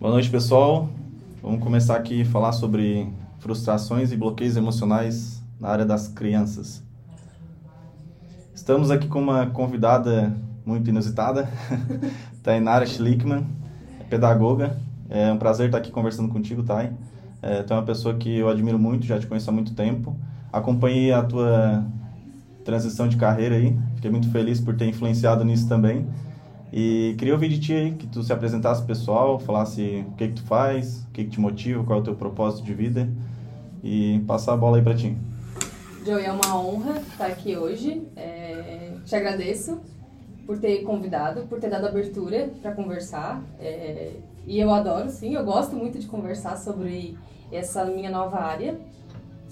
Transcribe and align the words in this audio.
Boa 0.00 0.12
noite, 0.12 0.30
pessoal. 0.30 0.88
Vamos 1.42 1.62
começar 1.62 1.94
aqui 1.94 2.22
a 2.22 2.24
falar 2.24 2.52
sobre 2.52 3.06
frustrações 3.38 4.10
e 4.10 4.16
bloqueios 4.16 4.56
emocionais 4.56 5.42
na 5.60 5.68
área 5.68 5.84
das 5.84 6.08
crianças. 6.08 6.82
Estamos 8.54 8.90
aqui 8.90 9.06
com 9.06 9.20
uma 9.20 9.48
convidada 9.48 10.34
muito 10.64 10.88
inusitada, 10.88 11.50
Tainara 12.42 12.86
Schlickman, 12.86 13.46
pedagoga. 14.08 14.74
É 15.10 15.30
um 15.30 15.36
prazer 15.36 15.66
estar 15.66 15.76
aqui 15.76 15.90
conversando 15.90 16.30
contigo, 16.30 16.62
Thay. 16.62 16.92
É, 17.42 17.62
tu 17.62 17.74
é 17.74 17.76
uma 17.76 17.84
pessoa 17.84 18.14
que 18.14 18.38
eu 18.38 18.48
admiro 18.48 18.78
muito, 18.78 19.04
já 19.04 19.18
te 19.18 19.26
conheço 19.26 19.50
há 19.50 19.52
muito 19.52 19.74
tempo. 19.74 20.16
Acompanhei 20.50 21.12
a 21.12 21.22
tua 21.22 21.84
transição 22.64 23.06
de 23.06 23.18
carreira 23.18 23.54
aí, 23.54 23.78
fiquei 23.96 24.10
muito 24.10 24.30
feliz 24.30 24.62
por 24.62 24.74
ter 24.74 24.86
influenciado 24.86 25.44
nisso 25.44 25.68
também. 25.68 26.06
E 26.72 27.14
queria 27.18 27.34
ouvir 27.34 27.48
de 27.48 27.58
ti 27.58 27.72
aí, 27.72 27.92
que 27.92 28.06
tu 28.06 28.22
se 28.22 28.32
apresentasse 28.32 28.82
pessoal, 28.84 29.38
falasse 29.40 30.04
o 30.08 30.12
que 30.12 30.28
que 30.28 30.34
tu 30.34 30.42
faz, 30.42 31.02
o 31.02 31.10
que 31.10 31.24
que 31.24 31.30
te 31.30 31.40
motiva, 31.40 31.82
qual 31.82 31.98
é 31.98 32.02
o 32.02 32.04
teu 32.04 32.14
propósito 32.14 32.64
de 32.64 32.72
vida 32.74 33.08
e 33.82 34.22
passar 34.26 34.52
a 34.52 34.56
bola 34.56 34.76
aí 34.76 34.82
para 34.82 34.94
ti. 34.94 35.16
Joey, 36.04 36.24
é 36.24 36.32
uma 36.32 36.56
honra 36.56 36.98
estar 36.98 37.26
aqui 37.26 37.56
hoje. 37.56 38.02
É, 38.16 38.92
te 39.04 39.14
agradeço 39.16 39.80
por 40.46 40.58
ter 40.58 40.82
convidado, 40.82 41.42
por 41.42 41.58
ter 41.58 41.68
dado 41.68 41.86
abertura 41.86 42.50
para 42.62 42.72
conversar. 42.72 43.42
É, 43.58 44.12
e 44.46 44.58
eu 44.58 44.72
adoro, 44.72 45.10
sim, 45.10 45.34
eu 45.34 45.44
gosto 45.44 45.74
muito 45.76 45.98
de 45.98 46.06
conversar 46.06 46.56
sobre 46.56 47.18
essa 47.50 47.84
minha 47.84 48.10
nova 48.10 48.38
área. 48.38 48.78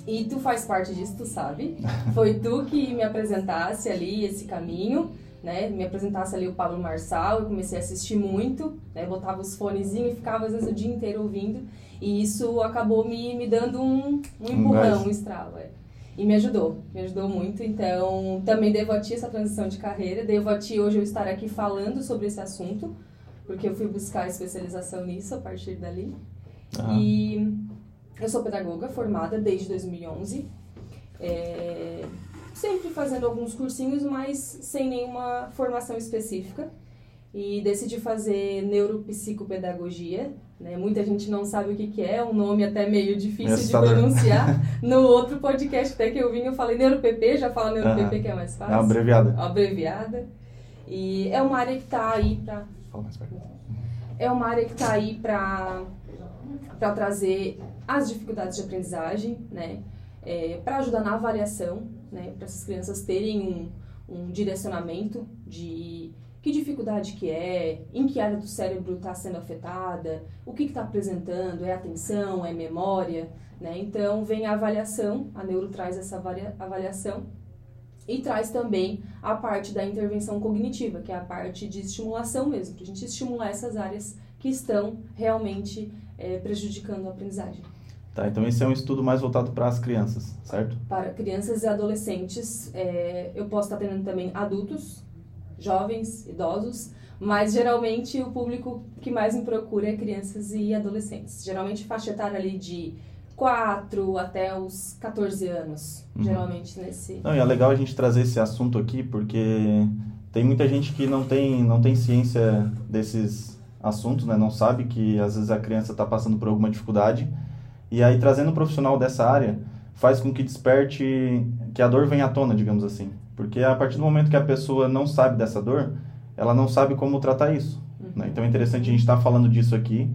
E 0.06 0.24
tu 0.24 0.38
faz 0.38 0.64
parte 0.64 0.94
disso, 0.94 1.16
tu 1.19 1.27
sabe. 1.27 1.77
Foi 2.14 2.34
tu 2.34 2.64
que 2.64 2.94
me 2.94 3.02
apresentasse 3.02 3.88
ali 3.88 4.24
esse 4.24 4.44
caminho 4.44 5.10
né, 5.42 5.69
me 5.69 5.84
apresentasse 5.84 6.34
ali 6.34 6.48
o 6.48 6.55
Pablo 6.55 6.78
Marçal, 6.78 7.41
eu 7.41 7.47
comecei 7.47 7.78
a 7.78 7.80
assistir 7.80 8.16
muito, 8.16 8.78
né, 8.95 9.06
botava 9.06 9.41
os 9.41 9.56
fonezinhos 9.56 10.12
e 10.12 10.16
ficava 10.16 10.47
às 10.47 10.52
vezes 10.52 10.69
o 10.69 10.74
dia 10.74 10.92
inteiro 10.92 11.23
ouvindo, 11.23 11.61
e 12.01 12.23
isso 12.23 12.61
acabou 12.61 13.06
me, 13.06 13.34
me 13.34 13.47
dando 13.47 13.80
um, 13.80 14.20
um 14.41 14.48
empurrão, 14.50 15.05
um 15.05 15.11
estralo, 15.11 15.56
é. 15.58 15.70
E 16.17 16.27
me 16.27 16.34
ajudou, 16.34 16.78
me 16.92 17.00
ajudou 17.03 17.28
muito, 17.28 17.62
então 17.62 18.42
também 18.45 18.72
devo 18.72 18.91
a 18.91 19.00
ti 19.00 19.14
essa 19.14 19.28
transição 19.28 19.69
de 19.69 19.78
carreira, 19.78 20.25
devo 20.25 20.48
a 20.48 20.58
ti 20.58 20.80
hoje 20.80 20.98
eu 20.98 21.03
estar 21.03 21.28
aqui 21.28 21.48
falando 21.48 22.02
sobre 22.02 22.27
esse 22.27 22.41
assunto, 22.41 22.97
porque 23.47 23.69
eu 23.69 23.75
fui 23.75 23.86
buscar 23.86 24.27
especialização 24.27 25.06
nisso 25.06 25.34
a 25.36 25.39
partir 25.39 25.77
dali. 25.77 26.14
Uhum. 26.77 26.98
E 26.98 27.56
eu 28.20 28.28
sou 28.28 28.42
pedagoga 28.42 28.89
formada 28.89 29.39
desde 29.39 29.69
2011, 29.69 30.48
é, 31.20 32.05
sempre 32.59 32.91
fazendo 32.91 33.27
alguns 33.27 33.55
cursinhos, 33.55 34.03
mas 34.03 34.39
sem 34.39 34.89
nenhuma 34.89 35.48
formação 35.53 35.97
específica. 35.97 36.69
E 37.33 37.61
decidi 37.61 38.01
fazer 38.01 38.62
neuropsicopedagogia. 38.62 40.33
Né? 40.59 40.77
Muita 40.77 41.05
gente 41.05 41.31
não 41.31 41.45
sabe 41.45 41.73
o 41.73 41.77
que, 41.77 41.86
que 41.89 42.03
é, 42.03 42.25
um 42.25 42.33
nome 42.33 42.64
até 42.64 42.89
meio 42.89 43.17
difícil 43.17 43.56
de 43.56 43.70
pronunciar. 43.86 44.61
no 44.83 45.03
outro 45.03 45.39
podcast 45.39 45.95
até 45.95 46.11
que 46.11 46.19
eu 46.19 46.33
vim, 46.33 46.41
eu 46.41 46.55
falei 46.55 46.77
neuropp, 46.77 47.36
já 47.36 47.51
fala 47.51 47.73
neuropp 47.73 48.01
uhum. 48.01 48.23
que 48.23 48.29
é 48.29 48.34
mais 48.34 48.56
fácil. 48.56 48.75
É 48.75 48.77
uma 48.77 48.84
abreviada. 48.84 49.42
Abreviada. 49.42 50.27
E 50.86 51.29
é 51.29 51.41
uma 51.42 51.59
área 51.59 51.77
que 51.77 51.84
está 51.84 52.12
aí 52.12 52.36
para... 52.45 52.64
Fala 52.91 53.05
mais 53.05 53.17
perto. 53.17 53.34
É 54.19 54.31
uma 54.31 54.47
área 54.47 54.64
que 54.64 54.73
está 54.73 54.92
aí 54.92 55.14
para 55.14 55.84
trazer 56.95 57.61
as 57.86 58.09
dificuldades 58.09 58.56
de 58.56 58.64
aprendizagem, 58.64 59.39
né? 59.53 59.81
É, 60.24 60.61
para 60.64 60.78
ajudar 60.78 61.02
na 61.02 61.14
avaliação 61.14 61.88
né, 62.11 62.33
para 62.36 62.44
essas 62.44 62.64
crianças 62.64 63.02
terem 63.02 63.70
um, 64.08 64.14
um 64.14 64.30
direcionamento 64.30 65.27
de 65.47 66.12
que 66.41 66.52
dificuldade 66.52 67.12
que 67.12 67.30
é, 67.30 67.83
em 67.92 68.06
que 68.06 68.20
área 68.20 68.36
do 68.36 68.46
cérebro 68.46 68.96
está 68.96 69.14
sendo 69.14 69.36
afetada, 69.36 70.24
o 70.46 70.52
que 70.52 70.64
está 70.64 70.83
apresentando, 70.83 71.64
é 71.64 71.72
atenção, 71.72 72.46
é 72.46 72.52
memória, 72.52 73.28
né? 73.61 73.77
Então 73.77 74.24
vem 74.24 74.46
a 74.46 74.52
avaliação, 74.52 75.30
a 75.34 75.42
neuro 75.42 75.69
traz 75.69 75.98
essa 75.98 76.16
avaliação 76.58 77.27
e 78.06 78.23
traz 78.23 78.50
também 78.50 79.02
a 79.20 79.35
parte 79.35 79.73
da 79.73 79.85
intervenção 79.85 80.40
cognitiva, 80.40 81.00
que 81.00 81.12
é 81.12 81.17
a 81.17 81.24
parte 81.24 81.68
de 81.68 81.80
estimulação 81.80 82.48
mesmo, 82.48 82.74
para 82.74 82.85
a 82.85 82.86
gente 82.86 83.05
estimular 83.05 83.50
essas 83.50 83.77
áreas 83.77 84.17
que 84.39 84.48
estão 84.48 84.98
realmente 85.14 85.92
é, 86.17 86.39
prejudicando 86.39 87.08
a 87.08 87.11
aprendizagem. 87.11 87.62
Tá, 88.18 88.27
então 88.27 88.45
esse 88.48 88.61
é 88.64 88.67
um 88.67 88.73
estudo 88.73 89.01
mais 89.01 89.20
voltado 89.20 89.52
para 89.52 89.68
as 89.68 89.79
crianças, 89.79 90.34
certo? 90.42 90.77
Para 90.89 91.11
crianças 91.11 91.62
e 91.62 91.68
adolescentes. 91.68 92.68
É, 92.74 93.30
eu 93.33 93.45
posso 93.45 93.73
estar 93.73 93.77
tendo 93.77 94.02
também 94.02 94.33
adultos, 94.34 95.05
jovens, 95.56 96.27
idosos, 96.27 96.90
mas 97.20 97.52
geralmente 97.52 98.20
o 98.20 98.33
público 98.33 98.83
que 99.01 99.08
mais 99.08 99.36
me 99.36 99.42
procura 99.42 99.90
é 99.90 99.96
crianças 99.96 100.52
e 100.52 100.74
adolescentes. 100.74 101.45
Geralmente 101.45 101.84
faixa 101.84 102.11
etária 102.11 102.36
ali 102.36 102.58
de 102.58 102.95
4 103.36 104.18
até 104.18 104.58
os 104.58 104.96
14 104.98 105.46
anos, 105.46 106.05
uhum. 106.17 106.24
geralmente 106.24 106.80
nesse... 106.80 107.20
Não, 107.23 107.36
e 107.36 107.39
é 107.39 107.45
legal 107.45 107.70
a 107.70 107.77
gente 107.77 107.95
trazer 107.95 108.23
esse 108.23 108.40
assunto 108.40 108.79
aqui 108.79 109.00
porque 109.00 109.86
tem 110.33 110.42
muita 110.42 110.67
gente 110.67 110.92
que 110.92 111.06
não 111.06 111.23
tem, 111.23 111.62
não 111.62 111.80
tem 111.80 111.95
ciência 111.95 112.68
desses 112.90 113.56
assuntos, 113.80 114.27
né? 114.27 114.36
Não 114.36 114.50
sabe 114.50 114.86
que 114.86 115.20
às 115.20 115.36
vezes 115.36 115.52
a 115.52 115.61
criança 115.61 115.92
está 115.92 116.05
passando 116.05 116.36
por 116.36 116.48
alguma 116.48 116.68
dificuldade 116.68 117.33
e 117.90 118.02
aí, 118.02 118.18
trazendo 118.18 118.50
um 118.50 118.54
profissional 118.54 118.98
dessa 118.98 119.28
área, 119.28 119.58
faz 119.94 120.20
com 120.20 120.32
que 120.32 120.42
desperte, 120.42 121.46
que 121.74 121.82
a 121.82 121.88
dor 121.88 122.06
venha 122.06 122.26
à 122.26 122.28
tona, 122.28 122.54
digamos 122.54 122.84
assim. 122.84 123.10
Porque 123.34 123.62
a 123.62 123.74
partir 123.74 123.96
do 123.96 124.02
momento 124.02 124.30
que 124.30 124.36
a 124.36 124.44
pessoa 124.44 124.88
não 124.88 125.06
sabe 125.06 125.36
dessa 125.36 125.62
dor, 125.62 125.92
ela 126.36 126.54
não 126.54 126.68
sabe 126.68 126.94
como 126.94 127.18
tratar 127.20 127.52
isso. 127.52 127.82
Uhum. 128.00 128.10
Né? 128.16 128.28
Então 128.31 128.44
é 128.44 128.46
interessante 128.46 128.88
a 128.88 128.93
gente 128.93 129.00
estar 129.00 129.16
tá 129.16 129.22
falando 129.22 129.49
disso 129.49 129.75
aqui 129.75 130.10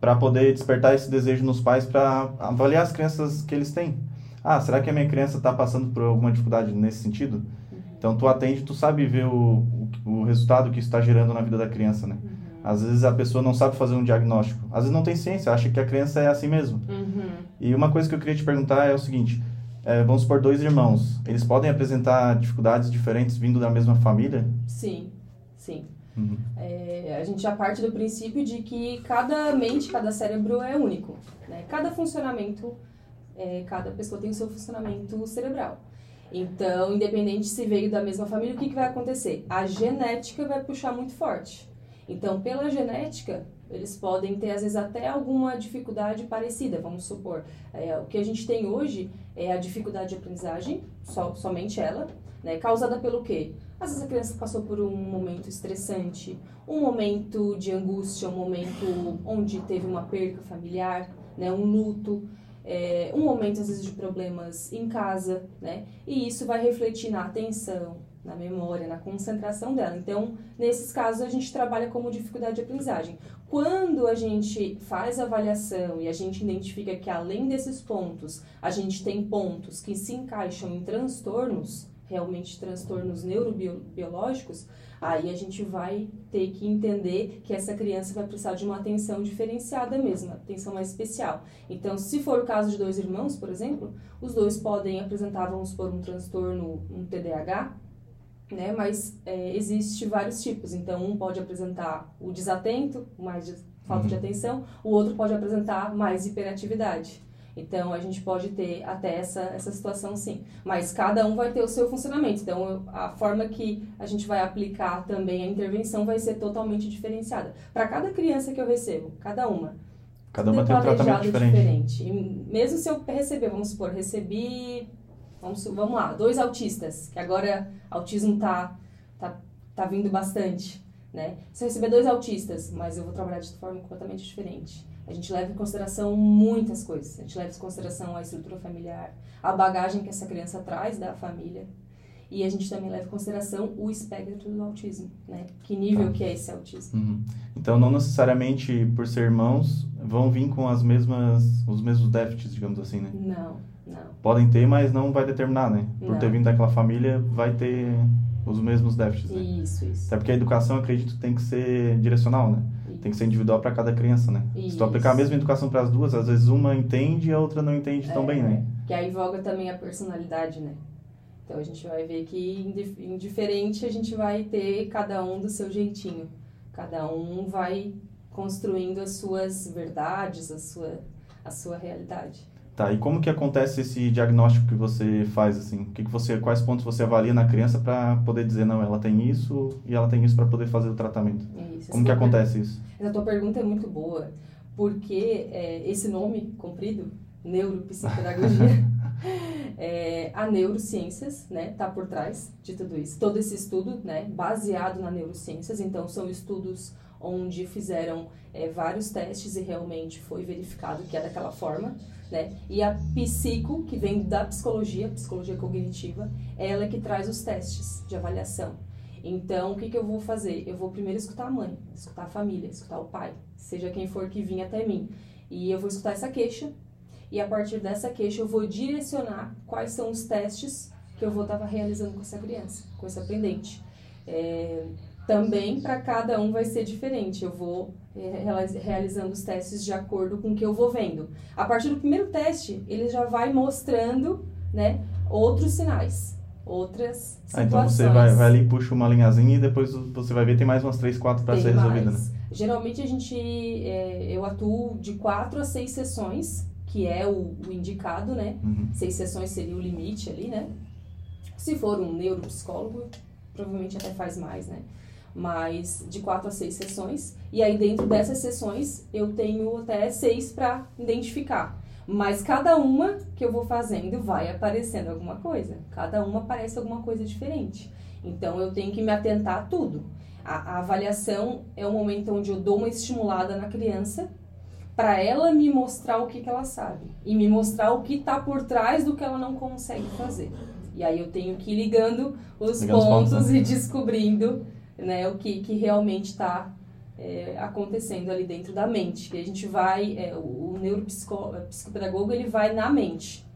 para 0.00 0.16
poder 0.16 0.52
despertar 0.52 0.94
esse 0.94 1.10
desejo 1.10 1.44
nos 1.44 1.60
pais 1.60 1.84
para 1.84 2.30
avaliar 2.38 2.82
as 2.82 2.92
crianças 2.92 3.42
que 3.42 3.54
eles 3.54 3.72
têm. 3.72 3.96
Ah, 4.42 4.60
será 4.60 4.80
que 4.80 4.90
a 4.90 4.92
minha 4.92 5.08
criança 5.08 5.36
está 5.36 5.52
passando 5.52 5.88
por 5.92 6.02
alguma 6.02 6.30
dificuldade 6.30 6.72
nesse 6.72 6.98
sentido? 6.98 7.36
Uhum. 7.36 7.78
Então 7.98 8.16
tu 8.16 8.26
atende, 8.26 8.62
tu 8.62 8.74
sabe 8.74 9.06
ver 9.06 9.26
o, 9.26 9.64
o, 10.04 10.10
o 10.10 10.24
resultado 10.24 10.70
que 10.70 10.78
está 10.78 11.00
gerando 11.00 11.32
na 11.34 11.40
vida 11.40 11.56
da 11.56 11.68
criança, 11.68 12.06
né? 12.06 12.16
Uhum. 12.22 12.30
Às 12.64 12.82
vezes 12.82 13.04
a 13.04 13.12
pessoa 13.12 13.42
não 13.42 13.52
sabe 13.52 13.76
fazer 13.76 13.94
um 13.94 14.04
diagnóstico. 14.04 14.60
Às 14.70 14.84
vezes 14.84 14.92
não 14.92 15.02
tem 15.02 15.16
ciência, 15.16 15.52
acha 15.52 15.68
que 15.68 15.80
a 15.80 15.84
criança 15.84 16.20
é 16.20 16.28
assim 16.28 16.48
mesmo. 16.48 16.80
Uhum. 16.88 17.30
E 17.60 17.74
uma 17.74 17.90
coisa 17.90 18.08
que 18.08 18.14
eu 18.14 18.18
queria 18.18 18.34
te 18.34 18.44
perguntar 18.44 18.86
é 18.86 18.94
o 18.94 18.98
seguinte: 18.98 19.42
é, 19.84 20.02
vamos 20.04 20.22
supor 20.22 20.40
dois 20.40 20.62
irmãos, 20.62 21.20
eles 21.26 21.42
podem 21.42 21.70
apresentar 21.70 22.38
dificuldades 22.38 22.90
diferentes 22.90 23.36
vindo 23.36 23.58
da 23.58 23.68
mesma 23.68 23.96
família? 23.96 24.46
Sim, 24.66 25.10
sim. 25.56 25.86
Uhum. 26.16 26.36
É, 26.56 27.18
a 27.20 27.24
gente 27.24 27.42
já 27.42 27.56
parte 27.56 27.80
do 27.82 27.90
princípio 27.90 28.44
de 28.44 28.58
que 28.58 29.00
cada 29.02 29.54
mente, 29.56 29.90
cada 29.90 30.12
cérebro 30.12 30.62
é 30.62 30.76
único. 30.76 31.16
Né? 31.48 31.64
Cada 31.68 31.90
funcionamento, 31.90 32.74
é, 33.36 33.64
cada 33.66 33.90
pessoa 33.90 34.20
tem 34.20 34.30
o 34.30 34.34
seu 34.34 34.48
funcionamento 34.48 35.26
cerebral. 35.26 35.80
Então, 36.30 36.94
independente 36.94 37.46
se 37.46 37.66
veio 37.66 37.90
da 37.90 38.02
mesma 38.02 38.26
família, 38.26 38.54
o 38.54 38.58
que, 38.58 38.68
que 38.68 38.74
vai 38.74 38.88
acontecer? 38.88 39.44
A 39.50 39.66
genética 39.66 40.46
vai 40.46 40.62
puxar 40.62 40.92
muito 40.92 41.12
forte. 41.12 41.71
Então, 42.12 42.40
pela 42.40 42.70
genética, 42.70 43.46
eles 43.70 43.96
podem 43.96 44.38
ter, 44.38 44.50
às 44.50 44.62
vezes, 44.62 44.76
até 44.76 45.08
alguma 45.08 45.56
dificuldade 45.56 46.24
parecida, 46.24 46.78
vamos 46.78 47.04
supor. 47.04 47.44
É, 47.72 47.98
o 47.98 48.04
que 48.04 48.18
a 48.18 48.22
gente 48.22 48.46
tem 48.46 48.66
hoje 48.66 49.10
é 49.34 49.52
a 49.52 49.56
dificuldade 49.56 50.10
de 50.10 50.16
aprendizagem, 50.16 50.84
so, 51.02 51.34
somente 51.34 51.80
ela, 51.80 52.06
né, 52.44 52.58
causada 52.58 52.98
pelo 52.98 53.22
quê? 53.22 53.52
Às 53.80 53.90
vezes 53.90 54.04
a 54.04 54.06
criança 54.06 54.36
passou 54.38 54.62
por 54.62 54.78
um 54.78 54.94
momento 54.94 55.48
estressante, 55.48 56.38
um 56.68 56.80
momento 56.80 57.56
de 57.56 57.72
angústia, 57.72 58.28
um 58.28 58.36
momento 58.36 59.18
onde 59.24 59.60
teve 59.60 59.86
uma 59.86 60.02
perca 60.02 60.42
familiar, 60.42 61.10
né, 61.36 61.50
um 61.50 61.64
luto, 61.64 62.28
é, 62.64 63.10
um 63.14 63.20
momento, 63.20 63.60
às 63.60 63.68
vezes, 63.68 63.84
de 63.84 63.90
problemas 63.92 64.72
em 64.72 64.88
casa, 64.88 65.44
né? 65.60 65.84
E 66.06 66.28
isso 66.28 66.46
vai 66.46 66.62
refletir 66.62 67.10
na 67.10 67.24
atenção, 67.24 67.96
na 68.24 68.36
memória, 68.36 68.86
na 68.86 68.98
concentração 68.98 69.74
dela. 69.74 69.96
Então, 69.96 70.34
nesses 70.58 70.92
casos, 70.92 71.22
a 71.22 71.28
gente 71.28 71.52
trabalha 71.52 71.88
como 71.88 72.10
dificuldade 72.10 72.56
de 72.56 72.62
aprendizagem. 72.62 73.18
Quando 73.48 74.06
a 74.06 74.14
gente 74.14 74.76
faz 74.80 75.18
a 75.18 75.24
avaliação 75.24 76.00
e 76.00 76.08
a 76.08 76.12
gente 76.12 76.42
identifica 76.42 76.96
que, 76.96 77.10
além 77.10 77.48
desses 77.48 77.80
pontos, 77.80 78.42
a 78.60 78.70
gente 78.70 79.04
tem 79.04 79.24
pontos 79.24 79.80
que 79.80 79.94
se 79.94 80.14
encaixam 80.14 80.74
em 80.74 80.82
transtornos, 80.82 81.90
realmente 82.06 82.58
transtornos 82.60 83.24
neurobiológicos, 83.24 84.66
aí 85.00 85.28
a 85.28 85.34
gente 85.34 85.64
vai 85.64 86.08
ter 86.30 86.52
que 86.52 86.66
entender 86.66 87.40
que 87.42 87.52
essa 87.52 87.74
criança 87.74 88.14
vai 88.14 88.24
precisar 88.24 88.54
de 88.54 88.64
uma 88.64 88.76
atenção 88.76 89.22
diferenciada 89.22 89.98
mesmo, 89.98 90.32
atenção 90.32 90.72
mais 90.72 90.90
especial. 90.90 91.42
Então, 91.68 91.98
se 91.98 92.22
for 92.22 92.40
o 92.40 92.46
caso 92.46 92.70
de 92.70 92.78
dois 92.78 92.98
irmãos, 92.98 93.34
por 93.34 93.48
exemplo, 93.48 93.94
os 94.20 94.32
dois 94.32 94.56
podem 94.56 95.00
apresentar, 95.00 95.50
vamos 95.50 95.74
por 95.74 95.92
um 95.92 96.00
transtorno, 96.00 96.86
um 96.88 97.04
TDAH, 97.04 97.76
né? 98.52 98.72
Mas 98.76 99.18
é, 99.24 99.56
existe 99.56 100.06
vários 100.06 100.42
tipos. 100.42 100.72
Então, 100.72 101.04
um 101.04 101.16
pode 101.16 101.40
apresentar 101.40 102.14
o 102.20 102.30
desatento, 102.32 103.06
mais 103.18 103.46
de, 103.46 103.54
falta 103.84 104.02
uhum. 104.02 104.08
de 104.08 104.14
atenção, 104.14 104.64
o 104.82 104.90
outro 104.90 105.14
pode 105.14 105.34
apresentar 105.34 105.94
mais 105.94 106.26
hiperatividade. 106.26 107.22
Então, 107.56 107.92
a 107.92 107.98
gente 107.98 108.20
pode 108.22 108.48
ter 108.50 108.82
até 108.84 109.16
essa, 109.16 109.40
essa 109.40 109.70
situação 109.70 110.16
sim. 110.16 110.42
Mas 110.64 110.92
cada 110.92 111.26
um 111.26 111.36
vai 111.36 111.52
ter 111.52 111.62
o 111.62 111.68
seu 111.68 111.88
funcionamento. 111.88 112.40
Então, 112.40 112.84
a 112.88 113.10
forma 113.10 113.46
que 113.46 113.86
a 113.98 114.06
gente 114.06 114.26
vai 114.26 114.40
aplicar 114.40 115.06
também 115.06 115.42
a 115.42 115.46
intervenção 115.46 116.06
vai 116.06 116.18
ser 116.18 116.34
totalmente 116.34 116.88
diferenciada. 116.88 117.54
Para 117.72 117.86
cada 117.88 118.10
criança 118.10 118.52
que 118.52 118.60
eu 118.60 118.66
recebo, 118.66 119.12
cada 119.20 119.48
uma. 119.48 119.76
Cada 120.32 120.50
uma 120.50 120.64
tem 120.64 120.74
um 120.74 120.80
tratamento 120.80 121.22
diferente. 121.22 121.98
diferente. 121.98 122.46
Mesmo 122.50 122.78
se 122.78 122.88
eu 122.88 123.02
receber, 123.06 123.50
vamos 123.50 123.68
supor, 123.68 123.90
recebi, 123.90 124.88
vamos, 125.42 125.62
vamos 125.64 125.94
lá, 125.94 126.14
dois 126.14 126.38
autistas, 126.38 127.10
que 127.12 127.18
agora 127.18 127.70
autismo 127.90 128.38
tá, 128.38 128.78
tá, 129.18 129.38
tá 129.74 129.84
vindo 129.84 130.08
bastante, 130.08 130.82
né? 131.12 131.36
Se 131.52 131.64
eu 131.64 131.68
receber 131.68 131.90
dois 131.90 132.06
autistas, 132.06 132.70
mas 132.70 132.96
eu 132.96 133.04
vou 133.04 133.12
trabalhar 133.12 133.40
de 133.40 133.52
forma 133.56 133.80
completamente 133.80 134.24
diferente 134.24 134.90
a 135.06 135.12
gente 135.12 135.32
leva 135.32 135.52
em 135.52 135.54
consideração 135.54 136.16
muitas 136.16 136.84
coisas. 136.84 137.18
A 137.18 137.22
gente 137.22 137.36
leva 137.36 137.50
em 137.50 137.58
consideração 137.58 138.16
a 138.16 138.22
estrutura 138.22 138.56
familiar, 138.56 139.14
a 139.42 139.52
bagagem 139.52 140.02
que 140.02 140.08
essa 140.08 140.26
criança 140.26 140.60
traz 140.60 140.98
da 140.98 141.14
família. 141.14 141.66
E 142.30 142.44
a 142.44 142.48
gente 142.48 142.70
também 142.70 142.88
leva 142.88 143.04
em 143.04 143.08
consideração 143.08 143.74
o 143.76 143.90
espectro 143.90 144.48
do 144.48 144.62
autismo, 144.62 145.10
né? 145.28 145.46
Que 145.62 145.76
nível 145.76 146.06
tá. 146.06 146.12
que 146.12 146.24
é 146.24 146.32
esse 146.32 146.50
autismo. 146.50 146.98
Uhum. 146.98 147.22
Então, 147.54 147.78
não 147.78 147.90
necessariamente 147.90 148.90
por 148.96 149.06
ser 149.06 149.24
irmãos, 149.24 149.86
vão 150.02 150.30
vir 150.30 150.48
com 150.48 150.66
as 150.66 150.82
mesmas, 150.82 151.44
os 151.68 151.82
mesmos 151.82 152.08
déficits, 152.08 152.54
digamos 152.54 152.78
assim, 152.78 153.00
né? 153.00 153.10
Não, 153.12 153.56
não. 153.86 154.14
Podem 154.22 154.48
ter, 154.48 154.66
mas 154.66 154.92
não 154.92 155.12
vai 155.12 155.26
determinar, 155.26 155.70
né? 155.70 155.86
Por 155.98 156.12
não. 156.12 156.18
ter 156.18 156.30
vindo 156.30 156.44
daquela 156.44 156.68
família, 156.68 157.18
vai 157.18 157.52
ter 157.52 157.94
os 158.46 158.58
mesmos 158.60 158.96
déficits, 158.96 159.30
né? 159.30 159.40
Isso, 159.40 159.84
isso. 159.84 160.06
Até 160.06 160.16
porque 160.16 160.32
a 160.32 160.34
educação, 160.34 160.76
acredito, 160.76 161.18
tem 161.18 161.34
que 161.34 161.42
ser 161.42 161.98
direcional, 161.98 162.50
né? 162.50 162.62
tem 163.02 163.10
que 163.10 163.18
ser 163.18 163.26
individual 163.26 163.60
para 163.60 163.72
cada 163.72 163.92
criança, 163.92 164.30
né? 164.30 164.46
Isso. 164.54 164.70
Se 164.70 164.76
tu 164.78 164.84
aplicar 164.84 165.10
a 165.10 165.14
mesma 165.14 165.34
educação 165.34 165.68
para 165.68 165.82
as 165.82 165.90
duas, 165.90 166.14
às 166.14 166.28
vezes 166.28 166.46
uma 166.46 166.74
entende 166.74 167.30
e 167.30 167.32
a 167.32 167.38
outra 167.38 167.60
não 167.60 167.74
entende 167.74 168.08
é, 168.08 168.12
tão 168.12 168.24
bem, 168.24 168.42
né? 168.42 168.64
Que 168.86 168.94
aí 168.94 169.10
voga 169.10 169.42
também 169.42 169.68
a 169.68 169.76
personalidade, 169.76 170.60
né? 170.60 170.74
Então 171.44 171.58
a 171.58 171.62
gente 171.64 171.86
vai 171.86 172.06
ver 172.06 172.24
que 172.24 172.96
indiferente 172.98 173.84
a 173.84 173.90
gente 173.90 174.14
vai 174.14 174.44
ter 174.44 174.86
cada 174.86 175.22
um 175.24 175.40
do 175.40 175.50
seu 175.50 175.70
jeitinho. 175.70 176.28
Cada 176.72 177.12
um 177.12 177.46
vai 177.46 177.92
construindo 178.30 179.00
as 179.00 179.10
suas 179.16 179.66
verdades, 179.66 180.50
a 180.50 180.58
sua, 180.58 181.00
a 181.44 181.50
sua 181.50 181.76
realidade. 181.76 182.40
Tá, 182.74 182.90
e 182.90 182.96
como 182.96 183.20
que 183.20 183.28
acontece 183.28 183.82
esse 183.82 184.10
diagnóstico 184.10 184.66
que 184.66 184.74
você 184.74 185.26
faz 185.26 185.58
assim? 185.58 185.84
Que 185.92 186.02
que 186.02 186.10
você, 186.10 186.38
quais 186.38 186.62
pontos 186.62 186.84
você 186.84 187.02
avalia 187.02 187.34
na 187.34 187.44
criança 187.44 187.78
para 187.78 188.16
poder 188.24 188.46
dizer 188.46 188.64
não, 188.64 188.82
ela 188.82 188.98
tem 188.98 189.28
isso 189.28 189.78
e 189.84 189.94
ela 189.94 190.08
tem 190.08 190.24
isso 190.24 190.34
para 190.34 190.46
poder 190.46 190.66
fazer 190.66 190.88
o 190.88 190.94
tratamento? 190.94 191.46
Isso, 191.78 191.90
como 191.90 192.02
que 192.02 192.10
acontece 192.10 192.60
isso? 192.60 192.80
Essa 192.98 193.12
tua 193.12 193.22
pergunta 193.22 193.60
é 193.60 193.62
muito 193.62 193.86
boa, 193.86 194.30
porque 194.74 195.48
é, 195.52 195.86
esse 195.86 196.08
nome 196.08 196.54
comprido, 196.56 197.12
neuropsicopedagogia, 197.44 198.84
é, 199.76 200.30
a 200.32 200.50
neurociências, 200.50 201.46
né, 201.50 201.74
tá 201.76 201.90
por 201.90 202.06
trás 202.06 202.54
de 202.62 202.72
tudo 202.74 202.98
isso. 202.98 203.18
Todo 203.18 203.38
esse 203.38 203.54
estudo, 203.54 204.00
né, 204.02 204.24
baseado 204.30 204.98
na 204.98 205.10
neurociências, 205.10 205.78
então 205.78 206.08
são 206.08 206.26
estudos 206.30 206.94
onde 207.20 207.66
fizeram 207.66 208.28
é, 208.54 208.70
vários 208.70 209.10
testes 209.10 209.56
e 209.56 209.60
realmente 209.60 210.20
foi 210.20 210.44
verificado 210.44 211.02
que 211.04 211.16
é 211.16 211.20
daquela 211.20 211.52
forma, 211.52 211.94
né? 212.32 212.56
E 212.68 212.82
a 212.82 212.98
psico, 213.14 213.84
que 213.84 213.96
vem 213.96 214.22
da 214.22 214.44
psicologia, 214.46 215.08
psicologia 215.08 215.54
cognitiva, 215.54 216.30
é 216.58 216.70
ela 216.70 216.88
que 216.88 216.98
traz 216.98 217.28
os 217.28 217.42
testes 217.42 218.02
de 218.08 218.16
avaliação. 218.16 218.76
Então, 219.22 219.72
o 219.72 219.76
que, 219.76 219.88
que 219.88 219.96
eu 219.96 220.04
vou 220.04 220.18
fazer? 220.18 220.64
Eu 220.66 220.76
vou 220.76 220.90
primeiro 220.90 221.18
escutar 221.18 221.46
a 221.46 221.50
mãe, 221.50 221.78
escutar 221.94 222.24
a 222.24 222.28
família, 222.28 222.68
escutar 222.68 222.98
o 222.98 223.04
pai, 223.04 223.34
seja 223.56 223.90
quem 223.90 224.08
for 224.08 224.28
que 224.28 224.42
vinha 224.42 224.64
até 224.64 224.84
mim. 224.84 225.10
E 225.48 225.70
eu 225.70 225.78
vou 225.78 225.88
escutar 225.88 226.12
essa 226.12 226.28
queixa, 226.28 226.72
e 227.30 227.40
a 227.40 227.46
partir 227.46 227.78
dessa 227.78 228.08
queixa 228.08 228.40
eu 228.40 228.48
vou 228.48 228.66
direcionar 228.66 229.54
quais 229.66 229.92
são 229.92 230.10
os 230.10 230.24
testes 230.24 230.90
que 231.18 231.24
eu 231.24 231.30
vou 231.30 231.42
estar 231.44 231.62
realizando 231.64 232.14
com 232.14 232.22
essa 232.22 232.38
criança, 232.38 232.84
com 232.98 233.06
esse 233.06 233.18
aprendente. 233.18 233.80
É, 234.26 234.86
também 235.26 235.80
para 235.80 236.00
cada 236.00 236.40
um 236.40 236.50
vai 236.50 236.64
ser 236.64 236.84
diferente. 236.84 237.44
Eu 237.44 237.52
vou 237.52 237.94
é, 237.94 238.01
realizando 238.14 239.32
os 239.32 239.42
testes 239.42 239.84
de 239.84 239.92
acordo 239.92 240.38
com 240.38 240.52
o 240.52 240.54
que 240.54 240.64
eu 240.64 240.74
vou 240.74 240.90
vendo. 240.90 241.30
A 241.56 241.64
partir 241.64 241.88
do 241.88 241.96
primeiro 241.96 242.28
teste, 242.28 242.84
ele 242.88 243.08
já 243.08 243.24
vai 243.24 243.52
mostrando 243.52 244.44
né, 244.72 245.00
outros 245.30 245.72
sinais 245.72 246.40
outras 246.64 247.40
situações. 247.44 247.54
Ah, 247.54 247.62
então 247.64 247.88
você 247.88 248.08
vai, 248.08 248.34
vai 248.34 248.46
ali, 248.46 248.66
puxa 248.66 248.94
uma 248.94 249.08
linhazinha 249.08 249.56
e 249.56 249.60
depois 249.60 249.92
você 249.92 250.32
vai 250.32 250.44
ver 250.44 250.56
tem 250.56 250.66
mais 250.66 250.82
umas 250.82 250.96
três, 250.96 251.18
quatro 251.18 251.44
para 251.44 251.56
ser 251.56 251.72
resolvida, 251.74 252.10
né? 252.10 252.20
Geralmente 252.50 253.00
a 253.00 253.06
gente, 253.06 253.34
é, 253.34 254.30
eu 254.30 254.44
atuo 254.44 254.98
de 255.00 255.14
quatro 255.14 255.60
a 255.60 255.64
seis 255.64 255.90
sessões, 255.90 256.66
que 256.86 257.06
é 257.06 257.26
o, 257.26 257.56
o 257.66 257.72
indicado, 257.72 258.34
né? 258.34 258.56
Uhum. 258.62 258.88
Seis 258.92 259.14
sessões 259.14 259.50
seria 259.50 259.74
o 259.74 259.80
limite 259.80 260.30
ali, 260.30 260.48
né? 260.48 260.68
Se 261.56 261.76
for 261.76 261.98
um 261.98 262.12
neuropsicólogo, 262.12 263.04
provavelmente 263.54 263.96
até 263.96 264.10
faz 264.10 264.36
mais, 264.36 264.66
né? 264.66 264.80
Mas 265.34 266.06
de 266.08 266.20
quatro 266.20 266.48
a 266.48 266.50
seis 266.50 266.74
sessões. 266.74 267.36
E 267.52 267.62
aí 267.62 267.78
dentro 267.78 268.06
dessas 268.06 268.38
sessões 268.38 269.08
eu 269.12 269.32
tenho 269.32 269.76
até 269.78 270.10
seis 270.10 270.52
para 270.52 270.86
identificar 270.98 271.82
mas 272.06 272.42
cada 272.42 272.76
uma 272.76 273.18
que 273.36 273.44
eu 273.44 273.52
vou 273.52 273.64
fazendo 273.64 274.20
vai 274.20 274.50
aparecendo 274.50 275.08
alguma 275.08 275.36
coisa. 275.36 275.78
Cada 275.90 276.24
uma 276.24 276.40
aparece 276.40 276.78
alguma 276.78 277.02
coisa 277.02 277.24
diferente. 277.24 277.92
Então 278.24 278.60
eu 278.60 278.72
tenho 278.72 278.92
que 278.92 279.02
me 279.02 279.12
atentar 279.12 279.58
a 279.58 279.62
tudo. 279.62 280.04
A, 280.44 280.74
a 280.74 280.78
avaliação 280.78 281.62
é 281.76 281.86
o 281.86 281.92
momento 281.92 282.34
onde 282.34 282.50
eu 282.50 282.60
dou 282.60 282.76
uma 282.76 282.88
estimulada 282.88 283.56
na 283.56 283.68
criança 283.68 284.30
para 284.96 285.22
ela 285.22 285.52
me 285.52 285.70
mostrar 285.70 286.18
o 286.18 286.26
que, 286.26 286.40
que 286.40 286.48
ela 286.48 286.64
sabe 286.64 287.06
e 287.24 287.34
me 287.34 287.48
mostrar 287.48 287.92
o 287.92 288.02
que 288.02 288.14
está 288.16 288.38
por 288.38 288.64
trás 288.64 289.04
do 289.04 289.16
que 289.16 289.24
ela 289.24 289.38
não 289.38 289.54
consegue 289.54 290.06
fazer. 290.18 290.52
E 290.94 291.02
aí 291.02 291.18
eu 291.18 291.30
tenho 291.30 291.56
que 291.56 291.72
ir 291.72 291.76
ligando 291.76 292.36
os 292.60 292.84
pontos, 292.84 293.30
pontos 293.30 293.48
né? 293.48 293.58
e 293.58 293.62
descobrindo 293.62 294.66
né, 294.98 295.28
o 295.28 295.36
que, 295.36 295.60
que 295.60 295.74
realmente 295.74 296.30
está 296.30 296.72
é, 297.18 297.56
acontecendo 297.58 298.30
ali 298.30 298.44
dentro 298.44 298.72
da 298.72 298.86
mente. 298.86 299.30
Que 299.30 299.38
a 299.38 299.44
gente 299.44 299.66
vai, 299.66 300.16
é, 300.18 300.34
o, 300.34 300.78
neuropsicopedagogo 300.80 302.32
ele 302.32 302.48
vai 302.48 302.72
na 302.74 302.90
mente. 302.90 303.46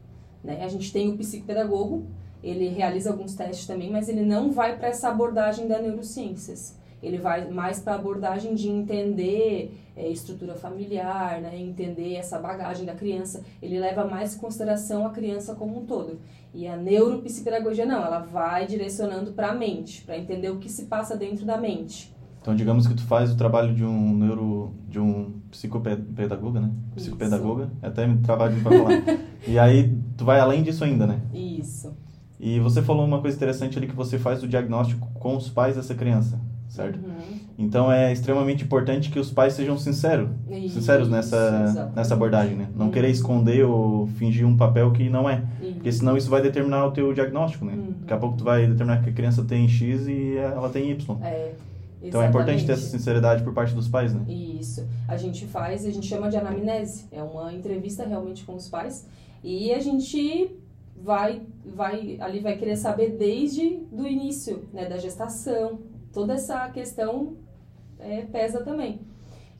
Né? 0.43 0.63
A 0.63 0.67
gente 0.67 0.91
tem 0.91 1.09
o 1.09 1.17
psicopedagogo, 1.17 2.05
ele 2.43 2.69
realiza 2.69 3.09
alguns 3.09 3.35
testes 3.35 3.65
também, 3.65 3.89
mas 3.89 4.07
ele 4.07 4.21
não 4.21 4.51
vai 4.51 4.77
para 4.77 4.87
essa 4.87 5.09
abordagem 5.09 5.67
da 5.67 5.81
neurociências. 5.81 6.77
Ele 7.01 7.17
vai 7.17 7.49
mais 7.49 7.79
para 7.79 7.93
a 7.93 7.95
abordagem 7.95 8.55
de 8.55 8.69
entender 8.69 9.71
é, 9.95 10.09
estrutura 10.09 10.55
familiar, 10.55 11.41
né? 11.41 11.59
entender 11.59 12.15
essa 12.15 12.39
bagagem 12.39 12.85
da 12.85 12.95
criança. 12.95 13.43
Ele 13.61 13.79
leva 13.79 14.05
mais 14.05 14.35
em 14.35 14.39
consideração 14.39 15.05
a 15.05 15.11
criança 15.11 15.53
como 15.53 15.79
um 15.79 15.85
todo. 15.85 16.19
E 16.53 16.67
a 16.67 16.75
neuropsicopedagogia 16.75 17.85
não, 17.85 18.03
ela 18.03 18.19
vai 18.19 18.65
direcionando 18.65 19.31
para 19.33 19.49
a 19.49 19.53
mente, 19.53 20.01
para 20.01 20.17
entender 20.17 20.49
o 20.49 20.57
que 20.57 20.69
se 20.69 20.85
passa 20.85 21.15
dentro 21.15 21.45
da 21.45 21.57
mente. 21.57 22.15
Então, 22.41 22.55
digamos 22.55 22.87
que 22.87 22.93
tu 22.93 23.03
faz 23.03 23.31
o 23.31 23.35
trabalho 23.35 23.75
de 23.75 23.83
um 23.83 24.13
neuro, 24.15 24.73
de 24.87 24.99
um 24.99 25.33
psicopedagoga, 25.51 26.61
né? 26.61 26.71
Psicopedagoga, 26.95 27.65
Isso. 27.65 27.77
É 27.81 27.87
até 27.87 28.07
trabalho 28.23 28.61
para 28.61 28.77
falar. 28.77 29.19
e 29.45 29.59
aí 29.59 29.93
tu 30.15 30.23
vai 30.23 30.39
além 30.39 30.63
disso 30.63 30.83
ainda, 30.83 31.05
né? 31.05 31.21
Isso. 31.33 31.93
E 32.39 32.59
você 32.59 32.81
falou 32.81 33.05
uma 33.05 33.19
coisa 33.19 33.35
interessante 33.35 33.77
ali 33.77 33.87
que 33.87 33.95
você 33.95 34.17
faz 34.17 34.43
o 34.43 34.47
diagnóstico 34.47 35.09
com 35.15 35.35
os 35.35 35.49
pais 35.49 35.75
dessa 35.75 35.93
criança, 35.93 36.39
certo? 36.67 36.97
Uhum. 36.97 37.39
Então 37.57 37.91
é 37.91 38.11
extremamente 38.11 38.63
importante 38.63 39.09
que 39.09 39.19
os 39.19 39.31
pais 39.31 39.53
sejam 39.53 39.77
sinceros, 39.77 40.29
Isso, 40.49 40.75
sinceros 40.75 41.09
nessa 41.09 41.91
nessa 41.95 42.13
abordagem, 42.13 42.55
né? 42.55 42.67
Não 42.75 42.87
uhum. 42.87 42.91
querer 42.91 43.09
esconder 43.09 43.63
ou 43.65 44.07
fingir 44.07 44.45
um 44.45 44.55
papel 44.55 44.91
que 44.91 45.09
não 45.09 45.29
é, 45.29 45.43
uhum. 45.61 45.73
porque 45.73 45.91
senão 45.91 46.17
isso 46.17 46.29
vai 46.29 46.41
determinar 46.41 46.85
o 46.85 46.91
teu 46.91 47.13
diagnóstico, 47.13 47.65
né? 47.65 47.73
Uhum. 47.73 47.93
Daqui 48.01 48.13
a 48.13 48.17
pouco 48.17 48.37
tu 48.37 48.43
vai 48.43 48.67
determinar 48.67 49.01
que 49.01 49.09
a 49.09 49.13
criança 49.13 49.43
tem 49.43 49.67
X 49.67 50.07
e 50.07 50.37
ela 50.37 50.69
tem 50.69 50.91
Y. 50.91 51.17
É. 51.21 51.53
Então 52.01 52.21
é 52.21 52.27
importante 52.27 52.65
ter 52.65 52.73
essa 52.73 52.89
sinceridade 52.89 53.43
por 53.43 53.53
parte 53.53 53.73
dos 53.73 53.87
pais, 53.87 54.13
né? 54.13 54.21
Isso. 54.27 54.87
A 55.07 55.17
gente 55.17 55.45
faz, 55.45 55.85
a 55.85 55.89
gente 55.89 56.05
chama 56.05 56.29
de 56.29 56.37
anamnese. 56.37 57.05
É 57.11 57.21
uma 57.23 57.51
entrevista 57.51 58.05
realmente 58.05 58.43
com 58.43 58.55
os 58.55 58.69
pais. 58.69 59.07
E 59.43 59.73
a 59.73 59.79
gente 59.79 60.55
vai, 60.95 61.41
vai 61.65 62.17
ali 62.19 62.39
vai 62.39 62.57
querer 62.57 62.75
saber 62.75 63.11
desde 63.17 63.77
do 63.91 64.07
início, 64.07 64.67
né, 64.73 64.87
da 64.87 64.97
gestação. 64.97 65.79
Toda 66.17 66.33
essa 66.33 66.67
questão 66.69 67.35
é, 67.99 68.21
pesa 68.21 68.63
também. 68.63 69.01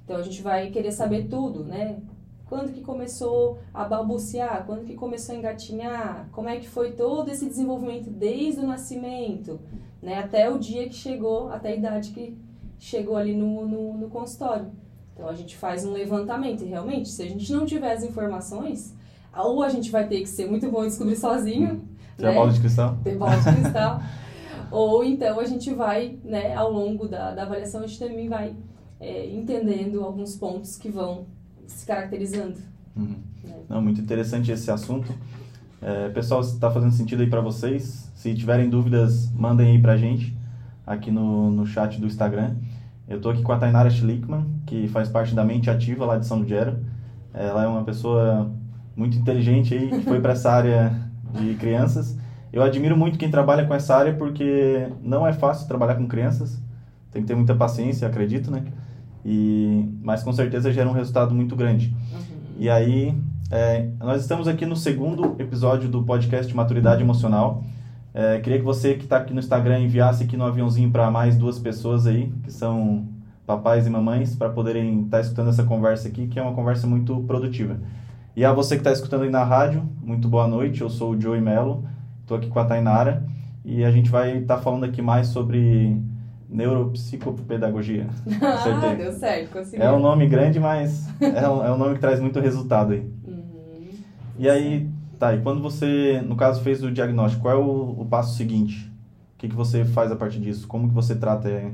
Então 0.03 0.17
a 0.17 0.23
gente 0.23 0.41
vai 0.41 0.71
querer 0.71 0.91
saber 0.91 1.27
tudo, 1.27 1.63
né? 1.63 1.99
Quando 2.47 2.71
que 2.71 2.81
começou 2.81 3.59
a 3.73 3.83
balbuciar? 3.83 4.65
Quando 4.65 4.85
que 4.85 4.95
começou 4.95 5.35
a 5.35 5.37
engatinhar? 5.37 6.29
Como 6.31 6.47
é 6.47 6.57
que 6.57 6.67
foi 6.67 6.93
todo 6.93 7.29
esse 7.29 7.45
desenvolvimento 7.45 8.09
desde 8.09 8.61
o 8.61 8.67
nascimento? 8.67 9.59
né? 10.01 10.19
Até 10.19 10.49
o 10.49 10.57
dia 10.57 10.87
que 10.87 10.95
chegou, 10.95 11.51
até 11.51 11.69
a 11.69 11.75
idade 11.75 12.11
que 12.11 12.37
chegou 12.79 13.15
ali 13.15 13.35
no, 13.35 13.67
no, 13.67 13.97
no 13.97 14.09
consultório. 14.09 14.67
Então 15.13 15.27
a 15.27 15.33
gente 15.33 15.57
faz 15.57 15.83
um 15.85 15.91
levantamento 15.91 16.63
e 16.63 16.67
realmente, 16.67 17.09
se 17.09 17.21
a 17.23 17.27
gente 17.27 17.51
não 17.51 17.65
tiver 17.65 17.91
as 17.91 18.03
informações, 18.03 18.95
ou 19.35 19.61
a 19.63 19.69
gente 19.69 19.91
vai 19.91 20.07
ter 20.07 20.21
que 20.21 20.29
ser 20.29 20.49
muito 20.49 20.69
bom 20.71 20.83
em 20.83 20.87
descobrir 20.87 21.15
sozinho. 21.15 21.81
Ter 22.17 22.27
né? 22.27 22.33
bola 22.33 22.51
de 22.51 22.59
cristal. 22.59 22.97
Ter 23.03 23.15
bola 23.15 23.35
de 23.35 23.43
cristal. 23.43 24.01
ou 24.71 25.03
então 25.03 25.39
a 25.39 25.45
gente 25.45 25.74
vai, 25.74 26.17
né, 26.24 26.55
ao 26.55 26.71
longo 26.71 27.07
da, 27.07 27.33
da 27.33 27.43
avaliação, 27.43 27.81
a 27.83 27.88
gente 27.88 28.00
também 28.00 28.27
vai 28.27 28.55
é, 29.00 29.29
entendendo 29.29 30.03
alguns 30.03 30.36
pontos 30.36 30.77
que 30.77 30.89
vão 30.89 31.25
se 31.65 31.86
caracterizando. 31.86 32.57
Uhum. 32.95 33.15
É. 33.45 33.53
Não, 33.69 33.81
muito 33.81 34.01
interessante 34.01 34.51
esse 34.51 34.69
assunto. 34.71 35.13
É, 35.81 36.09
pessoal, 36.09 36.41
está 36.41 36.71
fazendo 36.71 36.91
sentido 36.91 37.21
aí 37.21 37.29
para 37.29 37.41
vocês, 37.41 38.12
se 38.15 38.33
tiverem 38.33 38.69
dúvidas, 38.69 39.31
mandem 39.31 39.71
aí 39.71 39.81
para 39.81 39.93
a 39.93 39.97
gente 39.97 40.36
aqui 40.86 41.12
no, 41.12 41.51
no 41.51 41.65
chat 41.65 42.00
do 42.00 42.07
Instagram. 42.07 42.55
Eu 43.07 43.17
estou 43.17 43.31
aqui 43.31 43.41
com 43.41 43.51
a 43.51 43.57
Tainara 43.57 43.89
Schlickman, 43.89 44.45
que 44.65 44.88
faz 44.88 45.07
parte 45.07 45.36
da 45.36 45.43
Mente 45.43 45.69
Ativa 45.69 46.05
lá 46.05 46.17
de 46.17 46.25
São 46.25 46.39
Ludgero. 46.39 46.79
Ela 47.33 47.63
é 47.63 47.67
uma 47.67 47.83
pessoa 47.83 48.51
muito 48.95 49.17
inteligente 49.17 49.74
aí, 49.74 49.89
que 49.89 50.01
foi 50.01 50.19
para 50.19 50.33
essa 50.33 50.51
área 50.51 51.09
de 51.33 51.53
crianças. 51.55 52.16
Eu 52.51 52.63
admiro 52.63 52.95
muito 52.95 53.17
quem 53.17 53.29
trabalha 53.29 53.65
com 53.65 53.73
essa 53.73 53.95
área 53.95 54.13
porque 54.13 54.87
não 55.01 55.27
é 55.27 55.33
fácil 55.33 55.67
trabalhar 55.67 55.95
com 55.95 56.07
crianças. 56.07 56.61
Tem 57.11 57.21
que 57.21 57.27
ter 57.27 57.35
muita 57.35 57.55
paciência, 57.55 58.07
acredito, 58.07 58.49
né? 58.49 58.63
E, 59.25 59.89
mas 60.01 60.23
com 60.23 60.31
certeza 60.31 60.71
gera 60.71 60.87
um 60.87 60.93
resultado 60.93 61.35
muito 61.35 61.55
grande. 61.55 61.93
Uhum. 62.13 62.19
E 62.59 62.69
aí, 62.69 63.15
é, 63.51 63.89
nós 63.99 64.21
estamos 64.21 64.47
aqui 64.47 64.65
no 64.65 64.75
segundo 64.75 65.35
episódio 65.39 65.89
do 65.89 66.03
podcast 66.03 66.53
Maturidade 66.55 67.01
Emocional. 67.01 67.63
É, 68.13 68.39
queria 68.39 68.59
que 68.59 68.65
você 68.65 68.95
que 68.95 69.03
está 69.03 69.17
aqui 69.17 69.33
no 69.33 69.39
Instagram 69.39 69.79
enviasse 69.79 70.23
aqui 70.23 70.35
no 70.35 70.45
aviãozinho 70.45 70.89
para 70.89 71.11
mais 71.11 71.37
duas 71.37 71.59
pessoas 71.59 72.07
aí, 72.07 72.31
que 72.43 72.51
são 72.51 73.07
papais 73.45 73.85
e 73.85 73.89
mamães, 73.89 74.35
para 74.35 74.49
poderem 74.49 75.03
estar 75.03 75.17
tá 75.17 75.21
escutando 75.21 75.49
essa 75.49 75.63
conversa 75.63 76.07
aqui, 76.07 76.27
que 76.27 76.39
é 76.39 76.41
uma 76.41 76.53
conversa 76.53 76.87
muito 76.87 77.15
produtiva. 77.21 77.77
E 78.35 78.43
a 78.43 78.51
você 78.51 78.75
que 78.75 78.81
está 78.81 78.91
escutando 78.91 79.23
aí 79.23 79.29
na 79.29 79.43
rádio, 79.43 79.87
muito 80.01 80.27
boa 80.27 80.47
noite. 80.47 80.81
Eu 80.81 80.89
sou 80.89 81.13
o 81.13 81.21
Joey 81.21 81.41
Mello, 81.41 81.85
estou 82.27 82.38
aqui 82.38 82.50
com 82.50 82.60
a 82.60 82.65
Tainara 82.65 83.25
e 83.63 83.86
a 83.86 83.89
gente 83.89 84.10
vai 84.10 84.39
estar 84.39 84.57
tá 84.57 84.62
falando 84.62 84.84
aqui 84.84 85.01
mais 85.01 85.27
sobre 85.27 85.98
neuropsicopedagogia. 86.50 88.07
Ah, 88.41 88.93
deu 88.93 89.13
certo, 89.13 89.51
conseguiu. 89.51 89.86
É 89.86 89.91
um 89.91 90.00
nome 90.00 90.27
grande, 90.27 90.60
mas 90.60 91.07
é 91.22 91.48
um, 91.48 91.65
é 91.65 91.72
um 91.72 91.77
nome 91.77 91.96
que 91.96 92.01
traz 92.01 92.19
muito 92.19 92.39
resultado 92.41 92.91
aí. 92.91 93.10
Uhum. 93.25 93.91
E 94.38 94.50
aí, 94.50 94.89
tá, 95.17 95.34
e 95.34 95.41
quando 95.41 95.62
você, 95.62 96.22
no 96.25 96.36
caso, 96.36 96.62
fez 96.62 96.84
o 96.84 96.91
diagnóstico, 96.91 97.43
qual 97.43 97.53
é 97.53 97.57
o, 97.57 98.01
o 98.01 98.05
passo 98.05 98.36
seguinte? 98.36 98.91
O 99.36 99.38
que, 99.38 99.48
que 99.48 99.55
você 99.55 99.86
faz 99.86 100.12
a 100.12 100.15
partir 100.15 100.39
disso? 100.39 100.67
Como 100.67 100.89
que 100.89 100.93
você 100.93 101.15
trata? 101.15 101.50
É, 101.50 101.72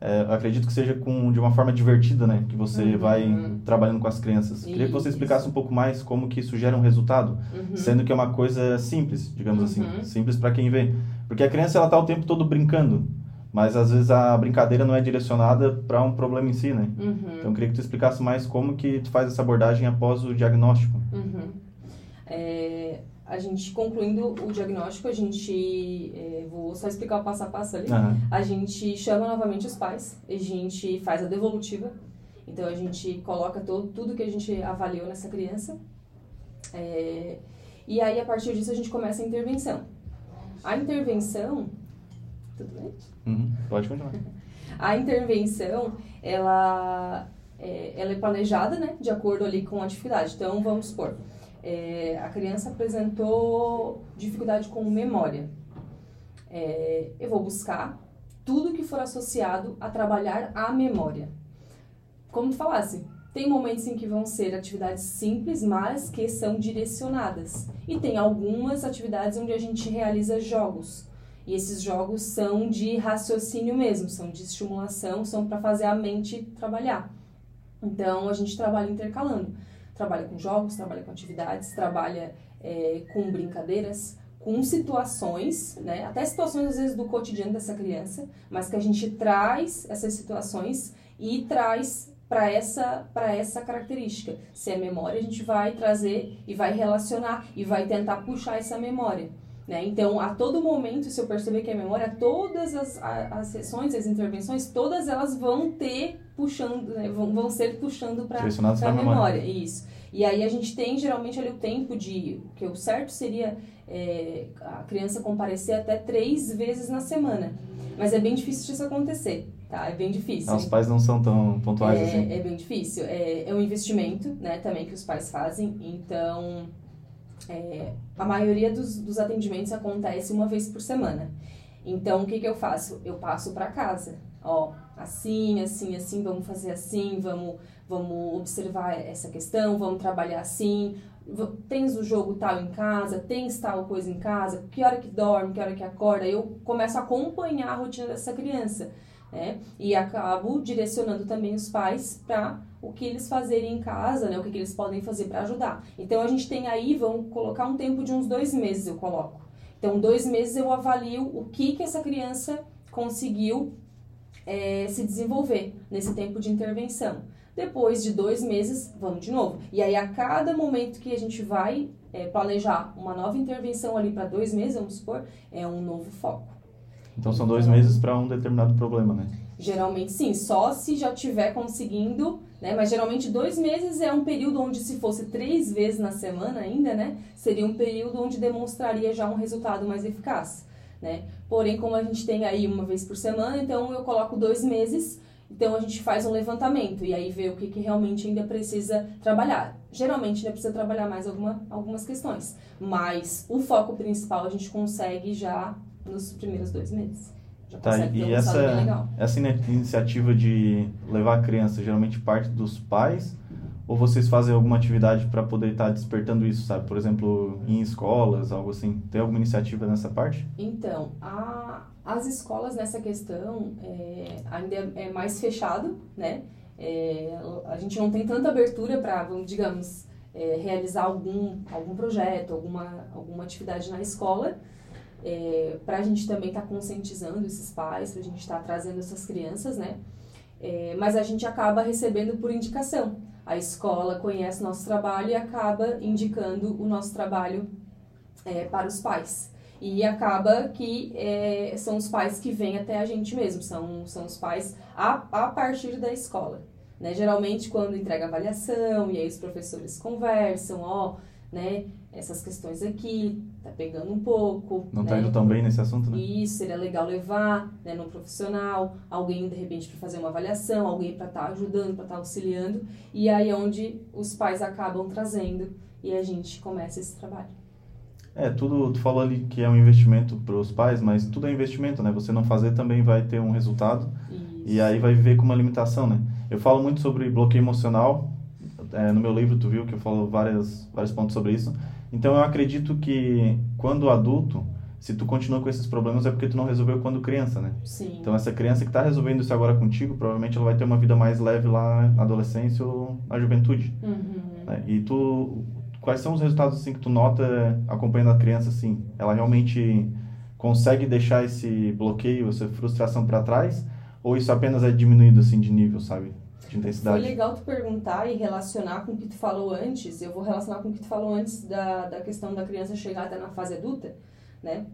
é, 0.00 0.26
acredito 0.30 0.66
que 0.66 0.72
seja 0.72 0.94
com, 0.94 1.30
de 1.30 1.38
uma 1.38 1.50
forma 1.50 1.72
divertida, 1.72 2.26
né? 2.26 2.44
Que 2.48 2.56
você 2.56 2.82
uhum. 2.82 2.98
vai 2.98 3.52
trabalhando 3.66 4.00
com 4.00 4.08
as 4.08 4.18
crianças. 4.18 4.64
Queria 4.64 4.86
que 4.86 4.92
você 4.92 5.10
explicasse 5.10 5.46
um 5.46 5.52
pouco 5.52 5.74
mais 5.74 6.02
como 6.02 6.26
que 6.26 6.40
isso 6.40 6.56
gera 6.56 6.76
um 6.76 6.80
resultado, 6.80 7.38
uhum. 7.54 7.76
sendo 7.76 8.02
que 8.02 8.10
é 8.10 8.14
uma 8.14 8.30
coisa 8.30 8.78
simples, 8.78 9.32
digamos 9.36 9.62
assim, 9.62 9.82
uhum. 9.82 10.02
simples 10.02 10.36
para 10.36 10.52
quem 10.52 10.70
vê. 10.70 10.94
Porque 11.28 11.42
a 11.42 11.50
criança 11.50 11.78
ela 11.78 11.88
tá 11.88 11.98
o 11.98 12.06
tempo 12.06 12.24
todo 12.24 12.44
brincando, 12.46 13.06
mas 13.52 13.76
às 13.76 13.90
vezes 13.90 14.10
a 14.10 14.36
brincadeira 14.38 14.86
não 14.86 14.94
é 14.94 15.02
direcionada 15.02 15.70
para 15.70 16.02
um 16.02 16.12
problema 16.12 16.48
em 16.48 16.54
si, 16.54 16.72
né? 16.72 16.88
Uhum. 16.98 17.16
Então 17.38 17.50
eu 17.50 17.52
queria 17.52 17.68
que 17.68 17.74
tu 17.74 17.80
explicasse 17.80 18.22
mais 18.22 18.46
como 18.46 18.76
que 18.76 19.00
tu 19.00 19.10
faz 19.10 19.30
essa 19.30 19.42
abordagem 19.42 19.86
após 19.86 20.24
o 20.24 20.34
diagnóstico. 20.34 20.98
Uhum. 21.12 21.50
É, 22.26 23.00
a 23.30 23.38
gente 23.38 23.70
concluindo 23.70 24.34
o 24.44 24.52
diagnóstico, 24.52 25.06
a 25.06 25.12
gente, 25.12 26.12
é, 26.14 26.46
vou 26.50 26.74
só 26.74 26.88
explicar 26.88 27.20
o 27.20 27.24
passo 27.24 27.44
a 27.44 27.46
passo 27.46 27.76
ali, 27.76 27.88
uhum. 27.88 28.16
a 28.28 28.42
gente 28.42 28.96
chama 28.96 29.28
novamente 29.28 29.68
os 29.68 29.76
pais, 29.76 30.20
a 30.28 30.36
gente 30.36 30.98
faz 31.00 31.22
a 31.22 31.28
devolutiva, 31.28 31.92
então 32.46 32.66
a 32.66 32.74
gente 32.74 33.22
coloca 33.24 33.60
todo, 33.60 33.86
tudo 33.88 34.16
que 34.16 34.22
a 34.24 34.30
gente 34.30 34.60
avaliou 34.62 35.06
nessa 35.06 35.28
criança, 35.28 35.78
é, 36.74 37.38
e 37.86 38.00
aí 38.00 38.18
a 38.20 38.24
partir 38.24 38.52
disso 38.52 38.72
a 38.72 38.74
gente 38.74 38.90
começa 38.90 39.22
a 39.22 39.26
intervenção. 39.26 39.84
A 40.64 40.76
intervenção, 40.76 41.70
tudo 42.56 42.72
bem? 42.74 42.92
Uhum. 43.26 43.52
Pode 43.68 43.88
continuar. 43.88 44.12
a 44.76 44.96
intervenção, 44.96 45.92
ela 46.20 47.28
é, 47.60 47.92
ela 47.96 48.12
é 48.12 48.14
planejada, 48.16 48.78
né, 48.78 48.96
de 49.00 49.10
acordo 49.10 49.44
ali 49.44 49.62
com 49.62 49.80
a 49.80 49.84
atividade. 49.84 50.34
Então, 50.34 50.60
vamos 50.62 50.86
supor, 50.86 51.16
é, 51.62 52.18
a 52.18 52.28
criança 52.28 52.70
apresentou 52.70 54.04
dificuldade 54.16 54.68
com 54.68 54.82
memória. 54.84 55.48
É, 56.50 57.10
eu 57.20 57.28
vou 57.30 57.40
buscar 57.40 57.98
tudo 58.44 58.72
que 58.72 58.82
for 58.82 59.00
associado 59.00 59.76
a 59.80 59.88
trabalhar 59.90 60.50
a 60.54 60.72
memória. 60.72 61.28
Como 62.30 62.50
tu 62.50 62.56
falasse, 62.56 63.04
tem 63.32 63.48
momentos 63.48 63.86
em 63.86 63.96
que 63.96 64.06
vão 64.06 64.26
ser 64.26 64.54
atividades 64.54 65.04
simples, 65.04 65.62
mas 65.62 66.10
que 66.10 66.28
são 66.28 66.58
direcionadas. 66.58 67.68
E 67.86 67.98
tem 67.98 68.16
algumas 68.16 68.84
atividades 68.84 69.38
onde 69.38 69.52
a 69.52 69.58
gente 69.58 69.88
realiza 69.88 70.40
jogos. 70.40 71.08
E 71.46 71.54
esses 71.54 71.80
jogos 71.80 72.22
são 72.22 72.68
de 72.68 72.96
raciocínio 72.96 73.76
mesmo, 73.76 74.08
são 74.08 74.30
de 74.30 74.42
estimulação, 74.42 75.24
são 75.24 75.46
para 75.46 75.60
fazer 75.60 75.84
a 75.84 75.94
mente 75.94 76.42
trabalhar. 76.56 77.12
Então 77.82 78.28
a 78.28 78.32
gente 78.32 78.56
trabalha 78.56 78.90
intercalando 78.90 79.52
trabalha 80.00 80.26
com 80.26 80.38
jogos, 80.38 80.76
trabalha 80.76 81.02
com 81.02 81.10
atividades, 81.10 81.74
trabalha 81.74 82.34
é, 82.62 83.02
com 83.12 83.30
brincadeiras, 83.30 84.18
com 84.38 84.62
situações, 84.62 85.76
né? 85.76 86.06
Até 86.06 86.24
situações 86.24 86.68
às 86.68 86.76
vezes 86.78 86.96
do 86.96 87.04
cotidiano 87.04 87.52
dessa 87.52 87.74
criança, 87.74 88.26
mas 88.48 88.70
que 88.70 88.76
a 88.76 88.80
gente 88.80 89.10
traz 89.10 89.86
essas 89.90 90.14
situações 90.14 90.94
e 91.18 91.42
traz 91.42 92.10
para 92.26 92.50
essa 92.50 93.06
para 93.12 93.36
essa 93.36 93.60
característica. 93.60 94.38
Se 94.54 94.70
é 94.70 94.78
memória, 94.78 95.20
a 95.20 95.22
gente 95.22 95.42
vai 95.42 95.72
trazer 95.72 96.38
e 96.46 96.54
vai 96.54 96.72
relacionar 96.72 97.46
e 97.54 97.62
vai 97.62 97.86
tentar 97.86 98.24
puxar 98.24 98.56
essa 98.56 98.78
memória. 98.78 99.28
Né? 99.68 99.84
Então, 99.84 100.18
a 100.18 100.34
todo 100.34 100.62
momento, 100.62 101.10
se 101.10 101.20
eu 101.20 101.26
perceber 101.26 101.60
que 101.60 101.70
é 101.70 101.74
memória, 101.74 102.16
todas 102.18 102.74
as, 102.74 102.98
as 103.02 103.48
sessões, 103.48 103.94
as 103.94 104.06
intervenções, 104.06 104.66
todas 104.68 105.06
elas 105.06 105.38
vão 105.38 105.70
ter 105.70 106.18
puxando, 106.40 106.88
né? 106.94 107.08
vão, 107.08 107.32
vão 107.32 107.50
ser 107.50 107.78
puxando 107.78 108.26
para 108.26 108.40
a 108.40 108.44
memória. 108.44 108.92
memória. 108.92 109.44
Isso. 109.44 109.86
E 110.12 110.24
aí 110.24 110.42
a 110.42 110.48
gente 110.48 110.74
tem 110.74 110.98
geralmente 110.98 111.38
ali 111.38 111.50
o 111.50 111.54
tempo 111.54 111.96
de. 111.96 112.40
que 112.56 112.64
o 112.64 112.74
certo 112.74 113.10
seria 113.10 113.56
é, 113.86 114.46
a 114.60 114.82
criança 114.82 115.20
comparecer 115.20 115.76
até 115.76 115.96
três 115.96 116.54
vezes 116.56 116.88
na 116.88 117.00
semana. 117.00 117.52
Mas 117.96 118.12
é 118.12 118.18
bem 118.18 118.34
difícil 118.34 118.66
disso 118.66 118.82
acontecer, 118.82 119.52
tá? 119.68 119.88
É 119.88 119.94
bem 119.94 120.10
difícil. 120.10 120.52
Ah, 120.52 120.56
os 120.56 120.64
pais 120.64 120.88
não 120.88 120.98
são 120.98 121.22
tão 121.22 121.60
pontuais 121.60 122.00
é, 122.00 122.04
assim. 122.04 122.32
É 122.32 122.40
bem 122.40 122.56
difícil. 122.56 123.04
É, 123.04 123.44
é 123.46 123.54
um 123.54 123.60
investimento, 123.60 124.28
né, 124.40 124.58
também 124.58 124.86
que 124.86 124.94
os 124.94 125.04
pais 125.04 125.30
fazem. 125.30 125.76
Então, 125.82 126.66
é, 127.48 127.92
a 128.18 128.24
maioria 128.24 128.72
dos, 128.72 128.98
dos 128.98 129.18
atendimentos 129.18 129.70
acontece 129.72 130.32
uma 130.32 130.46
vez 130.46 130.68
por 130.68 130.80
semana. 130.80 131.30
Então, 131.84 132.22
o 132.22 132.26
que, 132.26 132.40
que 132.40 132.48
eu 132.48 132.54
faço? 132.54 133.00
Eu 133.04 133.14
passo 133.14 133.52
para 133.52 133.66
casa. 133.66 134.18
Ó, 134.42 134.72
assim, 135.02 135.60
assim, 135.60 135.96
assim, 135.96 136.22
vamos 136.22 136.46
fazer 136.46 136.70
assim, 136.70 137.18
vamos, 137.20 137.56
vamos 137.88 138.36
observar 138.38 138.98
essa 138.98 139.28
questão, 139.28 139.78
vamos 139.78 140.00
trabalhar 140.00 140.40
assim. 140.40 140.96
Tens 141.68 141.96
o 141.96 142.02
jogo 142.02 142.34
tal 142.34 142.60
em 142.60 142.68
casa, 142.68 143.18
tens 143.18 143.58
tal 143.58 143.84
coisa 143.84 144.10
em 144.10 144.18
casa, 144.18 144.64
que 144.70 144.82
hora 144.82 144.96
que 144.96 145.08
dorme, 145.08 145.52
que 145.52 145.60
hora 145.60 145.74
que 145.74 145.84
acorda. 145.84 146.26
Eu 146.26 146.58
começo 146.64 146.98
a 146.98 147.02
acompanhar 147.02 147.68
a 147.68 147.76
rotina 147.76 148.08
dessa 148.08 148.32
criança. 148.32 148.90
Né? 149.32 149.60
E 149.78 149.94
acabo 149.94 150.60
direcionando 150.60 151.24
também 151.24 151.54
os 151.54 151.68
pais 151.68 152.20
para 152.26 152.60
o 152.82 152.92
que 152.92 153.04
eles 153.04 153.28
fazerem 153.28 153.74
em 153.74 153.80
casa, 153.80 154.28
né? 154.28 154.36
O 154.36 154.42
que, 154.42 154.50
que 154.50 154.58
eles 154.58 154.74
podem 154.74 155.02
fazer 155.02 155.26
para 155.26 155.42
ajudar. 155.42 155.86
Então 155.96 156.20
a 156.20 156.26
gente 156.26 156.48
tem 156.48 156.66
aí, 156.66 156.96
vamos 156.96 157.32
colocar 157.32 157.66
um 157.66 157.76
tempo 157.76 158.02
de 158.02 158.12
uns 158.12 158.26
dois 158.26 158.52
meses, 158.52 158.88
eu 158.88 158.96
coloco. 158.96 159.40
Então, 159.80 159.98
dois 159.98 160.26
meses 160.26 160.56
eu 160.56 160.70
avalio 160.70 161.26
o 161.34 161.46
que, 161.46 161.74
que 161.74 161.82
essa 161.82 162.02
criança 162.02 162.62
conseguiu 162.90 163.72
é, 164.46 164.86
se 164.88 165.04
desenvolver 165.04 165.74
nesse 165.90 166.14
tempo 166.14 166.40
de 166.40 166.50
intervenção. 166.50 167.22
Depois 167.54 168.02
de 168.02 168.12
dois 168.12 168.42
meses, 168.42 168.94
vamos 168.98 169.24
de 169.24 169.30
novo. 169.30 169.58
E 169.72 169.82
aí, 169.82 169.94
a 169.96 170.08
cada 170.08 170.56
momento 170.56 171.00
que 171.00 171.12
a 171.12 171.18
gente 171.18 171.42
vai 171.42 171.88
é, 172.12 172.26
planejar 172.26 172.94
uma 172.96 173.14
nova 173.14 173.36
intervenção 173.36 173.96
ali 173.96 174.12
para 174.12 174.26
dois 174.26 174.54
meses, 174.54 174.76
vamos 174.76 174.94
supor, 174.94 175.24
é 175.52 175.66
um 175.66 175.82
novo 175.82 176.10
foco. 176.10 176.48
Então, 177.18 177.32
são 177.32 177.46
dois 177.46 177.66
meses 177.66 177.98
para 177.98 178.16
um 178.16 178.28
determinado 178.28 178.74
problema, 178.74 179.12
né? 179.12 179.26
Geralmente 179.58 180.10
sim, 180.10 180.32
só 180.32 180.72
se 180.72 180.96
já 180.96 181.12
tiver 181.12 181.52
conseguindo, 181.52 182.40
né? 182.62 182.74
Mas 182.74 182.88
geralmente 182.88 183.28
dois 183.28 183.58
meses 183.58 184.00
é 184.00 184.10
um 184.10 184.24
período 184.24 184.58
onde 184.58 184.78
se 184.78 184.98
fosse 184.98 185.26
três 185.26 185.70
vezes 185.70 186.00
na 186.00 186.12
semana 186.12 186.60
ainda, 186.60 186.94
né? 186.94 187.18
Seria 187.36 187.66
um 187.66 187.74
período 187.74 188.22
onde 188.22 188.38
demonstraria 188.38 189.12
já 189.12 189.28
um 189.28 189.34
resultado 189.34 189.86
mais 189.86 190.02
eficaz, 190.02 190.64
né? 191.00 191.22
Porém, 191.48 191.76
como 191.76 191.94
a 191.94 192.02
gente 192.02 192.26
tem 192.26 192.44
aí 192.44 192.66
uma 192.66 192.84
vez 192.84 193.04
por 193.04 193.16
semana, 193.16 193.62
então 193.62 193.92
eu 193.92 194.02
coloco 194.02 194.36
dois 194.36 194.62
meses, 194.62 195.20
então 195.50 195.74
a 195.74 195.80
gente 195.80 196.02
faz 196.02 196.26
um 196.26 196.30
levantamento 196.30 197.04
e 197.04 197.12
aí 197.12 197.30
vê 197.30 197.48
o 197.48 197.56
que, 197.56 197.66
que 197.66 197.80
realmente 197.80 198.28
ainda 198.28 198.44
precisa 198.44 199.08
trabalhar. 199.22 199.76
Geralmente 199.90 200.38
ainda 200.38 200.52
precisa 200.52 200.72
trabalhar 200.72 201.08
mais 201.08 201.26
alguma, 201.26 201.62
algumas 201.68 202.04
questões, 202.04 202.56
mas 202.78 203.46
o 203.48 203.58
foco 203.60 203.96
principal 203.96 204.46
a 204.46 204.50
gente 204.50 204.70
consegue 204.70 205.34
já 205.34 205.74
nos 206.04 206.32
primeiros 206.32 206.70
dois 206.70 206.90
meses. 206.90 207.32
Já 207.68 207.78
tá, 207.78 207.98
e 208.06 208.32
essa, 208.32 209.08
essa 209.16 209.38
iniciativa 209.38 210.34
de 210.34 210.88
levar 211.08 211.38
a 211.38 211.42
criança 211.42 211.82
geralmente 211.82 212.18
parte 212.18 212.48
dos 212.48 212.78
pais 212.78 213.36
ou 213.90 213.96
vocês 213.96 214.28
fazem 214.28 214.54
alguma 214.54 214.76
atividade 214.76 215.26
para 215.26 215.42
poder 215.42 215.72
estar 215.72 215.86
tá 215.86 215.90
despertando 215.90 216.46
isso, 216.46 216.64
sabe? 216.64 216.86
Por 216.86 216.96
exemplo, 216.96 217.60
em 217.66 217.80
escolas, 217.80 218.52
algo 218.52 218.70
assim. 218.70 219.02
Tem 219.10 219.20
alguma 219.20 219.36
iniciativa 219.36 219.84
nessa 219.84 220.08
parte? 220.08 220.48
Então, 220.56 221.10
a, 221.20 221.88
as 222.04 222.24
escolas 222.24 222.76
nessa 222.76 223.00
questão 223.00 223.72
é, 223.82 224.36
ainda 224.48 224.76
é, 224.76 224.92
é, 224.94 225.12
mais 225.12 225.40
fechado, 225.40 225.98
né? 226.16 226.44
É, 226.78 227.36
a 227.64 227.76
gente 227.78 227.98
não 227.98 228.12
tem 228.12 228.24
tanta 228.24 228.50
abertura 228.50 228.96
para, 228.98 229.24
digamos, 229.44 230.06
é, 230.32 230.54
realizar 230.54 231.02
algum, 231.02 231.58
algum 231.72 231.96
projeto, 231.96 232.54
alguma, 232.54 233.08
alguma 233.12 233.42
atividade 233.42 233.90
na 233.90 234.00
escola, 234.00 234.56
é, 235.24 235.78
para 235.84 235.96
a 235.96 236.02
gente 236.02 236.28
também 236.28 236.50
estar 236.50 236.60
tá 236.62 236.66
conscientizando 236.68 237.44
esses 237.44 237.72
pais, 237.72 238.12
para 238.12 238.20
a 238.20 238.24
gente 238.24 238.38
estar 238.38 238.58
tá 238.58 238.62
trazendo 238.62 239.00
essas 239.00 239.26
crianças, 239.26 239.76
né? 239.76 239.98
É, 240.60 240.94
mas 240.96 241.16
a 241.16 241.24
gente 241.24 241.44
acaba 241.44 241.82
recebendo 241.82 242.36
por 242.36 242.52
indicação. 242.52 243.28
A 243.50 243.56
escola 243.56 244.20
conhece 244.20 244.62
nosso 244.62 244.84
trabalho 244.84 245.30
e 245.30 245.34
acaba 245.34 245.98
indicando 246.00 246.80
o 246.80 246.86
nosso 246.86 247.12
trabalho 247.12 247.68
é, 248.44 248.66
para 248.66 248.86
os 248.86 249.00
pais. 249.00 249.50
E 249.80 250.04
acaba 250.04 250.68
que 250.68 251.12
é, 251.16 251.74
são 251.76 251.96
os 251.96 252.06
pais 252.06 252.38
que 252.38 252.52
vêm 252.52 252.78
até 252.78 252.96
a 252.96 253.04
gente 253.04 253.34
mesmo, 253.34 253.60
são, 253.60 254.06
são 254.06 254.24
os 254.24 254.36
pais 254.36 254.76
a, 254.96 255.26
a 255.32 255.48
partir 255.48 255.96
da 255.96 256.12
escola. 256.12 256.62
Né? 257.00 257.12
Geralmente, 257.12 257.70
quando 257.70 257.96
entrega 257.96 258.26
avaliação, 258.26 259.10
e 259.10 259.18
aí 259.18 259.26
os 259.26 259.38
professores 259.38 259.98
conversam, 259.98 260.82
ó, 260.82 261.16
né, 261.50 261.86
essas 262.12 262.44
questões 262.44 262.84
aqui, 262.84 263.42
tá 263.62 263.70
pegando 263.70 264.12
um 264.12 264.18
pouco. 264.18 264.88
Não 264.92 265.04
tá 265.04 265.16
né? 265.16 265.20
indo 265.20 265.30
tão 265.30 265.46
bem 265.46 265.62
nesse 265.62 265.80
assunto, 265.80 266.10
né? 266.10 266.18
Isso, 266.18 266.58
seria 266.58 266.76
legal 266.76 267.06
levar, 267.06 267.72
né, 267.84 267.94
no 267.94 268.04
profissional, 268.04 268.96
alguém 269.10 269.48
de 269.48 269.54
repente 269.54 269.88
para 269.88 269.98
fazer 269.98 270.18
uma 270.18 270.28
avaliação, 270.28 270.86
alguém 270.86 271.16
para 271.16 271.26
estar 271.26 271.46
tá 271.46 271.52
ajudando, 271.52 271.94
para 271.94 272.04
estar 272.04 272.14
tá 272.14 272.16
auxiliando, 272.16 272.82
e 273.12 273.28
aí 273.28 273.50
é 273.50 273.54
onde 273.54 274.00
os 274.12 274.34
pais 274.34 274.62
acabam 274.62 275.08
trazendo 275.08 275.70
e 276.02 276.12
a 276.14 276.22
gente 276.22 276.60
começa 276.60 277.00
esse 277.00 277.16
trabalho. 277.16 277.48
É, 278.34 278.48
tudo, 278.48 278.92
tu 278.92 279.00
falou 279.00 279.20
ali 279.20 279.40
que 279.50 279.60
é 279.60 279.68
um 279.68 279.76
investimento 279.76 280.36
para 280.36 280.54
os 280.54 280.70
pais, 280.70 281.02
mas 281.02 281.26
tudo 281.26 281.46
é 281.46 281.52
investimento, 281.52 282.02
né? 282.02 282.12
Você 282.12 282.32
não 282.32 282.44
fazer 282.44 282.72
também 282.72 283.02
vai 283.02 283.22
ter 283.22 283.40
um 283.40 283.50
resultado 283.50 284.08
Isso. 284.30 284.62
e 284.64 284.80
aí 284.80 284.98
vai 284.98 285.14
viver 285.14 285.36
com 285.36 285.44
uma 285.44 285.54
limitação, 285.54 286.06
né? 286.06 286.20
Eu 286.48 286.58
falo 286.58 286.82
muito 286.82 287.00
sobre 287.00 287.28
bloqueio 287.28 287.60
emocional, 287.60 288.32
é, 288.92 289.12
no 289.12 289.20
meu 289.20 289.32
livro 289.32 289.56
tu 289.56 289.68
viu 289.68 289.84
que 289.84 289.94
eu 289.94 289.98
falo 289.98 290.28
várias, 290.28 290.88
vários 290.92 291.12
pontos 291.12 291.34
sobre 291.34 291.52
isso. 291.52 291.74
Então 292.12 292.34
eu 292.34 292.42
acredito 292.42 292.96
que 292.96 293.58
quando 293.76 294.10
adulto, 294.10 294.66
se 294.98 295.14
tu 295.14 295.24
continua 295.24 295.60
com 295.60 295.68
esses 295.68 295.86
problemas 295.86 296.26
é 296.26 296.30
porque 296.30 296.48
tu 296.48 296.56
não 296.56 296.64
resolveu 296.64 297.00
quando 297.00 297.20
criança, 297.20 297.60
né? 297.60 297.72
Sim. 297.84 298.18
Então 298.20 298.34
essa 298.34 298.52
criança 298.52 298.84
que 298.84 298.90
está 298.90 299.02
resolvendo 299.02 299.40
isso 299.40 299.54
agora 299.54 299.74
contigo, 299.74 300.16
provavelmente 300.16 300.56
ela 300.56 300.66
vai 300.66 300.76
ter 300.76 300.84
uma 300.84 300.98
vida 300.98 301.16
mais 301.16 301.40
leve 301.40 301.68
lá 301.68 302.08
na 302.08 302.22
adolescência 302.22 302.84
ou 302.84 303.20
na 303.28 303.38
juventude. 303.38 303.94
Uhum. 304.02 304.64
Né? 304.66 304.84
E 304.86 305.00
tu 305.00 305.64
quais 306.00 306.20
são 306.20 306.34
os 306.34 306.40
resultados 306.40 306.80
assim 306.80 306.92
que 306.92 306.98
tu 306.98 307.10
nota 307.10 307.80
acompanhando 307.88 308.30
a 308.30 308.36
criança 308.36 308.68
assim? 308.68 309.02
Ela 309.18 309.34
realmente 309.34 310.10
consegue 310.58 311.06
deixar 311.06 311.44
esse 311.44 311.92
bloqueio, 311.92 312.48
essa 312.48 312.68
frustração 312.68 313.26
para 313.26 313.42
trás 313.42 313.86
ou 314.22 314.36
isso 314.36 314.52
apenas 314.52 314.82
é 314.82 314.90
diminuído 314.90 315.40
assim 315.40 315.60
de 315.60 315.72
nível, 315.72 316.00
sabe? 316.00 316.32
De 316.68 316.78
intensidade. 316.78 317.20
Foi 317.20 317.28
legal 317.28 317.54
tu 317.54 317.62
perguntar 317.62 318.26
e 318.30 318.36
relacionar 318.36 319.04
com 319.04 319.12
o 319.12 319.16
que 319.16 319.26
tu 319.26 319.34
falou 319.34 319.72
antes. 319.72 320.22
Eu 320.22 320.32
vou 320.32 320.42
relacionar 320.42 320.80
com 320.82 320.90
o 320.90 320.92
que 320.92 321.00
tu 321.00 321.06
falou 321.06 321.34
antes 321.34 321.64
da, 321.64 322.08
da 322.08 322.20
questão 322.20 322.54
da 322.54 322.64
criança 322.64 322.94
chegar 322.94 323.24
até 323.24 323.38
na 323.38 323.48
fase 323.48 323.74
adulta, 323.74 324.14
né? 324.62 324.86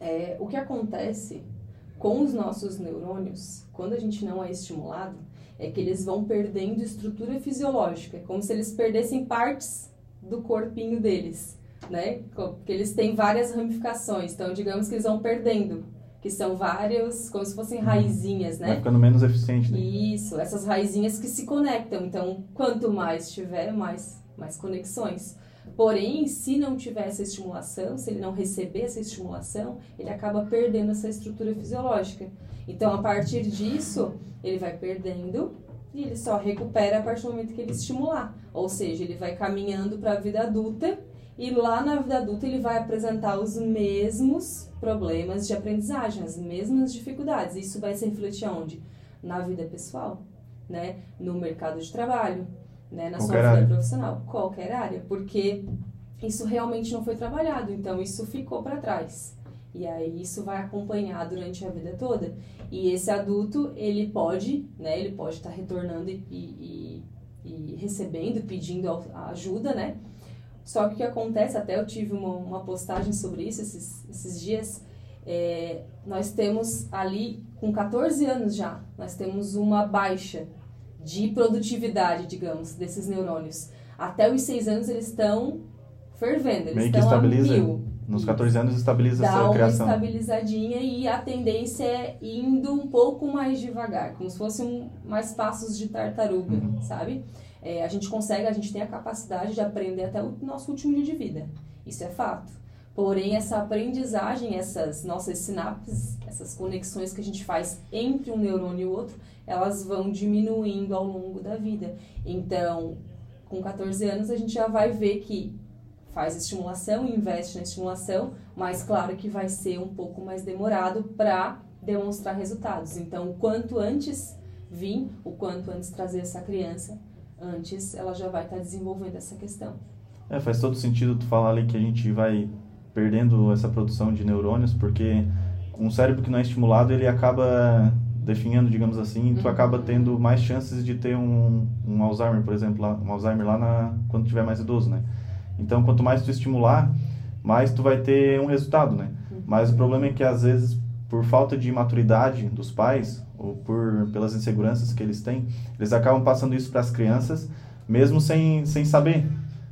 É, 0.00 0.36
o 0.40 0.46
que 0.46 0.56
acontece 0.56 1.42
com 1.98 2.22
os 2.22 2.32
nossos 2.32 2.78
neurônios, 2.78 3.64
quando 3.72 3.92
a 3.92 3.98
gente 3.98 4.24
não 4.24 4.42
é 4.42 4.50
estimulado, 4.50 5.18
é 5.58 5.70
que 5.70 5.80
eles 5.80 6.04
vão 6.04 6.24
perdendo 6.24 6.82
estrutura 6.82 7.40
fisiológica, 7.40 8.18
é 8.18 8.20
como 8.20 8.40
se 8.42 8.52
eles 8.52 8.72
perdessem 8.72 9.24
partes 9.24 9.90
do 10.22 10.40
corpinho 10.40 11.00
deles, 11.00 11.58
né? 11.90 12.20
Porque 12.34 12.70
eles 12.70 12.92
têm 12.92 13.14
várias 13.14 13.52
ramificações, 13.52 14.34
então 14.34 14.52
digamos 14.52 14.88
que 14.88 14.94
eles 14.94 15.04
vão 15.04 15.18
perdendo, 15.18 15.84
que 16.20 16.30
são 16.30 16.56
vários, 16.56 17.30
como 17.30 17.44
se 17.44 17.54
fossem 17.54 17.80
raizinhas, 17.80 18.58
né? 18.58 18.68
Vai 18.68 18.76
ficando 18.76 18.98
menos 18.98 19.22
eficiente, 19.22 19.70
né? 19.70 19.78
Isso, 19.78 20.38
essas 20.40 20.64
raizinhas 20.64 21.18
que 21.18 21.28
se 21.28 21.44
conectam. 21.46 22.04
Então, 22.04 22.44
quanto 22.54 22.92
mais 22.92 23.30
tiver, 23.30 23.72
mais, 23.72 24.20
mais 24.36 24.56
conexões. 24.56 25.36
Porém, 25.76 26.26
se 26.26 26.58
não 26.58 26.76
tiver 26.76 27.06
essa 27.06 27.22
estimulação, 27.22 27.96
se 27.96 28.10
ele 28.10 28.20
não 28.20 28.32
receber 28.32 28.82
essa 28.82 28.98
estimulação, 28.98 29.78
ele 29.98 30.10
acaba 30.10 30.44
perdendo 30.44 30.90
essa 30.90 31.08
estrutura 31.08 31.54
fisiológica. 31.54 32.28
Então, 32.66 32.92
a 32.92 32.98
partir 33.00 33.42
disso, 33.42 34.14
ele 34.42 34.58
vai 34.58 34.76
perdendo 34.76 35.52
e 35.94 36.02
ele 36.02 36.16
só 36.16 36.36
recupera 36.36 36.98
a 36.98 37.02
partir 37.02 37.22
do 37.22 37.30
momento 37.30 37.54
que 37.54 37.60
ele 37.60 37.72
estimular. 37.72 38.36
Ou 38.52 38.68
seja, 38.68 39.04
ele 39.04 39.16
vai 39.16 39.36
caminhando 39.36 39.98
para 39.98 40.12
a 40.12 40.20
vida 40.20 40.42
adulta 40.42 40.98
e 41.36 41.50
lá 41.50 41.84
na 41.84 41.96
vida 41.96 42.18
adulta 42.18 42.46
ele 42.46 42.60
vai 42.60 42.78
apresentar 42.78 43.38
os 43.38 43.56
mesmos 43.56 44.67
problemas 44.80 45.46
de 45.46 45.54
aprendizagem, 45.54 46.22
as 46.22 46.36
mesmas 46.36 46.92
dificuldades. 46.92 47.56
Isso 47.56 47.80
vai 47.80 47.94
se 47.94 48.06
refletir 48.06 48.48
onde? 48.48 48.82
Na 49.22 49.40
vida 49.40 49.64
pessoal, 49.64 50.22
né? 50.68 51.00
No 51.18 51.34
mercado 51.34 51.80
de 51.80 51.90
trabalho, 51.90 52.46
né? 52.90 53.10
Na 53.10 53.18
qualquer 53.18 53.26
sua 53.32 53.40
vida 53.40 53.48
área. 53.48 53.66
profissional, 53.66 54.22
qualquer 54.26 54.72
área, 54.72 55.04
porque 55.08 55.64
isso 56.22 56.44
realmente 56.44 56.92
não 56.92 57.04
foi 57.04 57.16
trabalhado, 57.16 57.72
então 57.72 58.00
isso 58.00 58.26
ficou 58.26 58.62
para 58.62 58.78
trás. 58.78 59.36
E 59.74 59.86
aí 59.86 60.22
isso 60.22 60.44
vai 60.44 60.58
acompanhar 60.58 61.28
durante 61.28 61.64
a 61.64 61.70
vida 61.70 61.94
toda. 61.98 62.34
E 62.70 62.90
esse 62.90 63.10
adulto, 63.10 63.72
ele 63.76 64.08
pode, 64.08 64.66
né, 64.78 64.98
ele 64.98 65.14
pode 65.14 65.36
estar 65.36 65.50
tá 65.50 65.56
retornando 65.56 66.10
e, 66.10 66.24
e, 66.30 67.04
e, 67.44 67.76
recebendo, 67.76 68.44
pedindo 68.44 68.88
ajuda, 69.14 69.74
né? 69.74 69.96
Só 70.68 70.86
que 70.86 70.92
o 70.92 70.96
que 70.98 71.02
acontece, 71.02 71.56
até 71.56 71.80
eu 71.80 71.86
tive 71.86 72.12
uma, 72.12 72.28
uma 72.28 72.60
postagem 72.60 73.10
sobre 73.10 73.42
isso 73.44 73.62
esses, 73.62 74.06
esses 74.06 74.38
dias, 74.38 74.84
é, 75.26 75.84
nós 76.06 76.32
temos 76.32 76.86
ali, 76.92 77.42
com 77.56 77.72
14 77.72 78.26
anos 78.26 78.54
já, 78.54 78.78
nós 78.98 79.14
temos 79.14 79.54
uma 79.54 79.86
baixa 79.86 80.46
de 81.02 81.28
produtividade, 81.28 82.26
digamos, 82.26 82.74
desses 82.74 83.08
neurônios. 83.08 83.70
Até 83.96 84.30
os 84.30 84.42
6 84.42 84.68
anos 84.68 84.88
eles 84.90 85.08
estão 85.08 85.62
fervendo, 86.16 86.68
eles 86.68 86.84
estão 86.84 87.12
a 87.12 87.22
mil. 87.22 87.88
Nos 88.06 88.26
14 88.26 88.58
anos 88.58 88.76
estabiliza 88.76 89.22
Dá 89.22 89.28
essa 89.28 89.50
criação. 89.50 89.86
Dá 89.86 89.94
uma 89.94 90.04
estabilizadinha 90.04 90.80
e 90.82 91.08
a 91.08 91.16
tendência 91.16 91.84
é 91.84 92.18
indo 92.20 92.74
um 92.74 92.88
pouco 92.88 93.26
mais 93.26 93.58
devagar, 93.58 94.16
como 94.16 94.28
se 94.28 94.36
fossem 94.36 94.90
mais 95.02 95.32
passos 95.32 95.78
de 95.78 95.88
tartaruga, 95.88 96.56
uhum. 96.56 96.82
sabe? 96.82 97.24
É, 97.62 97.84
a 97.84 97.88
gente 97.88 98.08
consegue, 98.08 98.46
a 98.46 98.52
gente 98.52 98.72
tem 98.72 98.82
a 98.82 98.86
capacidade 98.86 99.54
de 99.54 99.60
aprender 99.60 100.04
até 100.04 100.22
o 100.22 100.36
nosso 100.42 100.70
último 100.70 100.94
dia 100.94 101.04
de 101.04 101.14
vida. 101.14 101.48
Isso 101.86 102.04
é 102.04 102.08
fato. 102.08 102.52
Porém, 102.94 103.36
essa 103.36 103.58
aprendizagem, 103.58 104.56
essas 104.56 105.04
nossas 105.04 105.38
sinapses, 105.38 106.18
essas 106.26 106.54
conexões 106.54 107.12
que 107.12 107.20
a 107.20 107.24
gente 107.24 107.44
faz 107.44 107.80
entre 107.92 108.30
um 108.30 108.36
neurônio 108.36 108.80
e 108.80 108.86
o 108.86 108.90
outro, 108.90 109.16
elas 109.46 109.84
vão 109.84 110.10
diminuindo 110.10 110.94
ao 110.94 111.04
longo 111.04 111.40
da 111.40 111.56
vida. 111.56 111.96
Então, 112.26 112.98
com 113.48 113.62
14 113.62 114.04
anos, 114.04 114.30
a 114.30 114.36
gente 114.36 114.52
já 114.52 114.66
vai 114.66 114.90
ver 114.90 115.20
que 115.20 115.54
faz 116.12 116.34
estimulação, 116.36 117.06
investe 117.06 117.56
na 117.56 117.62
estimulação, 117.62 118.32
mas 118.56 118.82
claro 118.82 119.16
que 119.16 119.28
vai 119.28 119.48
ser 119.48 119.78
um 119.78 119.94
pouco 119.94 120.20
mais 120.20 120.42
demorado 120.42 121.04
para 121.16 121.62
demonstrar 121.80 122.36
resultados. 122.36 122.96
Então, 122.96 123.30
o 123.30 123.34
quanto 123.34 123.78
antes 123.78 124.36
vir, 124.68 125.08
o 125.24 125.30
quanto 125.30 125.70
antes 125.70 125.90
trazer 125.90 126.20
essa 126.20 126.40
criança, 126.40 126.98
antes 127.40 127.94
ela 127.94 128.14
já 128.14 128.28
vai 128.28 128.44
estar 128.44 128.56
tá 128.56 128.62
desenvolvendo 128.62 129.16
essa 129.16 129.36
questão. 129.36 129.74
É, 130.30 130.38
faz 130.40 130.60
todo 130.60 130.76
sentido 130.76 131.16
tu 131.16 131.24
falar 131.26 131.50
ali 131.50 131.66
que 131.66 131.76
a 131.76 131.80
gente 131.80 132.10
vai 132.12 132.48
perdendo 132.92 133.52
essa 133.52 133.68
produção 133.68 134.12
de 134.12 134.24
neurônios, 134.24 134.74
porque 134.74 135.24
um 135.78 135.90
cérebro 135.90 136.22
que 136.22 136.30
não 136.30 136.38
é 136.38 136.42
estimulado, 136.42 136.92
ele 136.92 137.06
acaba 137.06 137.92
definhando, 138.28 138.68
digamos 138.68 138.98
assim, 138.98 139.30
e 139.30 139.34
tu 139.36 139.44
uhum. 139.44 139.50
acaba 139.50 139.78
tendo 139.78 140.18
mais 140.18 140.40
chances 140.40 140.84
de 140.84 140.94
ter 140.96 141.16
um, 141.16 141.66
um 141.86 142.02
Alzheimer, 142.02 142.42
por 142.42 142.52
exemplo, 142.52 142.82
lá, 142.82 142.94
um 142.94 143.10
Alzheimer 143.10 143.46
lá 143.46 143.56
na, 143.56 143.94
quando 144.08 144.26
tiver 144.26 144.42
mais 144.42 144.60
idoso, 144.60 144.90
né? 144.90 145.02
Então, 145.58 145.82
quanto 145.82 146.02
mais 146.02 146.22
tu 146.22 146.30
estimular, 146.30 146.92
mais 147.42 147.72
tu 147.72 147.82
vai 147.82 147.98
ter 147.98 148.38
um 148.40 148.46
resultado, 148.46 148.94
né? 148.94 149.10
Uhum. 149.30 149.42
Mas 149.46 149.70
o 149.70 149.76
problema 149.76 150.06
é 150.06 150.12
que 150.12 150.22
às 150.22 150.42
vezes, 150.42 150.78
por 151.08 151.24
falta 151.24 151.56
de 151.56 151.72
maturidade 151.72 152.46
dos 152.50 152.70
pais 152.70 153.24
ou 153.38 153.56
por 153.56 154.08
pelas 154.12 154.34
inseguranças 154.34 154.92
que 154.92 155.02
eles 155.02 155.22
têm, 155.22 155.46
eles 155.78 155.92
acabam 155.92 156.22
passando 156.22 156.54
isso 156.54 156.70
para 156.70 156.80
as 156.80 156.90
crianças, 156.90 157.48
mesmo 157.88 158.20
sem 158.20 158.66
sem 158.66 158.84
saber. 158.84 159.26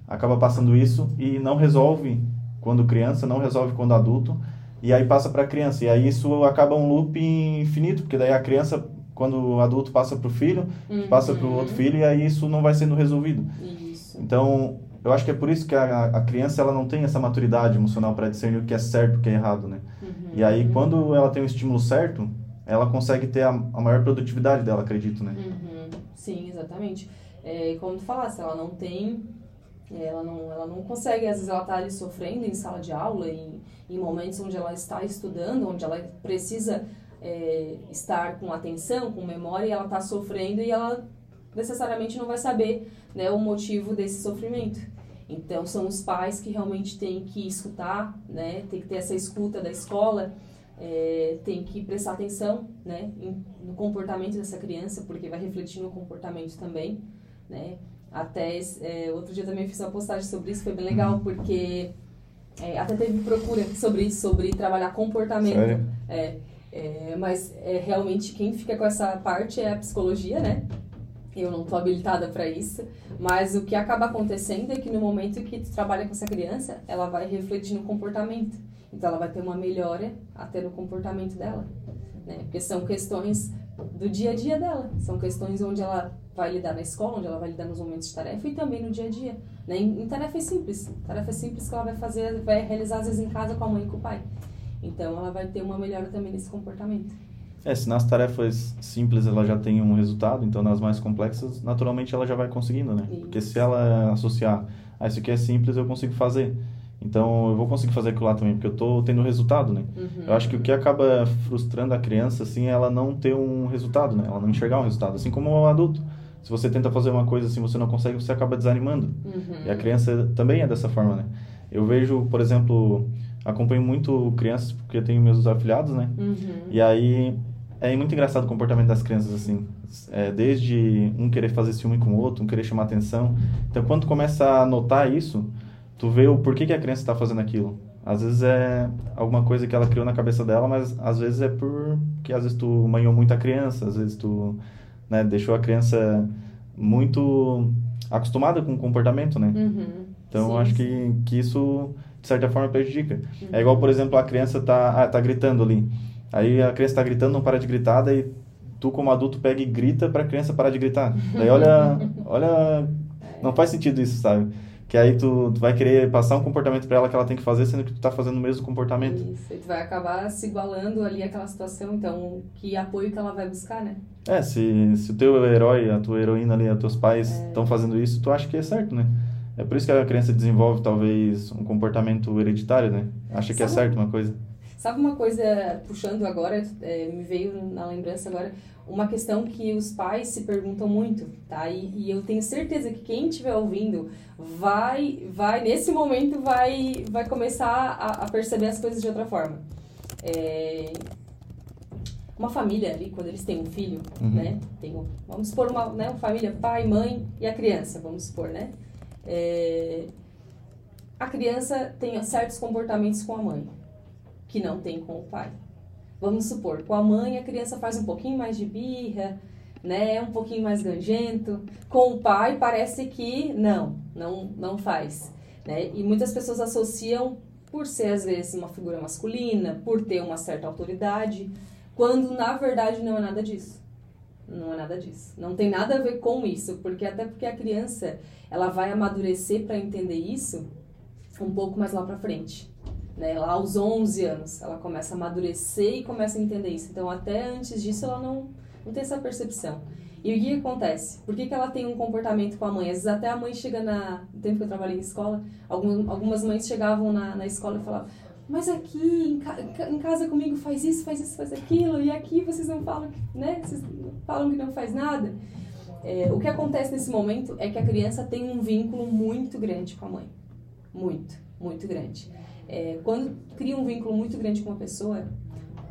Acaba 0.06 0.36
passando 0.36 0.76
isso 0.76 1.10
e 1.18 1.38
não 1.38 1.56
resolve 1.56 2.22
quando 2.60 2.84
criança, 2.84 3.26
não 3.26 3.38
resolve 3.38 3.74
quando 3.74 3.92
adulto, 3.92 4.40
e 4.82 4.92
aí 4.92 5.04
passa 5.04 5.28
para 5.28 5.42
a 5.42 5.46
criança. 5.46 5.84
E 5.84 5.88
aí 5.88 6.06
isso 6.06 6.44
acaba 6.44 6.74
um 6.76 6.88
loop 6.88 7.18
infinito, 7.18 8.02
porque 8.02 8.16
daí 8.16 8.32
a 8.32 8.40
criança 8.40 8.86
quando 9.16 9.36
o 9.38 9.60
adulto 9.60 9.90
passa 9.90 10.14
para 10.14 10.28
o 10.28 10.30
filho, 10.30 10.66
uhum. 10.90 11.08
passa 11.08 11.34
para 11.34 11.46
o 11.46 11.54
outro 11.54 11.74
filho 11.74 11.98
e 11.98 12.04
aí 12.04 12.24
isso 12.24 12.48
não 12.48 12.62
vai 12.62 12.74
sendo 12.74 12.94
resolvido. 12.94 13.46
Isso. 13.90 14.18
Então, 14.20 14.78
eu 15.02 15.10
acho 15.10 15.24
que 15.24 15.30
é 15.30 15.34
por 15.34 15.48
isso 15.48 15.66
que 15.66 15.74
a, 15.74 16.04
a 16.04 16.20
criança 16.20 16.60
ela 16.60 16.70
não 16.70 16.86
tem 16.86 17.02
essa 17.02 17.18
maturidade 17.18 17.78
emocional 17.78 18.14
para 18.14 18.28
discernir 18.28 18.58
o 18.58 18.64
que 18.64 18.74
é 18.74 18.78
certo 18.78 19.14
e 19.14 19.16
o 19.16 19.20
que 19.20 19.30
é 19.30 19.32
errado, 19.32 19.66
né? 19.66 19.78
Uhum. 20.02 20.08
E 20.34 20.44
aí, 20.44 20.68
quando 20.70 21.14
ela 21.14 21.30
tem 21.30 21.42
o 21.42 21.46
estímulo 21.46 21.80
certo, 21.80 22.28
ela 22.66 22.90
consegue 22.90 23.28
ter 23.28 23.42
a, 23.42 23.50
a 23.50 23.80
maior 23.80 24.02
produtividade 24.02 24.64
dela, 24.64 24.82
acredito, 24.82 25.22
né? 25.22 25.34
Uhum. 25.38 25.90
Sim, 26.14 26.50
exatamente. 26.50 27.08
É, 27.44 27.76
como 27.80 27.96
tu 27.96 28.02
falaste, 28.02 28.40
ela 28.40 28.56
não 28.56 28.70
tem 28.70 29.22
ela 29.90 30.22
não, 30.22 30.50
ela 30.50 30.66
não 30.66 30.82
consegue, 30.82 31.26
às 31.26 31.36
vezes 31.36 31.48
ela 31.48 31.60
está 31.60 31.76
ali 31.76 31.90
sofrendo 31.90 32.44
em 32.44 32.54
sala 32.54 32.80
de 32.80 32.92
aula, 32.92 33.28
em, 33.28 33.60
em 33.88 33.98
momentos 33.98 34.40
onde 34.40 34.56
ela 34.56 34.72
está 34.72 35.04
estudando, 35.04 35.68
onde 35.68 35.84
ela 35.84 35.98
precisa 36.22 36.86
é, 37.22 37.76
estar 37.90 38.38
com 38.40 38.52
atenção, 38.52 39.12
com 39.12 39.24
memória, 39.24 39.66
e 39.66 39.70
ela 39.70 39.84
está 39.84 40.00
sofrendo 40.00 40.60
e 40.60 40.70
ela 40.70 41.06
necessariamente 41.54 42.18
não 42.18 42.26
vai 42.26 42.36
saber 42.36 42.90
né, 43.14 43.30
o 43.30 43.38
motivo 43.38 43.94
desse 43.94 44.22
sofrimento. 44.22 44.80
Então, 45.28 45.66
são 45.66 45.86
os 45.86 46.02
pais 46.02 46.40
que 46.40 46.50
realmente 46.50 46.98
têm 46.98 47.24
que 47.24 47.46
escutar, 47.46 48.16
né, 48.28 48.64
tem 48.70 48.80
que 48.80 48.88
ter 48.88 48.96
essa 48.96 49.14
escuta 49.14 49.60
da 49.60 49.70
escola, 49.70 50.34
é, 50.78 51.38
tem 51.44 51.64
que 51.64 51.82
prestar 51.84 52.12
atenção 52.12 52.68
né, 52.84 53.10
no 53.64 53.74
comportamento 53.74 54.36
dessa 54.36 54.58
criança, 54.58 55.02
porque 55.06 55.28
vai 55.28 55.40
refletir 55.40 55.82
no 55.82 55.90
comportamento 55.90 56.56
também. 56.58 57.00
Né? 57.48 57.78
Até 58.12 58.58
é, 58.80 59.12
outro 59.12 59.32
dia 59.32 59.44
também 59.44 59.68
fiz 59.68 59.80
uma 59.80 59.90
postagem 59.90 60.28
sobre 60.28 60.50
isso, 60.50 60.64
foi 60.64 60.74
bem 60.74 60.84
legal, 60.84 61.14
uhum. 61.14 61.20
porque 61.20 61.90
é, 62.60 62.78
até 62.78 62.96
teve 62.96 63.22
procura 63.22 63.64
sobre 63.74 64.02
isso, 64.02 64.20
sobre 64.20 64.50
trabalhar 64.50 64.92
comportamento. 64.92 65.54
Sério? 65.54 65.86
É, 66.08 66.36
é, 66.72 67.16
mas 67.16 67.54
é, 67.56 67.78
realmente 67.78 68.32
quem 68.32 68.52
fica 68.52 68.76
com 68.76 68.84
essa 68.84 69.16
parte 69.16 69.60
é 69.60 69.72
a 69.72 69.76
psicologia, 69.76 70.40
né? 70.40 70.62
Eu 71.34 71.50
não 71.50 71.62
estou 71.62 71.78
habilitada 71.78 72.28
para 72.28 72.48
isso, 72.48 72.82
mas 73.20 73.54
o 73.54 73.62
que 73.62 73.74
acaba 73.74 74.06
acontecendo 74.06 74.72
é 74.72 74.76
que 74.76 74.88
no 74.88 74.98
momento 74.98 75.42
que 75.42 75.60
tu 75.60 75.70
trabalha 75.70 76.06
com 76.06 76.12
essa 76.12 76.24
criança, 76.24 76.82
ela 76.88 77.10
vai 77.10 77.28
refletir 77.28 77.74
no 77.74 77.82
comportamento. 77.82 78.56
Então 78.96 79.10
ela 79.10 79.18
vai 79.18 79.30
ter 79.30 79.42
uma 79.42 79.54
melhora 79.54 80.14
até 80.34 80.62
no 80.62 80.70
comportamento 80.70 81.36
dela, 81.36 81.66
né? 82.26 82.38
Porque 82.38 82.58
são 82.58 82.86
questões 82.86 83.52
do 83.98 84.08
dia 84.08 84.30
a 84.30 84.34
dia 84.34 84.58
dela, 84.58 84.90
são 84.98 85.18
questões 85.18 85.60
onde 85.60 85.82
ela 85.82 86.16
vai 86.34 86.54
lidar 86.54 86.72
na 86.72 86.80
escola, 86.80 87.18
onde 87.18 87.26
ela 87.26 87.38
vai 87.38 87.50
lidar 87.50 87.66
nos 87.66 87.78
momentos 87.78 88.08
de 88.08 88.14
tarefa 88.14 88.48
e 88.48 88.54
também 88.54 88.82
no 88.82 88.90
dia 88.90 89.04
a 89.04 89.10
dia, 89.10 89.36
né? 89.68 89.76
Em, 89.76 90.02
em 90.02 90.08
tarefas 90.08 90.44
simples, 90.44 90.90
tarefas 91.06 91.36
simples 91.36 91.68
que 91.68 91.74
ela 91.74 91.84
vai 91.84 91.96
fazer, 91.96 92.40
vai 92.40 92.66
realizar 92.66 93.00
às 93.00 93.06
vezes 93.06 93.20
em 93.20 93.28
casa 93.28 93.54
com 93.54 93.64
a 93.64 93.68
mãe 93.68 93.84
e 93.84 93.86
com 93.86 93.98
o 93.98 94.00
pai. 94.00 94.22
Então 94.82 95.18
ela 95.18 95.30
vai 95.30 95.46
ter 95.46 95.60
uma 95.60 95.76
melhora 95.78 96.06
também 96.06 96.32
nesse 96.32 96.48
comportamento. 96.48 97.14
É, 97.66 97.74
se 97.74 97.88
nas 97.88 98.04
tarefas 98.04 98.74
simples 98.80 99.26
ela 99.26 99.44
já 99.44 99.58
tem 99.58 99.82
um 99.82 99.94
resultado, 99.94 100.42
então 100.44 100.62
nas 100.62 100.80
mais 100.80 100.98
complexas, 100.98 101.62
naturalmente 101.62 102.14
ela 102.14 102.26
já 102.26 102.34
vai 102.34 102.48
conseguindo, 102.48 102.94
né? 102.94 103.06
Isso. 103.10 103.20
Porque 103.20 103.40
se 103.42 103.58
ela 103.58 104.12
associar, 104.12 104.64
ah, 104.98 105.06
isso 105.06 105.18
aqui 105.18 105.30
é 105.30 105.36
simples, 105.36 105.76
eu 105.76 105.84
consigo 105.84 106.14
fazer. 106.14 106.56
Então 107.00 107.50
eu 107.50 107.56
vou 107.56 107.66
conseguir 107.66 107.92
fazer 107.92 108.10
aquilo 108.10 108.24
lá 108.24 108.34
também, 108.34 108.54
porque 108.54 108.66
eu 108.66 108.72
estou 108.72 109.02
tendo 109.02 109.22
resultado, 109.22 109.72
né? 109.72 109.84
Uhum. 109.96 110.24
Eu 110.26 110.34
acho 110.34 110.48
que 110.48 110.56
o 110.56 110.60
que 110.60 110.72
acaba 110.72 111.26
frustrando 111.46 111.94
a 111.94 111.98
criança, 111.98 112.42
assim, 112.42 112.66
é 112.66 112.70
ela 112.70 112.90
não 112.90 113.14
ter 113.14 113.34
um 113.34 113.66
resultado, 113.66 114.16
né? 114.16 114.24
Ela 114.26 114.40
não 114.40 114.48
enxergar 114.48 114.80
um 114.80 114.84
resultado, 114.84 115.14
assim 115.14 115.30
como 115.30 115.50
o 115.50 115.66
adulto. 115.66 116.02
Se 116.42 116.50
você 116.50 116.70
tenta 116.70 116.90
fazer 116.90 117.10
uma 117.10 117.26
coisa 117.26 117.48
assim, 117.48 117.60
você 117.60 117.76
não 117.76 117.86
consegue, 117.86 118.20
você 118.20 118.32
acaba 118.32 118.56
desanimando. 118.56 119.10
Uhum. 119.24 119.66
E 119.66 119.70
a 119.70 119.76
criança 119.76 120.30
também 120.34 120.60
é 120.60 120.66
dessa 120.66 120.88
forma, 120.88 121.16
né? 121.16 121.24
Eu 121.70 121.84
vejo, 121.84 122.26
por 122.30 122.40
exemplo, 122.40 123.08
acompanho 123.44 123.82
muito 123.82 124.32
crianças, 124.36 124.72
porque 124.72 124.96
eu 124.96 125.04
tenho 125.04 125.20
meus 125.20 125.46
afiliados, 125.46 125.92
né? 125.92 126.08
Uhum. 126.16 126.36
E 126.70 126.80
aí 126.80 127.36
é 127.80 127.94
muito 127.96 128.12
engraçado 128.12 128.44
o 128.44 128.46
comportamento 128.46 128.86
das 128.86 129.02
crianças, 129.02 129.34
assim. 129.34 129.66
É, 130.10 130.32
desde 130.32 131.12
um 131.18 131.28
querer 131.30 131.50
fazer 131.50 131.72
ciúme 131.72 131.98
com 131.98 132.10
o 132.10 132.16
outro, 132.16 132.42
um 132.42 132.46
querer 132.46 132.64
chamar 132.64 132.84
atenção. 132.84 133.36
Então, 133.70 133.84
quando 133.84 134.06
começa 134.06 134.62
a 134.62 134.66
notar 134.66 135.12
isso, 135.12 135.44
tu 135.98 136.10
vê 136.10 136.26
o 136.26 136.38
porquê 136.38 136.66
que 136.66 136.72
a 136.72 136.78
criança 136.78 137.02
está 137.02 137.14
fazendo 137.14 137.40
aquilo. 137.40 137.78
Às 138.04 138.22
vezes 138.22 138.42
é 138.42 138.88
alguma 139.16 139.42
coisa 139.42 139.66
que 139.66 139.74
ela 139.74 139.86
criou 139.86 140.04
na 140.04 140.12
cabeça 140.12 140.44
dela, 140.44 140.68
mas 140.68 140.96
às 141.00 141.18
vezes 141.18 141.40
é 141.40 141.48
porque 141.48 142.32
às 142.32 142.44
vezes 142.44 142.56
tu 142.56 142.66
manhou 142.66 143.12
muito 143.12 143.34
a 143.34 143.36
criança, 143.36 143.86
às 143.86 143.96
vezes 143.96 144.16
tu 144.16 144.56
né, 145.10 145.24
deixou 145.24 145.54
a 145.54 145.58
criança 145.58 146.28
muito 146.76 147.72
acostumada 148.10 148.62
com 148.62 148.74
o 148.74 148.78
comportamento, 148.78 149.38
né? 149.38 149.52
Uhum. 149.54 149.86
Então, 150.28 150.50
eu 150.50 150.58
acho 150.58 150.74
que, 150.74 151.14
que 151.24 151.38
isso, 151.38 151.94
de 152.20 152.28
certa 152.28 152.48
forma, 152.48 152.68
prejudica. 152.68 153.14
Uhum. 153.14 153.48
É 153.52 153.60
igual, 153.60 153.76
por 153.78 153.88
exemplo, 153.88 154.16
a 154.18 154.22
criança 154.22 154.60
tá, 154.60 155.02
ah, 155.02 155.08
tá 155.08 155.20
gritando 155.20 155.62
ali. 155.62 155.88
Aí 156.32 156.62
a 156.62 156.72
criança 156.72 156.92
está 156.92 157.02
gritando, 157.02 157.32
não 157.32 157.40
para 157.40 157.58
de 157.58 157.66
gritar, 157.66 158.02
daí 158.02 158.30
tu 158.78 158.90
como 158.90 159.10
adulto 159.10 159.38
pega 159.38 159.62
e 159.62 159.64
grita 159.64 160.08
para 160.08 160.22
a 160.22 160.26
criança 160.26 160.52
parar 160.52 160.70
de 160.70 160.78
gritar. 160.78 161.16
Daí 161.32 161.48
olha, 161.48 161.98
olha, 162.26 162.88
não 163.42 163.52
faz 163.54 163.70
sentido 163.70 164.00
isso, 164.00 164.20
sabe? 164.20 164.52
Que 164.88 164.96
aí 164.96 165.16
tu, 165.16 165.50
tu 165.52 165.60
vai 165.60 165.74
querer 165.74 166.10
passar 166.10 166.36
um 166.36 166.44
comportamento 166.44 166.86
para 166.86 166.98
ela 166.98 167.08
que 167.08 167.16
ela 167.16 167.24
tem 167.24 167.36
que 167.36 167.42
fazer, 167.42 167.66
sendo 167.66 167.82
que 167.82 167.92
tu 167.92 168.00
tá 168.00 168.10
fazendo 168.10 168.36
o 168.36 168.40
mesmo 168.40 168.64
comportamento. 168.64 169.16
Isso, 169.32 169.52
e 169.52 169.56
tu 169.56 169.66
vai 169.66 169.82
acabar 169.82 170.30
se 170.30 170.46
igualando 170.46 171.02
ali 171.02 171.22
aquela 171.22 171.46
situação, 171.46 171.94
então, 171.94 172.42
que 172.54 172.76
apoio 172.76 173.10
que 173.10 173.18
ela 173.18 173.32
vai 173.32 173.48
buscar, 173.48 173.84
né? 173.84 173.96
É, 174.28 174.40
se, 174.42 174.96
se 174.96 175.10
o 175.10 175.14
teu 175.14 175.44
herói, 175.44 175.90
a 175.90 175.98
tua 175.98 176.20
heroína 176.20 176.54
ali, 176.54 176.68
os 176.68 176.78
teus 176.78 176.96
pais 176.96 177.30
estão 177.48 177.64
é... 177.64 177.66
fazendo 177.66 178.00
isso, 178.00 178.22
tu 178.22 178.30
acha 178.30 178.46
que 178.46 178.56
é 178.56 178.62
certo, 178.62 178.94
né? 178.94 179.06
É 179.56 179.64
por 179.64 179.76
isso 179.76 179.86
que 179.86 179.92
a 179.92 180.04
criança 180.04 180.32
desenvolve, 180.32 180.82
talvez, 180.82 181.50
um 181.50 181.64
comportamento 181.64 182.38
hereditário, 182.38 182.90
né? 182.90 183.06
Acha 183.30 183.54
que 183.54 183.62
é 183.62 183.68
certo 183.68 183.94
uma 183.94 184.08
coisa. 184.08 184.34
Sabe 184.76 185.00
uma 185.00 185.16
coisa, 185.16 185.80
puxando 185.88 186.24
agora, 186.26 186.62
é, 186.82 187.08
me 187.08 187.24
veio 187.24 187.64
na 187.72 187.86
lembrança 187.86 188.28
agora, 188.28 188.52
uma 188.86 189.08
questão 189.08 189.44
que 189.44 189.74
os 189.74 189.92
pais 189.92 190.28
se 190.28 190.42
perguntam 190.42 190.88
muito, 190.88 191.26
tá? 191.48 191.68
E, 191.68 191.90
e 191.96 192.10
eu 192.10 192.22
tenho 192.22 192.42
certeza 192.42 192.90
que 192.90 193.00
quem 193.00 193.28
estiver 193.28 193.54
ouvindo 193.54 194.10
vai, 194.38 195.26
vai 195.30 195.62
nesse 195.62 195.90
momento, 195.90 196.40
vai, 196.40 197.04
vai 197.10 197.28
começar 197.28 197.66
a, 197.66 198.24
a 198.24 198.30
perceber 198.30 198.66
as 198.66 198.78
coisas 198.78 199.02
de 199.02 199.08
outra 199.08 199.26
forma. 199.26 199.60
É, 200.22 200.92
uma 202.38 202.50
família 202.50 202.92
ali, 202.92 203.10
quando 203.10 203.28
eles 203.28 203.44
têm 203.44 203.60
um 203.60 203.66
filho, 203.66 204.00
uhum. 204.20 204.30
né? 204.30 204.60
Tem, 204.80 204.94
vamos 205.26 205.48
supor 205.48 205.70
uma, 205.70 205.92
né, 205.92 206.10
uma 206.10 206.18
família, 206.18 206.52
pai, 206.52 206.86
mãe 206.86 207.26
e 207.40 207.46
a 207.46 207.54
criança, 207.54 207.98
vamos 208.00 208.24
supor, 208.24 208.50
né? 208.50 208.70
É, 209.26 210.06
a 211.18 211.26
criança 211.26 211.96
tem 211.98 212.22
certos 212.22 212.58
comportamentos 212.58 213.22
com 213.22 213.34
a 213.34 213.42
mãe, 213.42 213.66
que 214.46 214.60
não 214.60 214.80
tem 214.80 215.00
com 215.00 215.20
o 215.20 215.22
pai. 215.24 215.50
Vamos 216.20 216.46
supor, 216.46 216.82
com 216.82 216.94
a 216.94 217.02
mãe 217.02 217.36
a 217.36 217.42
criança 217.42 217.78
faz 217.78 217.96
um 217.96 218.04
pouquinho 218.04 218.38
mais 218.38 218.56
de 218.56 218.64
birra, 218.64 219.38
né, 219.82 220.16
é 220.16 220.22
um 220.22 220.32
pouquinho 220.32 220.62
mais 220.62 220.82
ganjento. 220.82 221.60
Com 221.88 222.14
o 222.14 222.18
pai 222.18 222.56
parece 222.58 223.06
que 223.06 223.52
não, 223.52 223.96
não, 224.14 224.46
não 224.56 224.78
faz, 224.78 225.30
né? 225.66 225.90
E 225.94 226.02
muitas 226.02 226.32
pessoas 226.32 226.58
associam 226.58 227.36
por 227.70 227.86
ser 227.86 228.12
às 228.12 228.24
vezes 228.24 228.54
uma 228.54 228.68
figura 228.68 229.00
masculina, 229.00 229.80
por 229.84 230.02
ter 230.04 230.22
uma 230.22 230.38
certa 230.38 230.66
autoridade, 230.66 231.50
quando 231.94 232.32
na 232.32 232.56
verdade 232.56 233.02
não 233.02 233.18
é 233.18 233.20
nada 233.20 233.42
disso. 233.42 233.84
Não 234.48 234.72
é 234.72 234.76
nada 234.76 234.96
disso. 234.98 235.34
Não 235.36 235.54
tem 235.54 235.68
nada 235.68 235.96
a 235.96 236.02
ver 236.02 236.18
com 236.18 236.46
isso, 236.46 236.78
porque 236.78 237.04
até 237.04 237.24
porque 237.24 237.44
a 237.44 237.56
criança, 237.56 238.18
ela 238.50 238.68
vai 238.68 238.92
amadurecer 238.92 239.66
para 239.66 239.76
entender 239.76 240.14
isso 240.14 240.66
um 241.40 241.50
pouco 241.50 241.78
mais 241.78 241.92
lá 241.92 242.02
para 242.02 242.16
frente 242.16 242.70
né? 243.16 243.38
Lá 243.38 243.52
aos 243.52 243.76
11 243.76 244.24
anos, 244.24 244.62
ela 244.62 244.78
começa 244.78 245.14
a 245.14 245.16
amadurecer 245.16 245.98
e 245.98 246.04
começa 246.04 246.38
a 246.38 246.42
entender 246.42 246.68
isso. 246.68 246.90
Então, 246.90 247.08
até 247.08 247.48
antes 247.48 247.82
disso, 247.82 248.04
ela 248.04 248.20
não, 248.20 248.50
não 248.84 248.92
tem 248.92 249.02
essa 249.02 249.18
percepção. 249.18 249.80
E 250.22 250.34
o 250.34 250.40
que, 250.40 250.54
acontece? 250.54 251.22
Por 251.22 251.36
que, 251.36 251.46
que 251.46 251.54
ela 251.54 251.70
tem 251.70 251.86
um 251.86 251.96
comportamento 251.96 252.58
com 252.58 252.64
a 252.64 252.72
mãe? 252.72 252.86
Às 252.86 252.96
vezes 252.96 253.06
até 253.06 253.28
a 253.28 253.36
mãe 253.36 253.54
chega 253.54 253.82
na... 253.82 254.24
No 254.34 254.40
tempo 254.40 254.56
que 254.56 254.64
eu 254.64 254.68
trabalhei 254.68 254.96
em 254.96 255.00
escola, 255.00 255.42
algumas, 255.68 256.08
algumas 256.08 256.44
mães 256.44 256.66
chegavam 256.66 257.12
na, 257.12 257.36
na 257.36 257.46
escola 257.46 257.78
e 257.78 257.84
falavam 257.84 258.08
mas 258.48 258.68
aqui 258.68 258.98
em, 258.98 259.40
ca, 259.40 259.60
em, 259.90 259.98
casa 259.98 260.28
comigo 260.28 260.56
faz 260.56 260.84
isso, 260.84 261.04
faz 261.04 261.20
isso, 261.20 261.36
faz 261.36 261.52
aquilo, 261.52 262.00
e 262.00 262.10
aqui 262.10 262.44
vocês 262.44 262.68
não 262.68 262.80
falam, 262.82 263.10
né? 263.34 263.60
Vocês 263.62 263.82
falam 264.24 264.50
que 264.50 264.56
não 264.56 264.72
faz 264.72 264.94
nada. 264.94 265.34
É, 266.04 266.32
o 266.32 266.38
que 266.38 266.46
acontece 266.46 266.92
nesse 266.92 267.10
momento 267.10 267.56
é 267.58 267.68
que 267.68 267.78
a 267.78 267.84
criança 267.84 268.22
tem 268.22 268.48
um 268.48 268.60
vínculo 268.60 269.06
muito 269.06 269.58
grande 269.58 269.96
com 269.96 270.06
a 270.06 270.08
mãe. 270.08 270.28
Muito, 270.94 271.34
muito 271.60 271.88
grande. 271.88 272.30
É, 272.68 272.98
quando 273.04 273.36
cria 273.56 273.76
um 273.76 273.84
vínculo 273.84 274.16
muito 274.16 274.36
grande 274.36 274.62
com 274.62 274.70
uma 274.70 274.78
pessoa, 274.78 275.26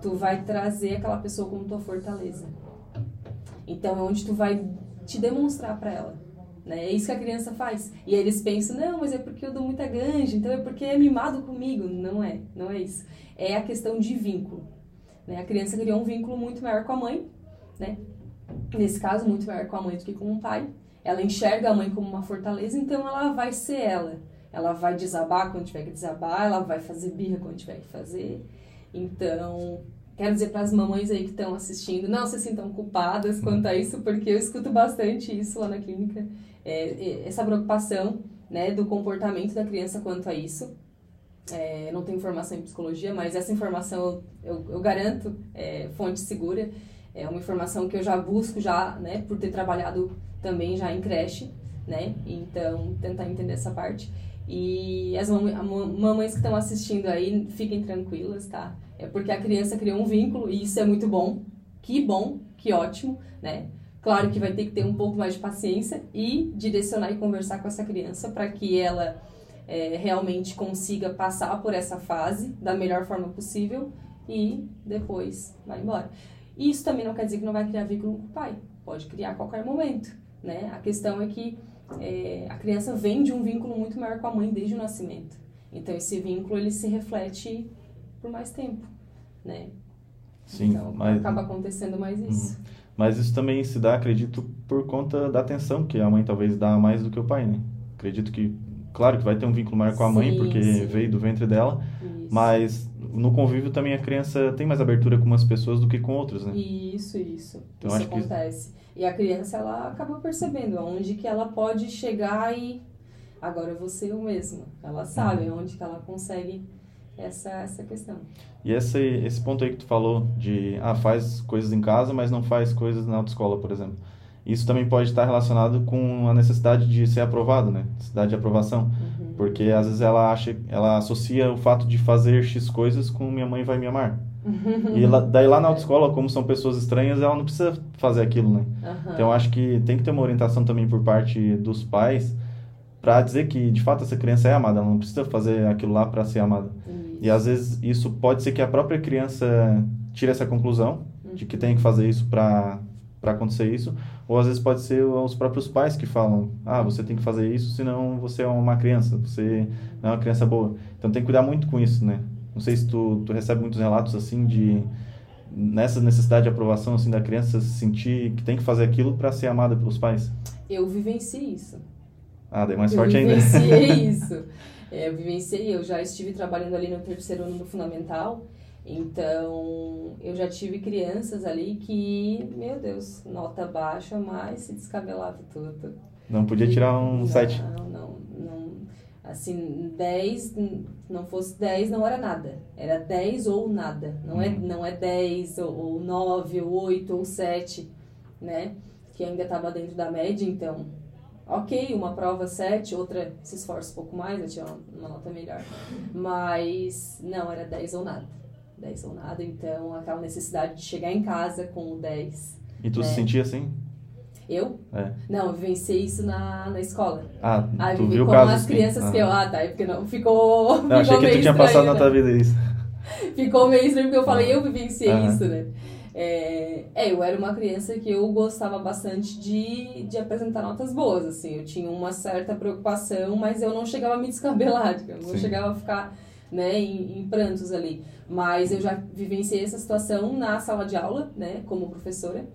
tu 0.01 0.15
vai 0.15 0.43
trazer 0.43 0.97
aquela 0.97 1.17
pessoa 1.17 1.49
como 1.49 1.65
tua 1.65 1.79
fortaleza. 1.79 2.45
Então 3.67 3.97
é 3.97 4.01
onde 4.01 4.25
tu 4.25 4.33
vai 4.33 4.67
te 5.05 5.19
demonstrar 5.19 5.79
para 5.79 5.91
ela. 5.91 6.25
Né? 6.65 6.85
É 6.85 6.91
isso 6.91 7.05
que 7.05 7.11
a 7.11 7.19
criança 7.19 7.53
faz. 7.53 7.93
E 8.05 8.13
eles 8.13 8.41
pensam, 8.41 8.77
não, 8.77 8.99
mas 8.99 9.13
é 9.13 9.17
porque 9.17 9.45
eu 9.45 9.53
dou 9.53 9.63
muita 9.63 9.87
ganja, 9.87 10.35
então 10.35 10.51
é 10.51 10.57
porque 10.57 10.83
é 10.83 10.97
mimado 10.97 11.43
comigo. 11.43 11.87
Não 11.87 12.23
é, 12.23 12.39
não 12.55 12.69
é 12.69 12.79
isso. 12.79 13.05
É 13.37 13.55
a 13.55 13.61
questão 13.61 13.99
de 13.99 14.13
vínculo. 14.15 14.67
Né? 15.25 15.39
A 15.39 15.45
criança 15.45 15.77
criou 15.77 16.01
um 16.01 16.03
vínculo 16.03 16.37
muito 16.37 16.61
maior 16.61 16.83
com 16.83 16.91
a 16.91 16.97
mãe, 16.97 17.29
né? 17.79 17.97
nesse 18.77 18.99
caso, 18.99 19.27
muito 19.27 19.45
maior 19.45 19.67
com 19.67 19.75
a 19.75 19.81
mãe 19.81 19.97
do 19.97 20.03
que 20.03 20.13
com 20.13 20.33
o 20.33 20.39
pai. 20.39 20.69
Ela 21.03 21.21
enxerga 21.21 21.69
a 21.69 21.73
mãe 21.73 21.89
como 21.89 22.07
uma 22.07 22.23
fortaleza, 22.23 22.77
então 22.77 23.07
ela 23.07 23.31
vai 23.33 23.51
ser 23.51 23.79
ela 23.79 24.19
ela 24.55 24.71
vai 24.71 24.95
desabar 24.95 25.51
quando 25.51 25.65
tiver 25.65 25.83
que 25.83 25.91
desabar, 25.91 26.45
ela 26.45 26.61
vai 26.61 26.79
fazer 26.79 27.11
birra 27.11 27.37
quando 27.37 27.57
tiver 27.57 27.81
que 27.81 27.87
fazer. 27.87 28.45
Então, 28.93 29.81
quero 30.15 30.33
dizer 30.33 30.49
para 30.49 30.61
as 30.61 30.71
mamães 30.71 31.11
aí 31.11 31.25
que 31.25 31.31
estão 31.31 31.53
assistindo, 31.53 32.07
não 32.07 32.25
se 32.25 32.39
sintam 32.39 32.71
culpadas 32.71 33.41
quanto 33.41 33.67
a 33.67 33.75
isso, 33.75 33.99
porque 34.01 34.29
eu 34.29 34.37
escuto 34.37 34.71
bastante 34.71 35.37
isso 35.37 35.59
lá 35.59 35.67
na 35.67 35.77
clínica, 35.77 36.25
é, 36.63 36.89
é, 36.89 37.27
essa 37.27 37.43
preocupação 37.43 38.19
né, 38.49 38.71
do 38.71 38.85
comportamento 38.85 39.53
da 39.53 39.65
criança 39.65 39.99
quanto 39.99 40.29
a 40.29 40.33
isso. 40.33 40.73
É, 41.51 41.91
não 41.91 42.01
tenho 42.01 42.17
informação 42.17 42.57
em 42.57 42.61
psicologia, 42.61 43.13
mas 43.13 43.35
essa 43.35 43.51
informação 43.51 44.23
eu, 44.41 44.55
eu, 44.55 44.65
eu 44.71 44.79
garanto, 44.79 45.35
é, 45.53 45.89
fonte 45.97 46.21
segura, 46.21 46.71
é 47.13 47.27
uma 47.27 47.39
informação 47.39 47.89
que 47.89 47.97
eu 47.97 48.01
já 48.01 48.15
busco 48.15 48.61
já, 48.61 48.95
né, 49.01 49.21
por 49.27 49.37
ter 49.37 49.51
trabalhado 49.51 50.15
também 50.41 50.77
já 50.77 50.93
em 50.93 51.01
creche, 51.01 51.51
né, 51.85 52.15
então 52.25 52.95
tentar 53.01 53.29
entender 53.29 53.53
essa 53.53 53.71
parte. 53.71 54.11
E 54.47 55.17
as 55.17 55.29
mamães 55.29 56.31
que 56.31 56.37
estão 56.37 56.55
assistindo 56.55 57.07
aí, 57.07 57.47
fiquem 57.51 57.83
tranquilas, 57.83 58.47
tá? 58.47 58.75
É 58.97 59.07
porque 59.07 59.31
a 59.31 59.41
criança 59.41 59.77
criou 59.77 59.99
um 59.99 60.05
vínculo 60.05 60.49
e 60.49 60.63
isso 60.63 60.79
é 60.79 60.85
muito 60.85 61.07
bom. 61.07 61.41
Que 61.81 62.01
bom, 62.01 62.39
que 62.57 62.71
ótimo, 62.71 63.19
né? 63.41 63.67
Claro 64.01 64.29
que 64.29 64.39
vai 64.39 64.53
ter 64.53 64.65
que 64.65 64.71
ter 64.71 64.85
um 64.85 64.93
pouco 64.93 65.17
mais 65.17 65.33
de 65.33 65.39
paciência 65.39 66.03
e 66.13 66.53
direcionar 66.55 67.11
e 67.11 67.17
conversar 67.17 67.59
com 67.59 67.67
essa 67.67 67.83
criança 67.83 68.29
para 68.29 68.47
que 68.51 68.79
ela 68.79 69.19
é, 69.67 69.97
realmente 69.97 70.53
consiga 70.53 71.09
passar 71.09 71.59
por 71.61 71.73
essa 71.73 71.99
fase 71.99 72.49
da 72.61 72.75
melhor 72.75 73.05
forma 73.05 73.29
possível 73.29 73.91
e 74.29 74.67
depois 74.85 75.57
vai 75.65 75.81
embora. 75.81 76.11
Isso 76.55 76.83
também 76.83 77.03
não 77.03 77.13
quer 77.13 77.25
dizer 77.25 77.39
que 77.39 77.45
não 77.45 77.53
vai 77.53 77.67
criar 77.67 77.83
vínculo 77.85 78.17
com 78.19 78.25
o 78.25 78.29
pai, 78.29 78.55
pode 78.85 79.07
criar 79.07 79.31
a 79.31 79.35
qualquer 79.35 79.65
momento, 79.65 80.15
né? 80.43 80.69
A 80.71 80.77
questão 80.77 81.21
é 81.21 81.27
que 81.27 81.57
é, 81.99 82.47
a 82.49 82.55
criança 82.55 82.95
vem 82.95 83.23
de 83.23 83.31
um 83.31 83.43
vínculo 83.43 83.77
muito 83.77 83.99
maior 83.99 84.19
com 84.19 84.27
a 84.27 84.35
mãe 84.35 84.51
desde 84.51 84.73
o 84.73 84.77
nascimento. 84.77 85.37
Então 85.71 85.95
esse 85.95 86.19
vínculo 86.19 86.57
ele 86.57 86.71
se 86.71 86.87
reflete 86.87 87.69
por 88.21 88.31
mais 88.31 88.51
tempo, 88.51 88.85
né? 89.43 89.67
Sim, 90.45 90.69
então 90.69 90.93
mas... 90.93 91.17
acaba 91.19 91.41
acontecendo 91.41 91.99
mais 91.99 92.19
isso. 92.19 92.57
Uhum. 92.57 92.63
Mas 92.97 93.17
isso 93.17 93.33
também 93.33 93.63
se 93.63 93.77
dá, 93.77 93.95
acredito, 93.95 94.43
por 94.67 94.85
conta 94.85 95.29
da 95.29 95.41
atenção 95.41 95.85
que 95.85 95.99
a 95.99 96.09
mãe 96.09 96.23
talvez 96.23 96.57
dá 96.57 96.77
mais 96.77 97.03
do 97.03 97.09
que 97.09 97.19
o 97.19 97.23
pai, 97.25 97.45
né? 97.45 97.59
Acredito 97.97 98.31
que, 98.31 98.55
claro 98.93 99.17
que 99.17 99.23
vai 99.23 99.35
ter 99.35 99.45
um 99.45 99.51
vínculo 99.51 99.75
maior 99.75 99.95
com 99.95 100.03
a 100.03 100.11
mãe, 100.11 100.31
sim, 100.31 100.37
porque 100.37 100.63
sim. 100.63 100.85
veio 100.85 101.11
do 101.11 101.19
ventre 101.19 101.45
dela, 101.45 101.83
isso. 102.01 102.33
mas 102.33 102.89
no 103.13 103.33
convívio 103.33 103.69
também 103.69 103.93
a 103.93 103.97
criança 103.97 104.53
tem 104.53 104.65
mais 104.65 104.79
abertura 104.79 105.17
com 105.17 105.25
umas 105.25 105.43
pessoas 105.43 105.81
do 105.81 105.87
que 105.87 105.99
com 105.99 106.13
outras, 106.13 106.45
né? 106.45 106.55
Isso, 106.55 107.17
isso. 107.17 107.61
Então, 107.77 107.95
isso 107.95 108.05
acontece. 108.05 108.69
Que... 108.69 108.84
E 108.95 109.03
a 109.03 109.13
criança, 109.13 109.57
ela 109.57 109.89
acaba 109.89 110.19
percebendo 110.19 110.79
aonde 110.79 111.15
que 111.15 111.27
ela 111.27 111.47
pode 111.47 111.89
chegar 111.89 112.57
e 112.57 112.81
agora 113.41 113.71
eu 113.71 113.79
vou 113.79 113.89
ser 113.89 114.09
eu 114.11 114.21
mesma. 114.21 114.65
Ela 114.81 115.05
sabe 115.05 115.49
uhum. 115.49 115.59
onde 115.59 115.75
que 115.75 115.83
ela 115.83 115.99
consegue 115.99 116.65
essa, 117.17 117.49
essa 117.49 117.83
questão. 117.83 118.17
E 118.63 118.71
esse, 118.71 118.99
esse 118.99 119.41
ponto 119.41 119.63
aí 119.63 119.71
que 119.71 119.77
tu 119.77 119.85
falou 119.85 120.27
de, 120.37 120.77
ah, 120.81 120.95
faz 120.95 121.41
coisas 121.41 121.71
em 121.73 121.81
casa, 121.81 122.13
mas 122.13 122.31
não 122.31 122.41
faz 122.41 122.73
coisas 122.73 123.05
na 123.05 123.17
autoescola, 123.17 123.59
por 123.59 123.71
exemplo. 123.71 123.97
Isso 124.45 124.67
também 124.67 124.87
pode 124.87 125.09
estar 125.09 125.25
relacionado 125.25 125.81
com 125.81 126.29
a 126.29 126.33
necessidade 126.33 126.87
de 126.87 127.07
ser 127.07 127.21
aprovado, 127.21 127.71
né? 127.71 127.85
Necessidade 127.95 128.29
de 128.29 128.35
aprovação. 128.35 128.91
Uhum. 129.19 129.33
Porque 129.35 129.63
às 129.63 129.87
vezes 129.87 130.01
ela 130.01 130.31
acha, 130.31 130.55
ela 130.67 130.97
associa 130.97 131.51
o 131.51 131.57
fato 131.57 131.87
de 131.87 131.97
fazer 131.97 132.43
X 132.43 132.69
coisas 132.69 133.09
com 133.09 133.31
minha 133.31 133.47
mãe 133.47 133.63
vai 133.63 133.79
me 133.79 133.87
amar. 133.87 134.19
Uhum. 134.45 134.95
E 134.95 135.03
ela, 135.03 135.19
daí 135.19 135.47
lá 135.47 135.59
na 135.59 135.69
autoescola, 135.69 136.13
como 136.13 136.29
são 136.29 136.43
pessoas 136.43 136.77
estranhas, 136.77 137.19
ela 137.19 137.35
não 137.35 137.43
precisa 137.43 137.73
fazer 137.97 138.21
aquilo, 138.21 138.53
né? 138.53 138.65
Uhum. 138.83 139.13
Então 139.13 139.31
acho 139.31 139.49
que 139.49 139.81
tem 139.83 139.97
que 139.97 140.03
ter 140.03 140.11
uma 140.11 140.21
orientação 140.21 140.63
também 140.63 140.87
por 140.87 141.01
parte 141.01 141.55
dos 141.55 141.83
pais 141.83 142.35
para 143.01 143.21
dizer 143.21 143.47
que 143.47 143.71
de 143.71 143.81
fato 143.81 144.03
essa 144.03 144.15
criança 144.15 144.47
é 144.47 144.53
amada, 144.53 144.79
ela 144.79 144.87
não 144.87 144.99
precisa 144.99 145.25
fazer 145.25 145.65
aquilo 145.67 145.91
lá 145.91 146.05
para 146.05 146.23
ser 146.23 146.39
amada. 146.39 146.69
E 147.19 147.29
às 147.29 147.45
vezes 147.45 147.79
isso 147.81 148.11
pode 148.11 148.43
ser 148.43 148.51
que 148.51 148.61
a 148.61 148.67
própria 148.67 148.99
criança 148.99 149.83
tire 150.13 150.31
essa 150.31 150.45
conclusão 150.45 151.03
uhum. 151.23 151.33
de 151.33 151.45
que 151.45 151.57
tem 151.57 151.75
que 151.75 151.81
fazer 151.81 152.07
isso 152.07 152.25
para 152.27 152.79
para 153.25 153.31
acontecer 153.31 153.73
isso, 153.73 153.95
ou 154.27 154.37
às 154.39 154.47
vezes 154.47 154.61
pode 154.61 154.81
ser 154.81 155.03
os 155.03 155.35
próprios 155.35 155.67
pais 155.67 155.95
que 155.95 156.05
falam: 156.05 156.49
"Ah, 156.65 156.81
você 156.81 157.03
tem 157.03 157.15
que 157.15 157.21
fazer 157.23 157.53
isso, 157.53 157.71
senão 157.75 158.17
você 158.19 158.43
é 158.43 158.47
uma 158.47 158.75
criança, 158.77 159.17
você 159.17 159.67
não 160.01 160.09
é 160.09 160.13
uma 160.13 160.19
criança 160.19 160.45
boa". 160.45 160.75
Então 160.97 161.11
tem 161.11 161.21
que 161.21 161.25
cuidar 161.25 161.41
muito 161.41 161.67
com 161.67 161.79
isso, 161.79 162.05
né? 162.05 162.19
Não 162.53 162.61
sei 162.61 162.75
se 162.77 162.87
tu, 162.87 163.21
tu 163.25 163.33
recebe 163.33 163.61
muitos 163.61 163.79
relatos 163.79 164.15
assim 164.15 164.45
de 164.45 164.81
nessa 165.51 166.01
necessidade 166.01 166.43
de 166.43 166.49
aprovação 166.49 166.95
assim 166.95 167.09
da 167.09 167.21
criança 167.21 167.61
sentir 167.61 168.31
que 168.31 168.43
tem 168.43 168.57
que 168.57 168.63
fazer 168.63 168.83
aquilo 168.83 169.15
para 169.15 169.31
ser 169.31 169.47
amada 169.47 169.75
pelos 169.75 169.97
pais. 169.97 170.31
Eu 170.69 170.87
vivenciei 170.87 171.53
isso. 171.53 171.77
Ah, 172.51 172.65
daí 172.65 172.77
mais 172.77 172.91
eu 172.91 172.97
forte 172.97 173.17
ainda. 173.17 173.33
Eu 173.33 173.37
vivenciei 173.37 174.09
isso. 174.09 174.43
É, 174.91 175.09
eu 175.09 175.15
vivenciei, 175.17 175.75
eu 175.75 175.83
já 175.83 176.01
estive 176.01 176.33
trabalhando 176.33 176.75
ali 176.75 176.87
no 176.87 176.99
terceiro 176.99 177.43
ano 177.43 177.57
do 177.57 177.65
fundamental, 177.65 178.45
então 178.85 180.15
eu 180.21 180.35
já 180.35 180.47
tive 180.47 180.79
crianças 180.79 181.43
ali 181.43 181.75
que, 181.75 182.47
meu 182.55 182.79
Deus, 182.79 183.23
nota 183.25 183.65
baixa, 183.65 184.19
mas 184.19 184.61
se 184.61 184.73
descabelava 184.73 185.39
tudo. 185.51 185.95
Não 186.29 186.45
podia 186.45 186.67
tirar 186.67 186.97
um 186.99 187.25
7? 187.25 187.61
Não, 187.61 187.89
não, 187.89 188.19
não. 188.37 188.71
Assim, 189.23 189.91
10, 189.95 190.55
não 191.09 191.25
fosse 191.25 191.59
10 191.59 191.89
não 191.89 192.05
era 192.05 192.17
nada. 192.17 192.59
Era 192.77 192.99
10 192.99 193.47
ou 193.47 193.67
nada. 193.67 194.15
Não, 194.23 194.41
é, 194.41 194.49
uhum. 194.49 194.59
não 194.59 194.85
é 194.85 194.91
10 194.91 195.57
ou, 195.57 195.75
ou 195.75 195.99
9 195.99 196.61
ou 196.61 196.83
8 196.83 197.15
ou 197.15 197.25
7, 197.25 197.89
né? 198.39 198.75
Que 199.13 199.23
ainda 199.23 199.43
estava 199.43 199.71
dentro 199.71 199.95
da 199.95 200.11
média, 200.11 200.45
então 200.45 200.85
ok, 201.47 201.93
uma 201.93 202.13
prova 202.13 202.47
7, 202.47 202.95
outra 202.95 203.33
se 203.43 203.55
esforça 203.55 203.91
um 203.91 203.95
pouco 203.95 204.15
mais, 204.15 204.39
eu 204.39 204.47
tinha 204.47 204.65
uma, 204.65 204.79
uma, 204.97 205.09
nota 205.09 205.29
melhor. 205.29 205.61
Mas 206.13 207.19
não, 207.21 207.51
era 207.51 207.65
10 207.65 207.93
ou 207.93 208.03
nada. 208.03 208.27
10 208.77 209.03
ou 209.05 209.13
nada, 209.13 209.43
então 209.43 209.93
aquela 209.93 210.21
necessidade 210.21 210.75
de 210.75 210.81
chegar 210.83 211.11
em 211.11 211.23
casa 211.23 211.65
com 211.67 211.93
o 211.93 211.97
10. 211.97 212.59
E 212.83 212.89
tu 212.89 212.99
né? 212.99 213.05
se 213.05 213.15
sentia 213.15 213.41
assim? 213.41 213.71
Eu? 214.47 214.79
É. 214.93 215.11
Não, 215.27 215.47
eu 215.47 215.53
vivenciei 215.53 216.05
isso 216.05 216.23
na, 216.23 216.69
na 216.69 216.79
escola. 216.79 217.25
Ah, 217.41 217.67
Aí, 217.79 217.97
tu 217.97 218.07
viu 218.07 218.25
com 218.25 218.31
casos 218.31 218.53
as 218.53 218.65
crianças 218.65 219.03
que, 219.03 219.09
ah. 219.09 219.11
que 219.11 219.17
eu... 219.17 219.31
Ah, 219.31 219.49
tá, 219.49 219.63
é 219.63 219.67
porque 219.69 219.85
não, 219.85 220.05
ficou... 220.05 220.83
Não, 220.83 220.97
achei 220.97 221.17
que 221.17 221.31
tu 221.31 221.41
tinha 221.41 221.53
passado 221.53 221.85
né? 221.85 221.93
na 221.93 221.97
tua 221.97 222.09
vida 222.11 222.31
isso. 222.31 222.53
ficou 223.35 223.67
meio 223.67 223.85
estranho 223.85 224.07
porque 224.07 224.19
eu 224.19 224.25
falei, 224.25 224.53
eu 224.53 224.61
vivenciei 224.61 225.11
ah. 225.11 225.25
isso, 225.27 225.45
né? 225.45 225.65
É, 226.17 226.85
é, 226.95 227.11
eu 227.11 227.21
era 227.21 227.37
uma 227.37 227.53
criança 227.53 227.99
que 227.99 228.09
eu 228.09 228.25
gostava 228.31 228.79
bastante 228.79 229.37
de, 229.37 230.03
de 230.03 230.17
apresentar 230.17 230.61
notas 230.61 230.93
boas, 230.93 231.25
assim. 231.25 231.57
Eu 231.57 231.65
tinha 231.65 231.89
uma 231.89 232.13
certa 232.13 232.55
preocupação, 232.55 233.35
mas 233.35 233.61
eu 233.61 233.73
não 233.73 233.85
chegava 233.85 234.13
a 234.13 234.17
me 234.17 234.27
descabelar, 234.27 235.03
eu 235.09 235.17
não 235.21 235.37
chegava 235.37 235.71
a 235.71 235.75
ficar 235.75 236.15
né, 236.55 236.79
em, 236.79 237.19
em, 237.19 237.27
prantos 237.27 237.71
ali. 237.71 238.03
Mas 238.27 238.71
eu 238.71 238.81
já 238.81 238.95
vivenciei 239.13 239.63
essa 239.63 239.77
situação 239.77 240.37
na 240.37 240.59
sala 240.59 240.85
de 240.85 240.95
aula, 240.95 241.31
né, 241.35 241.61
como 241.65 241.89
professora. 241.89 242.47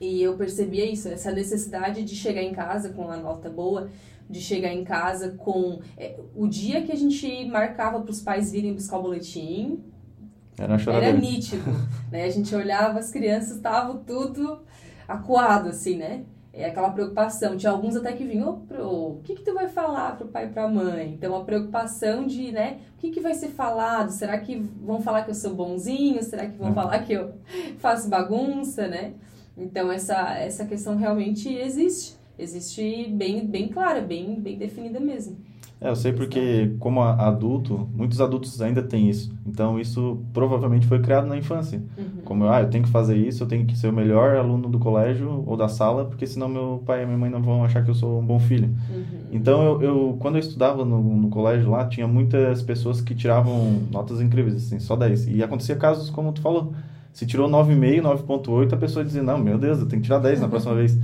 E 0.00 0.22
eu 0.22 0.36
percebia 0.36 0.84
isso, 0.84 1.08
essa 1.08 1.32
necessidade 1.32 2.04
de 2.04 2.14
chegar 2.14 2.42
em 2.42 2.52
casa 2.52 2.90
com 2.90 3.10
a 3.10 3.16
nota 3.16 3.48
boa, 3.48 3.88
de 4.28 4.40
chegar 4.40 4.72
em 4.72 4.84
casa 4.84 5.32
com... 5.32 5.80
É, 5.96 6.18
o 6.34 6.46
dia 6.46 6.82
que 6.82 6.92
a 6.92 6.96
gente 6.96 7.44
marcava 7.46 8.00
para 8.00 8.10
os 8.10 8.20
pais 8.20 8.52
virem 8.52 8.74
buscar 8.74 8.98
o 8.98 9.02
boletim, 9.02 9.80
era, 10.58 10.76
Era 11.08 11.12
nítido, 11.12 11.70
né? 12.10 12.24
A 12.24 12.30
gente 12.30 12.54
olhava, 12.54 12.98
as 12.98 13.10
crianças 13.10 13.56
estavam 13.56 13.98
tudo 14.04 14.60
acuado, 15.08 15.68
assim, 15.68 15.96
né? 15.96 16.24
É 16.52 16.66
aquela 16.66 16.90
preocupação. 16.90 17.56
Tinha 17.56 17.72
alguns 17.72 17.96
até 17.96 18.12
que 18.12 18.24
vinham, 18.24 18.62
o 18.78 19.20
que 19.24 19.34
que 19.34 19.42
tu 19.42 19.54
vai 19.54 19.68
falar 19.68 20.16
pro 20.16 20.28
pai 20.28 20.46
e 20.46 20.48
pra 20.50 20.68
mãe? 20.68 21.14
Então, 21.14 21.34
a 21.34 21.44
preocupação 21.44 22.26
de, 22.26 22.52
né, 22.52 22.80
o 22.94 22.98
que 22.98 23.10
que 23.10 23.20
vai 23.20 23.32
ser 23.32 23.48
falado? 23.48 24.10
Será 24.10 24.38
que 24.38 24.56
vão 24.56 25.00
falar 25.00 25.22
que 25.24 25.30
eu 25.30 25.34
sou 25.34 25.54
bonzinho? 25.54 26.22
Será 26.22 26.46
que 26.46 26.58
vão 26.58 26.68
uhum. 26.68 26.74
falar 26.74 26.98
que 27.00 27.14
eu 27.14 27.32
faço 27.78 28.08
bagunça, 28.08 28.86
né? 28.86 29.14
Então, 29.56 29.90
essa, 29.90 30.36
essa 30.36 30.66
questão 30.66 30.96
realmente 30.96 31.52
existe. 31.52 32.16
Existe 32.38 33.08
bem, 33.10 33.46
bem 33.46 33.68
clara, 33.68 34.00
bem, 34.00 34.40
bem 34.40 34.58
definida 34.58 34.98
mesmo. 34.98 35.36
É, 35.82 35.88
eu 35.88 35.96
sei 35.96 36.12
porque, 36.12 36.76
como 36.78 37.02
adulto, 37.02 37.88
muitos 37.92 38.20
adultos 38.20 38.62
ainda 38.62 38.80
têm 38.80 39.10
isso. 39.10 39.34
Então, 39.44 39.80
isso 39.80 40.22
provavelmente 40.32 40.86
foi 40.86 41.00
criado 41.00 41.26
na 41.26 41.36
infância. 41.36 41.82
Uhum. 41.98 42.22
Como, 42.24 42.48
ah, 42.48 42.60
eu 42.62 42.70
tenho 42.70 42.84
que 42.84 42.90
fazer 42.90 43.16
isso, 43.16 43.42
eu 43.42 43.48
tenho 43.48 43.66
que 43.66 43.76
ser 43.76 43.88
o 43.88 43.92
melhor 43.92 44.36
aluno 44.36 44.68
do 44.68 44.78
colégio 44.78 45.42
ou 45.44 45.56
da 45.56 45.66
sala, 45.66 46.04
porque 46.04 46.24
senão 46.24 46.48
meu 46.48 46.80
pai 46.86 47.02
e 47.02 47.06
minha 47.06 47.18
mãe 47.18 47.28
não 47.28 47.42
vão 47.42 47.64
achar 47.64 47.82
que 47.82 47.90
eu 47.90 47.94
sou 47.94 48.20
um 48.20 48.24
bom 48.24 48.38
filho. 48.38 48.68
Uhum. 48.68 49.04
Então, 49.32 49.64
eu, 49.64 49.82
eu, 49.82 50.16
quando 50.20 50.36
eu 50.36 50.40
estudava 50.40 50.84
no, 50.84 51.02
no 51.02 51.28
colégio 51.28 51.68
lá, 51.68 51.84
tinha 51.84 52.06
muitas 52.06 52.62
pessoas 52.62 53.00
que 53.00 53.12
tiravam 53.12 53.82
notas 53.90 54.20
incríveis, 54.20 54.54
assim, 54.54 54.78
só 54.78 54.94
10. 54.94 55.26
E 55.26 55.42
acontecia 55.42 55.74
casos 55.74 56.10
como 56.10 56.32
tu 56.32 56.40
falou. 56.40 56.72
Se 57.12 57.26
tirou 57.26 57.48
9,5, 57.48 58.02
9,8, 58.24 58.72
a 58.72 58.76
pessoa 58.76 59.04
dizia, 59.04 59.22
não, 59.22 59.36
meu 59.36 59.58
Deus, 59.58 59.80
eu 59.80 59.86
tenho 59.86 60.00
que 60.00 60.06
tirar 60.06 60.20
10 60.20 60.42
na 60.42 60.48
próxima 60.48 60.76
vez. 60.76 60.96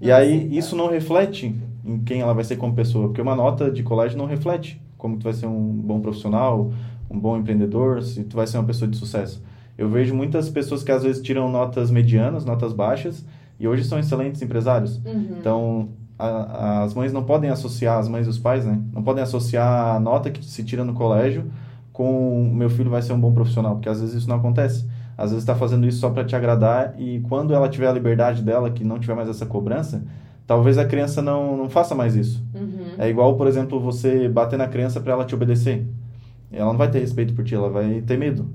E 0.00 0.12
aí, 0.12 0.56
isso 0.56 0.76
não 0.76 0.88
reflete 0.88 1.52
em 1.84 1.98
quem 1.98 2.20
ela 2.20 2.32
vai 2.32 2.44
ser 2.44 2.56
como 2.56 2.74
pessoa, 2.74 3.08
porque 3.08 3.20
uma 3.20 3.36
nota 3.36 3.70
de 3.70 3.82
colégio 3.82 4.18
não 4.18 4.26
reflete 4.26 4.80
como 4.96 5.16
tu 5.16 5.24
vai 5.24 5.32
ser 5.32 5.46
um 5.46 5.72
bom 5.72 6.00
profissional, 6.00 6.70
um 7.10 7.18
bom 7.18 7.36
empreendedor, 7.36 8.02
se 8.02 8.22
tu 8.24 8.36
vai 8.36 8.46
ser 8.46 8.58
uma 8.58 8.64
pessoa 8.64 8.88
de 8.88 8.96
sucesso. 8.96 9.42
Eu 9.76 9.88
vejo 9.88 10.14
muitas 10.14 10.48
pessoas 10.48 10.82
que 10.82 10.92
às 10.92 11.02
vezes 11.02 11.22
tiram 11.22 11.50
notas 11.50 11.90
medianas, 11.90 12.44
notas 12.44 12.72
baixas, 12.72 13.24
e 13.58 13.66
hoje 13.66 13.84
são 13.84 13.98
excelentes 13.98 14.42
empresários. 14.42 15.00
Uhum. 15.04 15.36
Então, 15.38 15.88
a, 16.18 16.82
as 16.82 16.92
mães 16.92 17.12
não 17.12 17.24
podem 17.24 17.48
associar, 17.50 17.98
as 17.98 18.08
mães 18.08 18.26
e 18.26 18.30
os 18.30 18.38
pais, 18.38 18.64
né? 18.64 18.78
Não 18.92 19.02
podem 19.02 19.22
associar 19.22 19.96
a 19.96 20.00
nota 20.00 20.30
que 20.30 20.44
se 20.44 20.62
tira 20.62 20.84
no 20.84 20.92
colégio 20.92 21.50
com 21.92 22.50
o 22.50 22.54
meu 22.54 22.70
filho 22.70 22.88
vai 22.88 23.02
ser 23.02 23.12
um 23.12 23.20
bom 23.20 23.32
profissional, 23.32 23.74
porque 23.74 23.88
às 23.88 24.00
vezes 24.00 24.16
isso 24.16 24.28
não 24.28 24.36
acontece. 24.36 24.86
Às 25.18 25.32
vezes 25.32 25.42
está 25.42 25.54
fazendo 25.54 25.86
isso 25.86 25.98
só 25.98 26.08
para 26.08 26.24
te 26.24 26.34
agradar 26.34 26.94
e 26.98 27.20
quando 27.28 27.52
ela 27.52 27.68
tiver 27.68 27.88
a 27.88 27.92
liberdade 27.92 28.42
dela, 28.42 28.70
que 28.70 28.82
não 28.82 28.98
tiver 28.98 29.14
mais 29.14 29.28
essa 29.28 29.44
cobrança, 29.44 30.02
talvez 30.50 30.78
a 30.78 30.84
criança 30.84 31.22
não, 31.22 31.56
não 31.56 31.70
faça 31.70 31.94
mais 31.94 32.16
isso. 32.16 32.44
Uhum. 32.52 32.96
É 32.98 33.08
igual, 33.08 33.36
por 33.36 33.46
exemplo, 33.46 33.78
você 33.78 34.28
bater 34.28 34.58
na 34.58 34.66
criança 34.66 35.00
para 35.00 35.12
ela 35.12 35.24
te 35.24 35.32
obedecer. 35.32 35.86
Ela 36.50 36.72
não 36.72 36.76
vai 36.76 36.90
ter 36.90 36.98
respeito 36.98 37.32
por 37.34 37.44
ti, 37.44 37.54
ela 37.54 37.70
vai 37.70 38.00
ter 38.00 38.18
medo. 38.18 38.50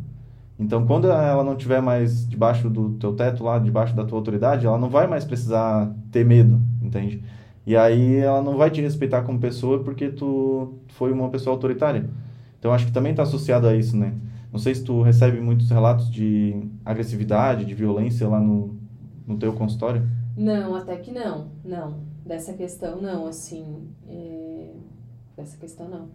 Então, 0.60 0.86
quando 0.86 1.10
ela 1.10 1.42
não 1.42 1.56
tiver 1.56 1.82
mais 1.82 2.28
debaixo 2.28 2.70
do 2.70 2.90
teu 2.96 3.14
teto 3.14 3.46
lá, 3.46 3.60
debaixo 3.60 3.96
da 3.96 4.04
tua 4.04 4.18
autoridade, 4.18 4.66
ela 4.66 4.78
não 4.78 4.90
vai 4.90 5.08
mais 5.08 5.24
precisar 5.24 5.90
ter 6.12 6.26
medo, 6.26 6.60
entende? 6.82 7.24
E 7.66 7.78
aí 7.78 8.18
ela 8.18 8.42
não 8.42 8.58
vai 8.58 8.70
te 8.70 8.82
respeitar 8.82 9.22
como 9.22 9.40
pessoa 9.40 9.80
porque 9.82 10.10
tu 10.10 10.74
foi 10.90 11.14
uma 11.14 11.30
pessoa 11.30 11.56
autoritária. 11.56 12.10
Então, 12.60 12.74
acho 12.74 12.88
que 12.88 12.92
também 12.92 13.12
está 13.12 13.24
associado 13.24 13.70
a 13.70 13.74
isso, 13.74 13.96
né? 13.96 14.12
Não 14.52 14.60
sei 14.60 14.76
se 14.76 14.84
tu 14.84 15.02
recebe 15.02 15.40
muitos 15.40 15.70
relatos 15.70 16.12
de 16.12 16.62
agressividade, 16.84 17.64
de 17.64 17.74
violência 17.74 18.28
lá 18.28 18.42
no, 18.42 18.76
no 19.26 19.38
teu 19.38 19.54
consultório. 19.54 20.04
Não, 20.36 20.76
até 20.76 20.98
que 20.98 21.12
não, 21.12 21.52
não. 21.64 22.04
Dessa 22.26 22.54
questão 22.54 23.02
não, 23.02 23.26
assim, 23.26 23.88
é... 24.08 24.72
dessa 25.36 25.58
questão 25.58 25.88
não. 25.88 26.10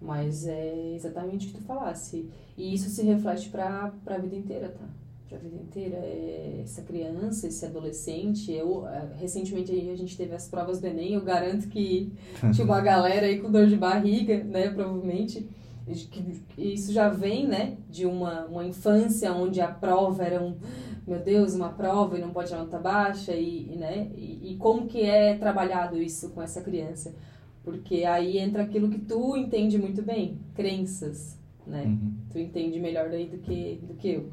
Mas 0.00 0.46
é 0.46 0.94
exatamente 0.94 1.48
o 1.48 1.50
que 1.50 1.56
tu 1.56 1.62
falasse. 1.62 2.30
E 2.56 2.72
isso 2.72 2.88
se 2.88 3.02
reflete 3.02 3.48
para 3.50 3.92
a 4.06 4.18
vida 4.18 4.36
inteira, 4.36 4.68
tá? 4.68 4.86
Para 5.28 5.38
a 5.38 5.40
vida 5.40 5.56
inteira. 5.56 5.96
É 5.96 6.60
essa 6.62 6.82
criança, 6.82 7.48
esse 7.48 7.66
adolescente. 7.66 8.52
Eu, 8.52 8.86
é, 8.86 9.10
recentemente 9.16 9.72
a 9.72 9.96
gente 9.96 10.16
teve 10.16 10.34
as 10.34 10.48
provas 10.48 10.80
do 10.80 10.86
Enem. 10.86 11.14
Eu 11.14 11.22
garanto 11.22 11.68
que 11.68 12.12
tinha 12.54 12.64
uma 12.64 12.80
galera 12.80 13.26
aí 13.26 13.40
com 13.40 13.50
dor 13.50 13.66
de 13.66 13.76
barriga, 13.76 14.42
né? 14.44 14.70
Provavelmente. 14.70 15.48
Que, 16.10 16.38
isso 16.56 16.92
já 16.92 17.08
vem, 17.08 17.48
né? 17.48 17.76
De 17.90 18.06
uma, 18.06 18.44
uma 18.46 18.64
infância 18.64 19.32
onde 19.32 19.60
a 19.60 19.68
prova 19.68 20.22
era 20.22 20.40
um 20.40 20.56
meu 21.08 21.18
Deus, 21.20 21.54
uma 21.54 21.70
prova 21.70 22.18
e 22.18 22.20
não 22.20 22.30
pode 22.30 22.48
tirar 22.48 22.60
nota 22.60 22.78
baixa 22.78 23.32
e, 23.32 23.74
né? 23.76 24.08
E, 24.14 24.52
e, 24.52 24.56
como 24.56 24.86
que 24.86 25.00
é 25.00 25.34
trabalhado 25.34 25.96
isso 25.96 26.30
com 26.30 26.42
essa 26.42 26.60
criança? 26.60 27.14
Porque 27.64 28.04
aí 28.04 28.38
entra 28.38 28.62
aquilo 28.62 28.90
que 28.90 28.98
tu 28.98 29.36
entende 29.36 29.78
muito 29.78 30.02
bem, 30.02 30.38
crenças, 30.54 31.38
né? 31.66 31.84
Uhum. 31.84 32.12
Tu 32.30 32.38
entende 32.38 32.78
melhor 32.78 33.08
daí 33.08 33.26
do 33.26 33.38
que, 33.38 33.80
do 33.82 33.94
que 33.94 34.08
eu. 34.10 34.30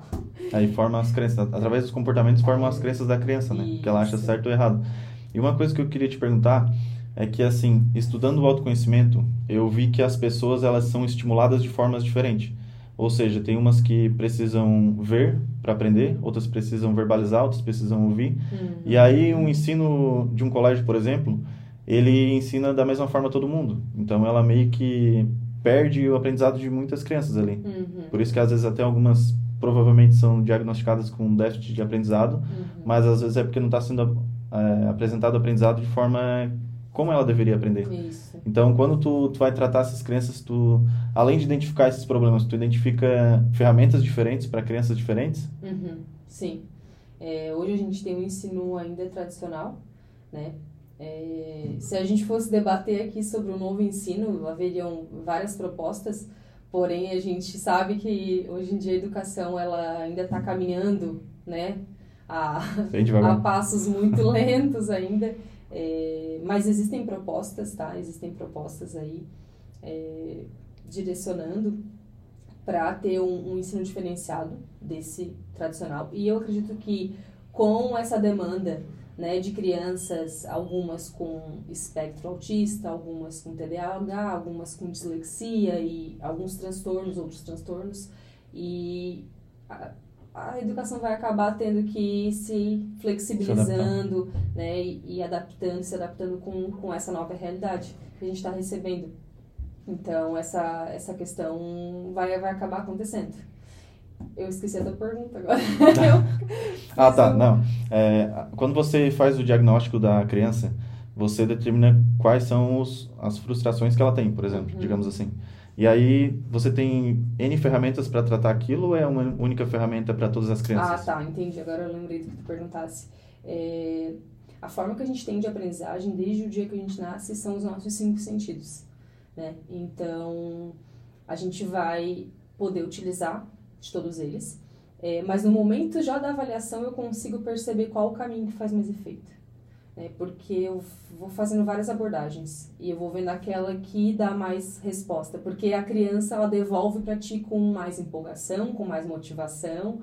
Aí 0.52 0.72
forma 0.74 1.00
as 1.00 1.12
crenças, 1.12 1.40
através 1.40 1.84
dos 1.84 1.92
comportamentos 1.92 2.42
formam 2.42 2.68
as 2.68 2.78
crenças 2.78 3.08
da 3.08 3.18
criança, 3.18 3.54
né? 3.54 3.64
Isso. 3.64 3.82
Que 3.82 3.90
ela 3.90 4.02
acha 4.02 4.18
certo 4.18 4.48
ou 4.48 4.52
errado. 4.52 4.86
E 5.34 5.40
uma 5.40 5.56
coisa 5.56 5.74
que 5.74 5.82
eu 5.82 5.88
queria 5.88 6.10
te 6.10 6.18
perguntar 6.18 6.70
é 7.16 7.26
que 7.26 7.42
assim, 7.42 7.88
estudando 7.96 8.40
o 8.40 8.46
autoconhecimento, 8.46 9.24
eu 9.48 9.70
vi 9.70 9.88
que 9.88 10.02
as 10.02 10.18
pessoas 10.18 10.64
elas 10.64 10.86
são 10.86 11.06
estimuladas 11.06 11.64
de 11.64 11.70
formas 11.70 12.04
diferentes. 12.04 12.52
Ou 12.98 13.10
seja, 13.10 13.42
tem 13.42 13.58
umas 13.58 13.82
que 13.82 14.10
precisam 14.12 14.96
ver 15.00 15.38
para 15.62 15.74
aprender, 15.74 16.18
outras 16.22 16.48
precisam 16.48 16.94
verbalizar, 16.96 17.44
outras 17.44 17.62
precisam 17.62 18.06
ouvir. 18.06 18.38
Uhum. 18.52 18.70
E 18.86 18.98
aí 18.98 19.34
um 19.34 19.50
ensino 19.50 20.30
de 20.34 20.44
um 20.44 20.50
colégio, 20.50 20.86
por 20.86 20.96
exemplo, 20.96 21.40
ele 21.86 22.34
ensina 22.34 22.74
da 22.74 22.86
mesma 22.86 23.08
forma 23.08 23.30
todo 23.30 23.48
mundo. 23.48 23.82
Então 23.96 24.26
ela 24.26 24.42
meio 24.42 24.70
que 24.70 25.28
perde 25.62 26.08
o 26.08 26.16
aprendizado 26.16 26.58
de 26.58 26.70
muitas 26.70 27.04
crianças 27.04 27.38
ali. 27.38 27.62
Uhum. 27.66 28.04
Por 28.10 28.22
isso 28.22 28.32
que 28.32 28.40
às 28.40 28.50
vezes 28.50 28.64
até 28.64 28.84
algumas 28.84 29.36
provavelmente 29.60 30.16
são 30.16 30.42
diagnosticadas 30.42 31.10
com 31.10 31.36
déficit 31.36 31.74
de 31.74 31.82
aprendizado, 31.82 32.36
uhum. 32.36 32.84
mas 32.86 33.06
às 33.06 33.22
vezes 33.22 33.36
é 33.36 33.44
porque 33.44 33.60
não 33.60 33.68
está 33.68 33.82
sendo 33.82 34.24
é, 34.52 34.90
apresentado 34.90 35.34
o 35.34 35.38
aprendizado 35.38 35.82
de 35.82 35.88
forma 35.88 36.52
como 36.96 37.12
ela 37.12 37.26
deveria 37.26 37.58
aprender. 37.58 37.92
Isso. 37.92 38.38
Então, 38.46 38.74
quando 38.74 38.98
tu, 38.98 39.28
tu 39.28 39.38
vai 39.38 39.54
tratar 39.54 39.82
essas 39.82 40.02
crianças, 40.02 40.40
tu, 40.40 40.82
além 41.14 41.38
de 41.38 41.44
identificar 41.44 41.90
esses 41.90 42.06
problemas, 42.06 42.46
tu 42.46 42.56
identifica 42.56 43.46
ferramentas 43.52 44.02
diferentes 44.02 44.48
para 44.48 44.62
crianças 44.62 44.98
diferentes? 44.98 45.50
Uhum. 45.62 45.98
Sim. 46.26 46.64
É, 47.20 47.54
hoje 47.54 47.74
a 47.74 47.78
gente 47.78 48.02
tem 48.02 48.16
um 48.16 48.24
ensino 48.24 48.78
ainda 48.78 49.06
tradicional, 49.08 49.82
né? 50.32 50.54
É, 50.98 51.76
se 51.80 51.98
a 51.98 52.06
gente 52.06 52.24
fosse 52.24 52.50
debater 52.50 53.02
aqui 53.02 53.22
sobre 53.22 53.52
o 53.52 53.60
novo 53.60 53.82
ensino, 53.82 54.48
haveriam 54.48 55.06
várias 55.26 55.58
propostas, 55.58 56.30
porém 56.72 57.12
a 57.12 57.20
gente 57.20 57.58
sabe 57.58 57.96
que 57.96 58.46
hoje 58.48 58.74
em 58.74 58.78
dia 58.78 58.94
a 58.94 58.96
educação 58.96 59.60
ela 59.60 59.98
ainda 59.98 60.22
está 60.22 60.42
caminhando, 60.42 61.22
né? 61.46 61.78
A, 62.28 62.64
a 63.22 63.36
passos 63.36 63.86
muito 63.86 64.22
lentos 64.32 64.90
ainda. 64.90 65.36
É, 65.78 66.40
mas 66.42 66.68
existem 66.68 67.06
propostas, 67.06 67.76
tá? 67.76 68.00
Existem 68.00 68.34
propostas 68.34 68.96
aí 68.96 69.28
é, 69.84 70.46
direcionando 70.88 71.84
para 72.66 72.96
ter 72.96 73.20
um, 73.20 73.52
um, 73.52 73.60
ensino 73.60 73.84
diferenciado 73.84 74.58
desse 74.80 75.36
tradicional. 75.54 76.10
E 76.14 76.30
eu 76.30 76.38
acredito 76.38 76.74
que 76.76 77.20
com 77.52 77.98
essa 77.98 78.18
demanda 78.18 78.84
né, 79.18 79.42
de 79.42 79.52
crianças, 79.52 80.46
algumas 80.46 81.10
com 81.10 81.60
espectro 81.70 82.30
autista, 82.30 82.90
algumas 82.90 83.42
com 83.42 83.54
TDAH, 83.54 84.30
algumas 84.32 84.76
com 84.76 84.90
dislexia 84.90 85.78
e 85.82 86.18
alguns 86.22 86.56
transtornos, 86.56 87.18
outros 87.18 87.42
transtornos, 87.42 88.10
e 88.54 89.26
a 90.36 90.60
educação 90.60 91.00
vai 91.00 91.14
acabar 91.14 91.58
tendo 91.58 91.84
que 91.84 92.28
ir 92.28 92.32
se 92.34 92.86
flexibilizando 93.00 94.26
se 94.26 94.58
né, 94.58 94.82
e, 94.82 95.02
e, 95.06 95.24
adaptando, 95.24 95.82
se 95.82 95.96
adaptando 95.96 96.38
com, 96.40 96.72
com 96.72 96.94
essa 96.94 97.12
nova 97.12 97.34
realidade 97.34 97.96
que 98.20 98.26
a 98.26 98.28
gente 98.28 98.38
está 98.38 98.52
recebendo. 98.52 99.10
Então, 99.88 100.36
essa, 100.36 100.90
essa 100.90 101.14
questão 101.14 102.12
vai, 102.14 102.38
vai 102.40 102.52
acabar 102.52 102.80
acontecendo. 102.80 103.34
Eu 104.36 104.50
esqueci 104.50 104.78
a 104.78 104.84
tua 104.84 104.94
pergunta 104.94 105.38
agora. 105.38 105.60
ah, 106.98 107.12
tá. 107.12 107.34
Não. 107.34 107.62
É, 107.90 108.48
quando 108.56 108.74
você 108.74 109.12
faz 109.12 109.40
o 109.40 109.44
diagnóstico 109.44 110.00
da 110.00 110.26
criança, 110.26 110.74
você 111.16 111.46
determina 111.46 112.04
quais 112.18 112.44
são 112.44 112.82
os, 112.82 113.10
as 113.20 113.38
frustrações 113.38 113.96
que 113.96 114.02
ela 114.02 114.14
tem, 114.14 114.32
por 114.32 114.44
exemplo, 114.44 114.74
uhum. 114.74 114.80
digamos 114.80 115.08
assim. 115.08 115.32
E 115.78 115.86
aí 115.86 116.30
você 116.50 116.72
tem 116.72 117.26
N 117.38 117.58
ferramentas 117.58 118.08
para 118.08 118.24
tratar 118.24 118.50
aquilo 118.50 118.88
ou 118.88 118.96
é 118.96 119.06
uma 119.06 119.24
única 119.24 119.66
ferramenta 119.66 120.14
para 120.14 120.30
todas 120.30 120.50
as 120.50 120.62
crianças? 120.62 121.02
Ah, 121.02 121.16
tá, 121.16 121.24
entendi. 121.24 121.60
Agora 121.60 121.84
eu 121.84 121.94
lembrei 121.94 122.20
do 122.20 122.30
que 122.30 122.38
tu 122.38 122.44
perguntasse. 122.44 123.10
É, 123.44 124.14
a 124.62 124.70
forma 124.70 124.96
que 124.96 125.04
a 125.04 125.06
gente 125.06 125.26
tem 125.26 125.40
de 125.40 125.48
aprendizagem 125.48 126.16
desde 126.16 126.44
o 126.44 126.50
dia 126.50 126.68
que 126.68 126.76
a 126.76 126.78
gente 126.78 127.00
nasce 127.00 127.36
são 127.36 127.58
os 127.58 127.64
nossos 127.64 127.94
cinco 127.94 128.20
sentidos, 128.20 128.84
né? 129.36 129.56
Então, 129.70 130.74
a 131.28 131.36
gente 131.36 131.66
vai 131.66 132.28
poder 132.58 132.84
utilizar 132.84 133.46
de 133.82 133.92
todos 133.92 134.18
eles, 134.18 134.60
é, 135.02 135.22
mas 135.24 135.44
no 135.44 135.52
momento 135.52 136.02
já 136.02 136.18
da 136.18 136.30
avaliação 136.30 136.84
eu 136.84 136.94
consigo 136.94 137.40
perceber 137.40 137.88
qual 137.88 138.08
o 138.08 138.14
caminho 138.14 138.48
que 138.48 138.54
faz 138.54 138.72
mais 138.72 138.90
efeito 138.90 139.36
né? 139.96 140.10
Porque 140.18 140.54
eu 140.54 140.84
vou 141.18 141.30
fazendo 141.30 141.64
várias 141.64 141.90
abordagens 141.90 142.72
e 142.80 142.90
eu 142.90 142.98
vou 142.98 143.12
vendo 143.12 143.30
aquela 143.30 143.76
que 143.76 144.14
dá 144.14 144.32
mais 144.32 144.78
resposta, 144.80 145.38
porque 145.38 145.74
a 145.74 145.84
criança 145.84 146.36
ela 146.36 146.48
devolve 146.48 147.00
para 147.02 147.16
ti 147.16 147.40
com 147.40 147.60
mais 147.72 148.00
empolgação, 148.00 148.74
com 148.74 148.86
mais 148.86 149.06
motivação, 149.06 150.00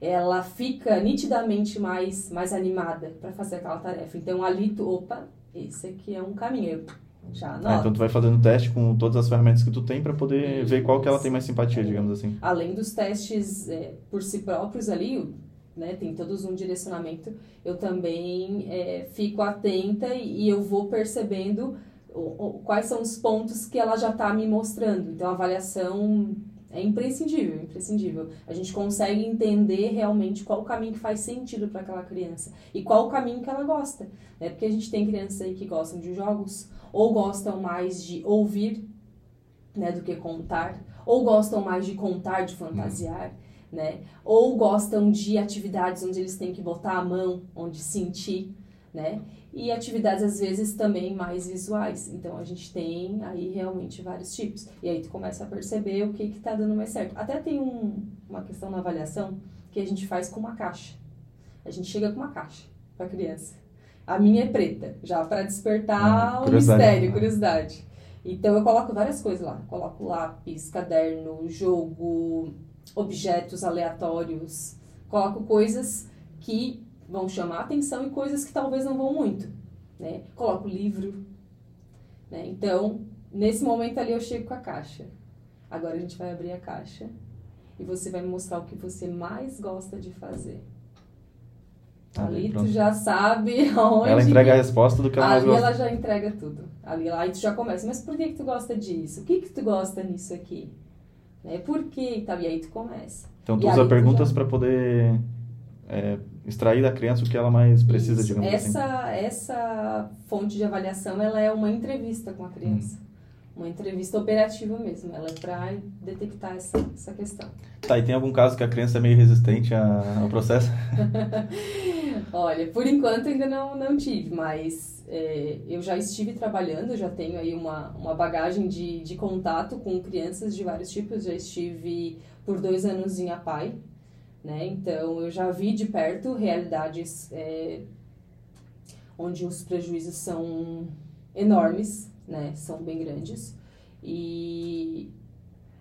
ela 0.00 0.42
fica 0.42 0.98
nitidamente 1.00 1.78
mais 1.78 2.30
mais 2.30 2.52
animada 2.52 3.12
para 3.20 3.32
fazer 3.32 3.56
aquela 3.56 3.78
tarefa. 3.78 4.16
Então 4.16 4.42
ali 4.42 4.70
tu, 4.70 4.88
opa, 4.88 5.28
esse 5.54 5.86
aqui 5.86 6.14
é 6.14 6.22
um 6.22 6.34
caminho. 6.34 6.84
Já 7.32 7.60
ah, 7.62 7.76
então 7.78 7.92
tu 7.92 7.98
vai 7.98 8.08
fazendo 8.08 8.40
teste 8.42 8.70
com 8.70 8.96
todas 8.96 9.16
as 9.16 9.28
ferramentas 9.28 9.62
que 9.62 9.70
tu 9.70 9.82
tem 9.82 10.02
para 10.02 10.14
poder 10.14 10.64
ver 10.64 10.82
qual 10.82 11.00
que 11.00 11.06
ela 11.06 11.18
tem 11.18 11.30
mais 11.30 11.44
simpatia, 11.44 11.84
digamos 11.84 12.10
assim. 12.18 12.36
Além 12.40 12.74
dos 12.74 12.92
testes 12.92 13.68
é, 13.68 13.94
por 14.10 14.22
si 14.22 14.40
próprios 14.40 14.88
ali, 14.88 15.32
né, 15.76 15.94
tem 15.94 16.14
todos 16.14 16.44
um 16.44 16.54
direcionamento, 16.54 17.32
eu 17.64 17.76
também 17.76 18.66
é, 18.70 19.08
fico 19.12 19.42
atenta 19.42 20.14
e, 20.14 20.42
e, 20.42 20.48
eu 20.48 20.62
vou 20.62 20.88
percebendo 20.88 21.76
o, 22.12 22.20
o, 22.20 22.52
quais 22.64 22.86
são 22.86 23.00
os 23.02 23.16
pontos 23.16 23.66
que 23.66 23.78
ela 23.78 23.96
já 23.96 24.10
está 24.10 24.32
me 24.34 24.46
mostrando. 24.46 25.10
Então, 25.10 25.28
a 25.28 25.32
avaliação 25.32 26.34
é 26.70 26.82
imprescindível, 26.82 27.62
imprescindível. 27.62 28.30
A 28.46 28.52
gente 28.52 28.72
consegue 28.72 29.24
entender 29.24 29.88
realmente 29.88 30.44
qual 30.44 30.60
o 30.60 30.64
caminho 30.64 30.92
que 30.92 30.98
faz 30.98 31.20
sentido 31.20 31.68
para 31.68 31.82
aquela 31.82 32.02
criança 32.02 32.52
e 32.74 32.82
qual 32.82 33.06
o 33.06 33.10
caminho 33.10 33.40
que 33.40 33.50
ela 33.50 33.62
gosta. 33.62 34.08
Né? 34.38 34.50
Porque 34.50 34.66
a 34.66 34.70
gente 34.70 34.90
tem 34.90 35.06
crianças 35.06 35.40
aí 35.40 35.54
que 35.54 35.66
gostam 35.66 36.00
de 36.00 36.14
jogos 36.14 36.68
ou 36.92 37.12
gostam 37.12 37.60
mais 37.60 38.04
de 38.04 38.22
ouvir 38.24 38.88
né, 39.76 39.92
do 39.92 40.02
que 40.02 40.16
contar, 40.16 40.84
ou 41.06 41.22
gostam 41.22 41.60
mais 41.60 41.86
de 41.86 41.94
contar, 41.94 42.42
de 42.42 42.56
fantasiar. 42.56 43.30
Hum 43.30 43.49
né? 43.72 44.00
Ou 44.24 44.56
gostam 44.56 45.10
de 45.10 45.38
atividades 45.38 46.02
onde 46.02 46.20
eles 46.20 46.36
têm 46.36 46.52
que 46.52 46.62
botar 46.62 46.98
a 46.98 47.04
mão, 47.04 47.42
onde 47.54 47.78
sentir, 47.78 48.54
né? 48.92 49.20
E 49.52 49.72
atividades 49.72 50.22
às 50.22 50.38
vezes 50.38 50.74
também 50.74 51.14
mais 51.14 51.48
visuais. 51.48 52.08
Então 52.12 52.36
a 52.36 52.44
gente 52.44 52.72
tem 52.72 53.20
aí 53.22 53.50
realmente 53.50 54.02
vários 54.02 54.34
tipos. 54.34 54.68
E 54.82 54.88
aí 54.88 55.00
tu 55.00 55.08
começa 55.08 55.44
a 55.44 55.46
perceber 55.46 56.04
o 56.04 56.12
que 56.12 56.28
que 56.28 56.40
tá 56.40 56.54
dando 56.54 56.74
mais 56.74 56.90
certo. 56.90 57.16
Até 57.16 57.40
tem 57.40 57.58
um, 57.58 58.06
uma 58.28 58.42
questão 58.42 58.70
na 58.70 58.78
avaliação 58.78 59.38
que 59.70 59.80
a 59.80 59.86
gente 59.86 60.06
faz 60.06 60.28
com 60.28 60.40
uma 60.40 60.54
caixa. 60.54 60.96
A 61.64 61.70
gente 61.70 61.88
chega 61.88 62.10
com 62.10 62.16
uma 62.16 62.30
caixa 62.30 62.66
para 62.96 63.08
criança. 63.08 63.54
A 64.06 64.18
minha 64.18 64.44
é 64.44 64.46
preta, 64.46 64.96
já 65.02 65.24
para 65.24 65.42
despertar 65.42 66.42
hum, 66.42 66.48
o 66.48 66.52
mistério, 66.52 67.12
curiosidade. 67.12 67.86
Então 68.24 68.54
eu 68.56 68.62
coloco 68.62 68.92
várias 68.92 69.22
coisas 69.22 69.44
lá. 69.44 69.62
Coloco 69.68 70.04
lápis, 70.04 70.70
caderno, 70.70 71.48
jogo, 71.48 72.54
objetos 72.94 73.64
aleatórios, 73.64 74.76
coloco 75.08 75.42
coisas 75.44 76.08
que 76.40 76.84
vão 77.08 77.28
chamar 77.28 77.60
atenção 77.60 78.06
e 78.06 78.10
coisas 78.10 78.44
que 78.44 78.52
talvez 78.52 78.84
não 78.84 78.96
vão 78.96 79.12
muito, 79.12 79.48
né? 79.98 80.22
Coloco 80.34 80.68
livro, 80.68 81.24
né? 82.30 82.46
Então, 82.46 83.00
nesse 83.32 83.64
momento 83.64 83.98
ali 83.98 84.12
eu 84.12 84.20
chego 84.20 84.46
com 84.46 84.54
a 84.54 84.58
caixa. 84.58 85.06
Agora 85.70 85.94
a 85.94 85.98
gente 85.98 86.16
vai 86.16 86.32
abrir 86.32 86.52
a 86.52 86.58
caixa 86.58 87.08
e 87.78 87.84
você 87.84 88.10
vai 88.10 88.22
me 88.22 88.28
mostrar 88.28 88.58
o 88.58 88.64
que 88.64 88.74
você 88.74 89.08
mais 89.08 89.60
gosta 89.60 89.98
de 89.98 90.12
fazer. 90.12 90.62
Tá 92.12 92.26
ali 92.26 92.52
tu 92.52 92.66
já 92.66 92.92
sabe 92.92 93.70
onde... 93.78 94.10
Ela 94.10 94.22
entrega 94.22 94.52
a 94.52 94.56
resposta 94.56 95.00
do 95.02 95.10
que 95.10 95.18
ela 95.18 95.28
mais 95.28 95.44
gosta. 95.44 95.66
Ali 95.66 95.66
ela 95.66 95.76
já 95.76 95.94
entrega 95.94 96.32
tudo. 96.32 96.68
Ali, 96.82 97.08
aí 97.08 97.30
tu 97.30 97.38
já 97.38 97.54
começa, 97.54 97.86
mas 97.86 98.02
por 98.02 98.16
que, 98.16 98.28
que 98.28 98.34
tu 98.34 98.44
gosta 98.44 98.76
disso? 98.76 99.20
O 99.20 99.24
que 99.24 99.40
que 99.40 99.50
tu 99.50 99.62
gosta 99.62 100.02
nisso 100.02 100.34
aqui? 100.34 100.72
Né? 101.44 101.58
Por 101.58 101.84
quê 101.84 102.16
e 102.16 102.22
tal? 102.22 102.40
E 102.40 102.46
aí 102.46 102.60
tu 102.60 102.68
começa. 102.68 103.28
Então 103.42 103.58
tu 103.58 103.66
e 103.66 103.70
usa 103.70 103.84
perguntas 103.86 104.28
já... 104.28 104.34
para 104.34 104.44
poder 104.44 105.18
é, 105.88 106.18
extrair 106.46 106.82
da 106.82 106.92
criança 106.92 107.24
o 107.24 107.28
que 107.28 107.36
ela 107.36 107.50
mais 107.50 107.82
precisa, 107.82 108.20
Isso. 108.20 108.28
digamos 108.28 108.52
essa, 108.52 108.84
assim. 108.84 109.24
Essa 109.24 110.10
fonte 110.28 110.56
de 110.56 110.64
avaliação, 110.64 111.20
ela 111.20 111.40
é 111.40 111.50
uma 111.50 111.70
entrevista 111.70 112.32
com 112.32 112.44
a 112.44 112.48
criança. 112.48 112.96
Hum. 112.96 113.10
Uma 113.56 113.68
entrevista 113.68 114.16
operativa 114.18 114.78
mesmo. 114.78 115.14
Ela 115.14 115.28
é 115.28 115.32
para 115.32 115.74
detectar 116.00 116.54
essa, 116.54 116.78
essa 116.94 117.12
questão. 117.12 117.48
Tá, 117.82 117.98
e 117.98 118.02
tem 118.02 118.14
algum 118.14 118.32
caso 118.32 118.56
que 118.56 118.62
a 118.62 118.68
criança 118.68 118.98
é 118.98 119.00
meio 119.00 119.16
resistente 119.16 119.74
ao 119.74 120.28
processo? 120.28 120.70
Olha, 122.32 122.68
por 122.68 122.86
enquanto 122.86 123.28
ainda 123.28 123.46
não, 123.46 123.76
não 123.76 123.96
tive, 123.96 124.34
mas 124.34 124.99
é, 125.10 125.58
eu 125.68 125.82
já 125.82 125.98
estive 125.98 126.32
trabalhando, 126.34 126.96
já 126.96 127.10
tenho 127.10 127.38
aí 127.38 127.52
uma, 127.52 127.88
uma 127.96 128.14
bagagem 128.14 128.68
de, 128.68 129.00
de 129.00 129.16
contato 129.16 129.78
com 129.78 130.00
crianças 130.00 130.54
de 130.54 130.62
vários 130.62 130.88
tipos. 130.90 131.24
Já 131.24 131.34
estive 131.34 132.18
por 132.46 132.60
dois 132.60 132.84
anos 132.84 133.18
em 133.18 133.28
APAI, 133.28 133.74
né? 134.44 134.66
Então 134.66 135.20
eu 135.20 135.30
já 135.30 135.50
vi 135.50 135.72
de 135.72 135.86
perto 135.86 136.34
realidades 136.34 137.28
é, 137.32 137.82
onde 139.18 139.44
os 139.44 139.64
prejuízos 139.64 140.14
são 140.14 140.86
enormes, 141.34 142.08
né? 142.28 142.52
São 142.54 142.80
bem 142.80 143.00
grandes 143.00 143.58
e 144.02 145.10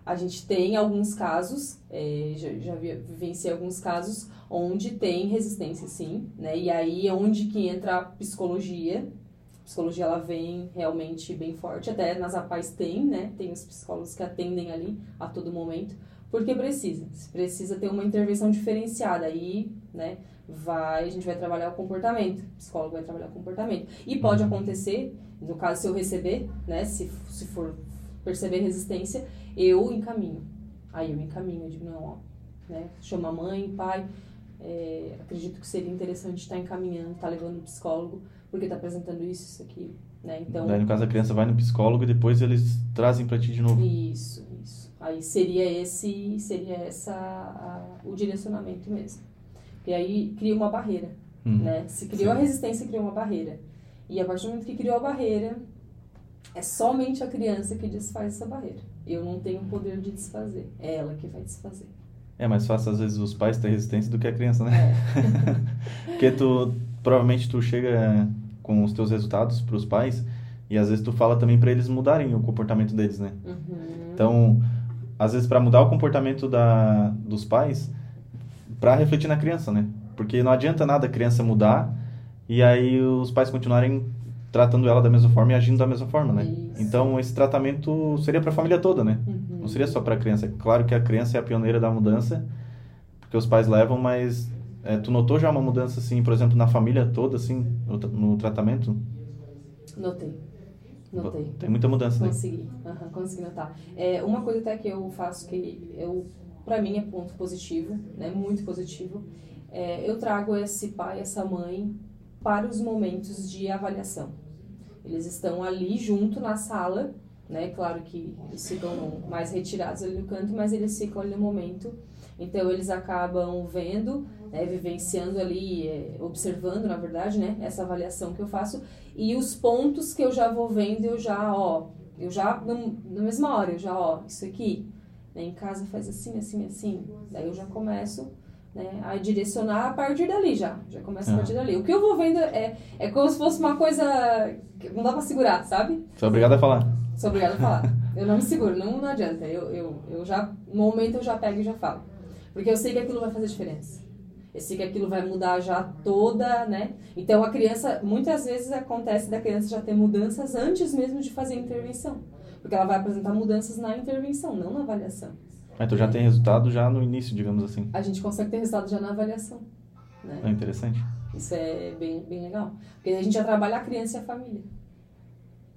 a 0.06 0.16
gente 0.16 0.46
tem 0.48 0.76
alguns 0.76 1.14
casos, 1.14 1.78
é, 1.90 2.34
já, 2.36 2.52
já 2.58 2.74
vivenciei 2.74 3.54
alguns 3.54 3.80
casos 3.80 4.28
onde 4.50 4.96
tem 4.96 5.28
resistência 5.28 5.88
sim, 5.88 6.28
né? 6.36 6.58
E 6.58 6.70
aí 6.72 7.08
é 7.08 7.14
onde 7.14 7.46
que 7.46 7.68
entra 7.68 7.98
a 7.98 8.04
psicologia. 8.04 9.08
Psicologia 9.70 10.06
ela 10.06 10.18
vem 10.18 10.68
realmente 10.74 11.32
bem 11.36 11.54
forte, 11.54 11.92
até 11.92 12.18
nas 12.18 12.34
APAES 12.34 12.72
tem, 12.72 13.06
né? 13.06 13.32
Tem 13.38 13.52
os 13.52 13.64
psicólogos 13.64 14.16
que 14.16 14.24
atendem 14.24 14.72
ali 14.72 15.00
a 15.20 15.28
todo 15.28 15.54
momento, 15.54 15.96
porque 16.32 16.56
precisa. 16.56 17.06
Precisa 17.32 17.76
ter 17.76 17.88
uma 17.88 18.04
intervenção 18.04 18.50
diferenciada 18.50 19.28
aí, 19.28 19.72
né? 19.94 20.18
Vai, 20.48 21.04
a 21.04 21.10
gente 21.10 21.24
vai 21.24 21.38
trabalhar 21.38 21.70
o 21.70 21.74
comportamento, 21.74 22.40
o 22.40 22.56
psicólogo 22.58 22.94
vai 22.94 23.04
trabalhar 23.04 23.28
o 23.28 23.32
comportamento. 23.32 23.88
E 24.08 24.18
pode 24.18 24.42
acontecer, 24.42 25.16
no 25.40 25.54
caso 25.54 25.82
se 25.82 25.88
eu 25.88 25.94
receber, 25.94 26.50
né, 26.66 26.84
se, 26.84 27.08
se 27.30 27.46
for 27.46 27.76
perceber 28.24 28.62
resistência, 28.62 29.28
eu 29.56 29.92
encaminho. 29.92 30.48
Aí 30.92 31.12
eu 31.12 31.22
encaminho, 31.22 31.66
eu 31.66 31.70
digo, 31.70 31.86
não, 31.86 32.04
ó, 32.04 32.18
né, 32.68 32.90
chama 33.02 33.32
mãe, 33.32 33.72
pai, 33.78 34.10
é, 34.60 35.16
acredito 35.22 35.60
que 35.60 35.68
seria 35.68 35.92
interessante 35.92 36.40
estar 36.40 36.58
encaminhando, 36.58 37.12
estar 37.12 37.30
levando 37.30 37.58
no 37.58 37.62
psicólogo, 37.62 38.24
porque 38.52 38.66
está 38.66 38.76
apresentando 38.76 39.24
isso, 39.24 39.44
isso 39.44 39.64
aqui, 39.64 39.96
né? 40.24 40.42
Então, 40.42 40.66
Daí, 40.66 40.80
no 40.80 40.88
caso, 40.88 41.04
a 41.04 41.08
criança 41.08 41.34
vai 41.34 41.46
no 41.46 41.56
psicólogo 41.56 42.04
e 42.04 42.08
depois 42.08 42.42
eles 42.42 42.80
trazem 42.94 43.26
para 43.26 43.38
ti 43.38 43.52
de 43.52 43.62
novo. 43.62 43.82
Isso, 43.82 44.46
isso. 44.64 44.92
Aí 45.00 45.22
seria 45.22 45.82
esse, 45.82 46.40
seria 46.40 46.76
essa 46.76 47.14
a, 47.14 48.00
o 48.04 48.16
direcionamento 48.16 48.90
mesmo. 48.92 49.22
E 49.86 49.94
aí 49.94 50.36
cria 50.38 50.56
uma 50.56 50.70
barreira, 50.70 51.10
uhum. 51.46 51.58
né? 51.58 51.88
Se 51.88 52.08
criou 52.08 52.34
Sim. 52.34 52.38
a 52.38 52.42
resistência, 52.42 52.88
criou 52.88 53.04
uma 53.04 53.12
barreira. 53.12 53.60
E 54.10 54.20
a 54.20 54.26
partir 54.26 54.44
do 54.44 54.50
momento 54.50 54.66
que 54.66 54.76
criou 54.76 54.98
a 54.98 55.00
barreira, 55.00 55.58
é 56.54 56.62
somente 56.62 57.24
a 57.24 57.28
criança 57.28 57.76
que 57.76 57.88
desfaz 57.88 58.36
essa 58.36 58.46
barreira. 58.46 58.80
Eu 59.06 59.24
não 59.24 59.40
tenho 59.40 59.62
o 59.62 59.66
poder 59.66 60.00
de 60.00 60.12
desfazer, 60.12 60.68
é 60.80 60.96
ela 60.96 61.14
que 61.16 61.28
vai 61.28 61.42
desfazer. 61.42 61.88
É 62.38 62.48
mais 62.48 62.66
fácil, 62.66 62.92
às 62.92 63.00
vezes, 63.00 63.18
os 63.18 63.34
pais 63.34 63.58
ter 63.58 63.70
resistência 63.70 64.10
do 64.10 64.18
que 64.18 64.28
a 64.28 64.32
criança, 64.32 64.64
né? 64.64 64.94
É. 64.94 66.06
Porque 66.06 66.32
tu, 66.32 66.74
provavelmente, 67.10 67.50
tu 67.50 67.60
chega 67.60 68.28
com 68.62 68.84
os 68.84 68.94
teus 68.94 69.10
resultados 69.10 69.62
para 69.62 69.76
os 69.76 69.84
pais 69.84 70.24
e, 70.70 70.78
às 70.78 70.90
vezes, 70.90 71.04
tu 71.04 71.12
fala 71.12 71.36
também 71.38 71.58
para 71.60 71.72
eles 71.72 71.90
mudarem 71.90 72.36
o 72.36 72.40
comportamento 72.40 72.94
deles, 72.94 73.18
né? 73.18 73.32
Uhum. 73.44 73.56
Então, 74.14 74.62
às 75.18 75.34
vezes, 75.34 75.48
para 75.48 75.60
mudar 75.60 75.82
o 75.82 75.90
comportamento 75.90 76.48
da, 76.48 77.12
dos 77.26 77.44
pais, 77.44 77.92
para 78.80 78.94
refletir 78.94 79.28
na 79.28 79.38
criança, 79.38 79.72
né? 79.72 79.88
Porque 80.16 80.44
não 80.44 80.52
adianta 80.52 80.86
nada 80.86 81.08
a 81.08 81.10
criança 81.10 81.42
mudar 81.42 81.92
e 82.48 82.62
aí 82.62 83.02
os 83.02 83.32
pais 83.32 83.50
continuarem 83.50 84.06
tratando 84.52 84.88
ela 84.88 85.02
da 85.02 85.10
mesma 85.10 85.30
forma 85.30 85.54
e 85.54 85.56
agindo 85.56 85.80
da 85.80 85.88
mesma 85.88 86.06
forma, 86.06 86.32
né? 86.32 86.44
Isso. 86.44 86.84
Então, 86.84 87.20
esse 87.20 87.34
tratamento 87.34 88.20
seria 88.20 88.40
para 88.40 88.52
a 88.52 88.54
família 88.54 88.78
toda, 88.78 89.04
né? 89.04 89.18
Uhum. 89.26 89.62
Não 89.62 89.68
seria 89.68 89.88
só 89.88 90.00
para 90.00 90.14
a 90.14 90.18
criança. 90.18 90.48
Claro 90.60 90.86
que 90.86 90.94
a 90.94 91.02
criança 91.02 91.38
é 91.38 91.40
a 91.40 91.44
pioneira 91.44 91.80
da 91.80 91.90
mudança, 91.90 92.46
porque 93.20 93.36
os 93.36 93.48
pais 93.48 93.68
levam, 93.68 93.98
mas 93.98 94.48
é, 94.84 94.98
tu 94.98 95.12
notou 95.12 95.40
já 95.40 95.50
uma 95.50 95.62
mudança, 95.62 96.00
assim, 96.00 96.24
por 96.24 96.34
exemplo, 96.34 96.58
na 96.58 96.68
família 96.68 97.06
toda, 97.06 97.36
assim, 97.36 97.66
no, 97.86 97.98
no 97.98 98.38
tratamento? 98.38 98.96
Notei. 99.98 100.34
Notei. 101.12 101.54
Tem 101.60 101.70
muita 101.70 101.88
mudança, 101.88 102.26
consegui. 102.26 102.58
né? 102.58 102.64
Consegui. 102.84 103.04
Uhum, 103.06 103.12
consegui 103.12 103.42
notar. 103.42 103.76
É, 103.96 104.24
uma 104.24 104.42
coisa 104.42 104.60
até 104.60 104.78
que 104.78 104.88
eu 104.88 105.10
faço 105.12 105.48
que 105.48 105.92
eu, 105.96 106.28
para 106.64 106.82
mim 106.82 106.98
é 106.98 107.02
ponto 107.02 107.34
positivo, 107.34 107.98
né? 108.18 108.30
Muito 108.30 108.64
positivo. 108.64 109.24
É, 109.72 110.10
eu 110.10 110.18
trago 110.18 110.56
esse 110.56 110.90
pai, 110.90 111.20
essa 111.20 111.44
mãe 111.44 111.96
para 112.42 112.68
os 112.68 112.80
momentos 112.80 113.52
de 113.52 113.70
avaliação. 113.70 114.32
Eles 115.04 115.26
estão 115.26 115.64
ali 115.64 115.98
junto 115.98 116.40
na 116.40 116.56
sala, 116.56 117.14
né? 117.50 117.70
Claro 117.70 118.02
que 118.02 118.36
eles 118.48 118.68
ficam 118.68 119.24
mais 119.28 119.52
retirados 119.52 120.04
ali 120.04 120.18
no 120.20 120.28
canto, 120.28 120.54
mas 120.54 120.72
eles 120.72 120.98
ficam 120.98 121.22
ali 121.22 121.32
no 121.32 121.40
momento. 121.40 121.92
Então 122.38 122.72
eles 122.72 122.90
acabam 122.90 123.66
vendo, 123.66 124.28
né, 124.52 124.66
vivenciando 124.66 125.40
ali, 125.40 125.88
é, 125.88 126.18
observando, 126.20 126.86
na 126.86 126.98
verdade, 126.98 127.40
né, 127.40 127.58
essa 127.62 127.84
avaliação 127.84 128.34
que 128.34 128.42
eu 128.42 128.48
faço 128.48 128.82
e 129.16 129.36
os 129.36 129.56
pontos 129.56 130.14
que 130.14 130.22
eu 130.22 130.32
já 130.32 130.52
vou 130.52 130.70
vendo, 130.70 131.06
eu 131.06 131.18
já, 131.18 131.56
ó, 131.56 131.88
eu 132.18 132.30
já 132.30 132.62
na 132.66 133.22
mesma 133.22 133.56
hora, 133.56 133.72
eu 133.72 133.80
já, 133.80 133.98
ó, 133.98 134.22
isso 134.28 134.46
aqui, 134.46 134.88
né, 135.34 135.44
em 135.44 135.54
casa 135.54 135.86
faz 135.86 136.08
assim, 136.08 136.38
assim, 136.38 136.66
assim. 136.66 137.06
Daí 137.32 137.48
eu 137.48 137.54
já 137.54 137.66
começo 137.66 138.32
né, 138.74 139.02
a 139.04 139.16
direcionar 139.18 139.90
a 139.90 139.94
partir 139.94 140.28
dali 140.28 140.56
já. 140.56 140.78
Já 140.90 141.02
começa 141.02 141.32
a 141.32 141.36
partir 141.36 141.54
dali. 141.54 141.76
O 141.76 141.84
que 141.84 141.92
eu 141.92 142.02
vou 142.02 142.18
vendo 142.18 142.40
é, 142.40 142.78
é 142.98 143.10
como 143.12 143.30
se 143.30 143.38
fosse 143.38 143.60
uma 143.60 143.76
coisa 143.76 144.56
que 144.80 144.90
não 144.90 145.04
dá 145.04 145.12
pra 145.12 145.22
segurar, 145.22 145.64
sabe? 145.64 146.06
Você 146.16 146.26
é 146.26 146.28
obrigado 146.28 146.54
a 146.54 146.60
falar. 146.60 146.88
Sou 147.18 147.30
obrigada 147.30 147.56
a 147.56 147.58
falar. 147.58 147.84
eu 148.16 148.26
não 148.26 148.36
me 148.36 148.42
seguro, 148.42 148.78
não, 148.78 148.98
não 149.00 149.10
adianta. 149.10 149.46
Eu, 149.46 149.70
eu, 149.72 149.96
eu 150.10 150.26
já, 150.26 150.52
no 150.68 150.84
momento 150.84 151.16
eu 151.16 151.24
já 151.24 151.38
pego 151.38 151.60
e 151.60 151.64
já 151.64 151.74
falo. 151.74 152.02
Porque 152.54 152.70
eu 152.70 152.78
sei 152.78 152.94
que 152.94 153.00
aquilo 153.00 153.20
vai 153.20 153.32
fazer 153.32 153.48
diferença. 153.48 154.09
Eu 154.54 154.60
sei 154.60 154.78
que 154.78 154.84
aquilo 154.84 155.08
vai 155.08 155.26
mudar 155.26 155.60
já 155.60 155.84
toda, 155.84 156.66
né? 156.66 156.94
Então 157.16 157.44
a 157.44 157.50
criança, 157.50 158.02
muitas 158.04 158.46
vezes 158.46 158.72
acontece 158.72 159.30
da 159.30 159.40
criança 159.40 159.70
já 159.70 159.82
ter 159.82 159.94
mudanças 159.94 160.56
antes 160.56 160.94
mesmo 160.94 161.22
de 161.22 161.32
fazer 161.32 161.54
a 161.54 161.58
intervenção. 161.58 162.18
Porque 162.62 162.76
ela 162.76 162.86
vai 162.86 162.98
apresentar 162.98 163.34
mudanças 163.34 163.78
na 163.78 163.98
intervenção, 163.98 164.56
não 164.56 164.74
na 164.74 164.82
avaliação. 164.82 165.32
Mas 165.78 165.88
tu 165.88 165.96
já 165.96 166.08
tem 166.08 166.24
resultado 166.24 166.70
já 166.70 166.90
no 166.90 167.02
início, 167.02 167.36
digamos 167.36 167.64
assim. 167.64 167.90
A 167.94 168.02
gente 168.02 168.22
consegue 168.22 168.50
ter 168.50 168.58
resultado 168.58 168.90
já 168.90 169.00
na 169.00 169.12
avaliação. 169.12 169.62
Né? 170.24 170.42
É 170.44 170.50
interessante. 170.50 171.00
Isso 171.34 171.54
é 171.54 171.96
bem, 171.98 172.22
bem 172.28 172.42
legal. 172.42 172.74
Porque 172.96 173.12
a 173.12 173.24
gente 173.24 173.34
já 173.34 173.44
trabalha 173.44 173.78
a 173.78 173.80
criança 173.82 174.18
e 174.18 174.20
a 174.20 174.24
família. 174.24 174.62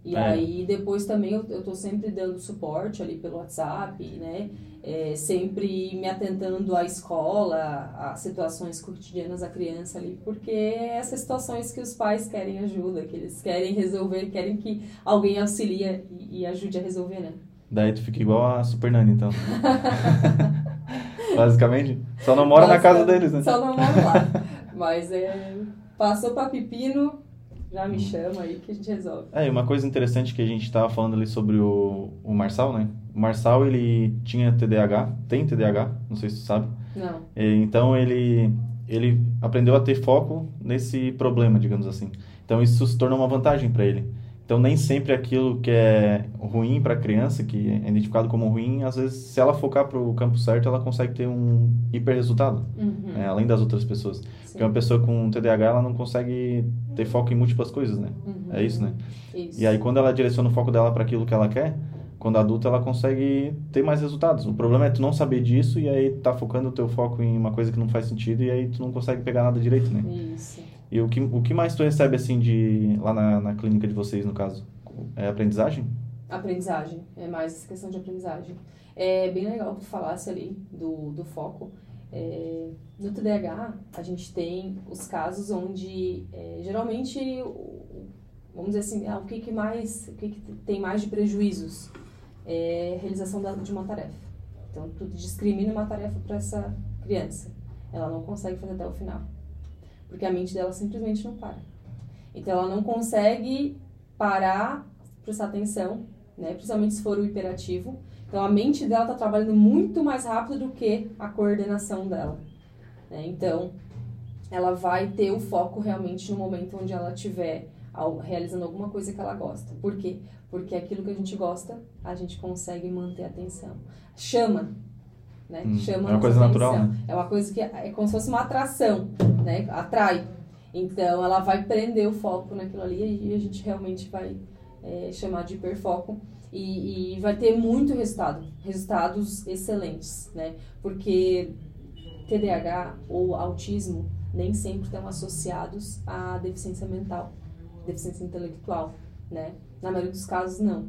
E 0.04 0.16
é. 0.16 0.18
aí 0.18 0.64
depois 0.66 1.06
também 1.06 1.32
eu, 1.32 1.44
eu 1.48 1.62
tô 1.62 1.74
sempre 1.74 2.10
dando 2.10 2.38
suporte 2.38 3.02
ali 3.02 3.16
pelo 3.16 3.36
WhatsApp, 3.36 4.04
né? 4.04 4.50
É, 4.82 5.14
sempre 5.14 5.94
me 5.94 6.08
atentando 6.08 6.74
à 6.74 6.84
escola, 6.84 7.94
a 7.96 8.16
situações 8.16 8.80
cotidianas 8.80 9.40
da 9.40 9.48
criança 9.48 9.98
ali, 9.98 10.18
porque 10.24 10.50
é 10.50 10.96
essas 10.96 11.20
situações 11.20 11.70
que 11.70 11.80
os 11.80 11.94
pais 11.94 12.26
querem 12.26 12.58
ajuda, 12.58 13.04
que 13.04 13.14
eles 13.14 13.40
querem 13.40 13.74
resolver, 13.74 14.26
querem 14.26 14.56
que 14.56 14.82
alguém 15.04 15.38
auxilie 15.38 16.04
e, 16.10 16.40
e 16.40 16.46
ajude 16.46 16.78
a 16.78 16.82
resolver, 16.82 17.20
né? 17.20 17.32
Daí 17.70 17.92
tu 17.92 18.02
fica 18.02 18.20
igual 18.20 18.56
a 18.56 18.64
Super 18.64 18.90
Nani, 18.90 19.12
então. 19.12 19.30
Basicamente. 21.36 22.02
Só 22.18 22.34
não 22.34 22.44
mora 22.44 22.66
na 22.66 22.78
casa 22.78 23.06
deles, 23.06 23.32
né? 23.32 23.42
Só 23.42 23.58
não 23.58 23.76
mora 23.76 24.04
lá. 24.04 24.28
Mas 24.74 25.10
é. 25.10 25.56
Passou 25.96 26.32
pra 26.32 26.48
Pepino, 26.48 27.22
já 27.72 27.88
me 27.88 27.98
chama 27.98 28.42
aí 28.42 28.56
que 28.56 28.70
a 28.70 28.74
gente 28.74 28.88
resolve. 28.88 29.28
É, 29.32 29.46
e 29.46 29.50
uma 29.50 29.64
coisa 29.64 29.86
interessante 29.86 30.34
que 30.34 30.42
a 30.42 30.46
gente 30.46 30.64
estava 30.64 30.90
falando 30.90 31.14
ali 31.14 31.26
sobre 31.26 31.56
o, 31.56 32.10
o 32.22 32.34
Marçal, 32.34 32.72
né? 32.72 32.88
O 33.14 33.18
Marçal, 33.18 33.66
ele 33.66 34.14
tinha 34.24 34.52
TDAH, 34.52 35.12
tem 35.28 35.46
TDAH, 35.46 35.90
não 36.08 36.16
sei 36.16 36.28
se 36.28 36.36
tu 36.36 36.42
sabe. 36.42 36.68
Não. 36.94 37.22
E, 37.34 37.54
então, 37.62 37.96
ele, 37.96 38.52
ele 38.86 39.20
aprendeu 39.40 39.74
a 39.74 39.80
ter 39.80 39.94
foco 39.94 40.48
nesse 40.60 41.12
problema, 41.12 41.58
digamos 41.58 41.86
assim. 41.86 42.12
Então, 42.44 42.62
isso 42.62 42.86
se 42.86 42.98
tornou 42.98 43.18
uma 43.18 43.28
vantagem 43.28 43.70
para 43.70 43.84
ele. 43.84 44.12
Então, 44.44 44.58
nem 44.58 44.76
sempre 44.76 45.12
aquilo 45.12 45.60
que 45.60 45.70
é 45.70 46.26
ruim 46.38 46.80
para 46.80 46.94
a 46.94 46.96
criança, 46.96 47.44
que 47.44 47.70
é 47.70 47.88
identificado 47.88 48.28
como 48.28 48.48
ruim, 48.48 48.82
às 48.82 48.96
vezes, 48.96 49.16
se 49.16 49.40
ela 49.40 49.54
focar 49.54 49.86
para 49.86 49.98
o 49.98 50.12
campo 50.14 50.36
certo, 50.36 50.68
ela 50.68 50.80
consegue 50.80 51.14
ter 51.14 51.26
um 51.26 51.70
hiper 51.92 52.14
resultado, 52.14 52.66
uhum. 52.76 53.12
né? 53.14 53.26
além 53.26 53.46
das 53.46 53.60
outras 53.60 53.84
pessoas. 53.84 54.18
Sim. 54.18 54.24
Porque 54.50 54.64
uma 54.64 54.72
pessoa 54.72 55.00
com 55.00 55.30
TDAH, 55.30 55.64
ela 55.64 55.82
não 55.82 55.94
consegue 55.94 56.64
ter 56.94 57.04
foco 57.06 57.32
em 57.32 57.36
múltiplas 57.36 57.70
coisas, 57.70 57.98
né? 57.98 58.08
Uhum. 58.26 58.52
É 58.52 58.62
isso, 58.62 58.82
né? 58.82 58.92
Isso. 59.34 59.60
E 59.60 59.66
aí, 59.66 59.78
quando 59.78 59.98
ela 59.98 60.12
direciona 60.12 60.48
o 60.48 60.52
foco 60.52 60.70
dela 60.70 60.90
para 60.92 61.04
aquilo 61.04 61.24
que 61.24 61.32
ela 61.32 61.48
quer, 61.48 61.74
quando 62.18 62.36
adulta, 62.36 62.68
ela 62.68 62.80
consegue 62.80 63.52
ter 63.72 63.82
mais 63.82 64.00
resultados. 64.00 64.46
O 64.46 64.54
problema 64.54 64.86
é 64.86 64.90
tu 64.90 65.02
não 65.02 65.12
saber 65.12 65.40
disso 65.40 65.80
e 65.80 65.88
aí 65.88 66.10
tá 66.10 66.32
focando 66.32 66.68
o 66.68 66.72
teu 66.72 66.88
foco 66.88 67.20
em 67.20 67.36
uma 67.36 67.50
coisa 67.50 67.72
que 67.72 67.78
não 67.78 67.88
faz 67.88 68.06
sentido 68.06 68.44
e 68.44 68.50
aí 68.50 68.68
tu 68.68 68.80
não 68.80 68.92
consegue 68.92 69.22
pegar 69.22 69.42
nada 69.42 69.58
direito, 69.58 69.90
né? 69.90 70.04
Isso. 70.32 70.60
E 70.92 71.00
o 71.00 71.08
que, 71.08 71.20
o 71.20 71.40
que 71.40 71.54
mais 71.54 71.74
tu 71.74 71.82
recebe, 71.82 72.16
assim, 72.16 72.38
de 72.38 72.98
lá 73.00 73.14
na, 73.14 73.40
na 73.40 73.54
clínica 73.54 73.88
de 73.88 73.94
vocês, 73.94 74.26
no 74.26 74.34
caso? 74.34 74.66
É 75.16 75.26
aprendizagem? 75.26 75.86
Aprendizagem. 76.28 77.00
É 77.16 77.26
mais 77.26 77.64
questão 77.64 77.88
de 77.88 77.96
aprendizagem. 77.96 78.54
É 78.94 79.30
bem 79.30 79.48
legal 79.48 79.74
tu 79.74 79.86
falasse 79.86 80.28
ali 80.28 80.54
do, 80.70 81.12
do 81.12 81.24
foco. 81.24 81.72
É, 82.12 82.68
No 82.98 83.10
TDAH, 83.10 83.74
a 83.96 84.02
gente 84.02 84.34
tem 84.34 84.76
os 84.86 85.06
casos 85.06 85.50
onde, 85.50 86.26
é, 86.30 86.60
geralmente, 86.62 87.18
vamos 88.54 88.72
dizer 88.72 88.80
assim, 88.80 89.06
ah, 89.06 89.16
o 89.18 89.24
que, 89.24 89.40
que 89.40 89.50
mais, 89.50 90.08
o 90.08 90.12
que, 90.12 90.28
que 90.28 90.40
tem 90.66 90.78
mais 90.78 91.00
de 91.00 91.06
prejuízos? 91.06 91.90
É 92.44 92.98
realização 93.00 93.40
da, 93.40 93.54
de 93.54 93.72
uma 93.72 93.84
tarefa. 93.84 94.20
Então, 94.70 94.90
tu 94.90 95.06
discrimina 95.06 95.72
uma 95.72 95.86
tarefa 95.86 96.20
para 96.20 96.36
essa 96.36 96.76
criança. 97.00 97.50
Ela 97.90 98.10
não 98.10 98.22
consegue 98.22 98.58
fazer 98.58 98.74
até 98.74 98.86
o 98.86 98.92
final. 98.92 99.22
Porque 100.12 100.26
a 100.26 100.30
mente 100.30 100.52
dela 100.52 100.72
simplesmente 100.72 101.24
não 101.24 101.34
para. 101.34 101.56
Então, 102.34 102.52
ela 102.52 102.68
não 102.68 102.82
consegue 102.82 103.78
parar, 104.18 104.86
prestar 105.24 105.46
atenção, 105.46 106.04
né? 106.36 106.52
principalmente 106.52 106.92
se 106.92 107.02
for 107.02 107.18
o 107.18 107.24
hiperativo. 107.24 107.98
Então, 108.28 108.44
a 108.44 108.48
mente 108.50 108.84
dela 108.84 109.04
está 109.04 109.14
trabalhando 109.14 109.54
muito 109.54 110.04
mais 110.04 110.26
rápido 110.26 110.66
do 110.66 110.72
que 110.72 111.10
a 111.18 111.28
coordenação 111.28 112.06
dela. 112.06 112.38
Né? 113.10 113.26
Então, 113.26 113.72
ela 114.50 114.74
vai 114.74 115.08
ter 115.08 115.30
o 115.30 115.40
foco 115.40 115.80
realmente 115.80 116.30
no 116.30 116.36
momento 116.36 116.78
onde 116.80 116.92
ela 116.92 117.14
estiver 117.14 117.68
realizando 118.22 118.64
alguma 118.64 118.90
coisa 118.90 119.12
que 119.12 119.20
ela 119.20 119.34
gosta. 119.34 119.74
Por 119.80 119.96
quê? 119.96 120.18
Porque 120.50 120.76
aquilo 120.76 121.02
que 121.02 121.10
a 121.10 121.14
gente 121.14 121.34
gosta, 121.36 121.82
a 122.04 122.14
gente 122.14 122.38
consegue 122.38 122.90
manter 122.90 123.24
a 123.24 123.28
atenção. 123.28 123.76
Chama, 124.14 124.74
né? 125.52 125.62
Hum, 125.66 125.78
Chama 125.78 126.08
é 126.08 126.12
uma 126.12 126.20
coisa 126.20 126.42
atenção. 126.44 126.48
natural, 126.48 126.88
né? 126.88 127.04
É 127.06 127.14
uma 127.14 127.26
coisa 127.26 127.52
que 127.52 127.60
é 127.60 127.90
como 127.90 128.08
se 128.08 128.12
fosse 128.12 128.28
uma 128.28 128.40
atração, 128.40 129.10
né? 129.44 129.68
Atrai. 129.70 130.26
Então, 130.72 131.22
ela 131.22 131.40
vai 131.40 131.62
prender 131.62 132.08
o 132.08 132.12
foco 132.12 132.54
naquilo 132.54 132.82
ali 132.82 133.28
e 133.28 133.34
a 133.34 133.38
gente 133.38 133.62
realmente 133.62 134.08
vai 134.08 134.34
é, 134.82 135.10
chamar 135.12 135.42
de 135.44 135.54
hiperfoco. 135.54 136.18
E, 136.50 137.14
e 137.16 137.20
vai 137.20 137.34
ter 137.34 137.56
muito 137.56 137.94
resultado, 137.94 138.44
resultados 138.62 139.46
excelentes, 139.46 140.30
né? 140.34 140.54
Porque 140.82 141.54
TDAH 142.28 142.98
ou 143.08 143.34
autismo 143.34 144.10
nem 144.34 144.52
sempre 144.52 144.82
estão 144.82 145.06
associados 145.08 146.00
à 146.06 146.36
deficiência 146.36 146.86
mental, 146.86 147.32
deficiência 147.86 148.24
intelectual, 148.24 148.92
né? 149.30 149.54
Na 149.80 149.90
maioria 149.90 150.12
dos 150.12 150.26
casos, 150.26 150.60
não. 150.60 150.88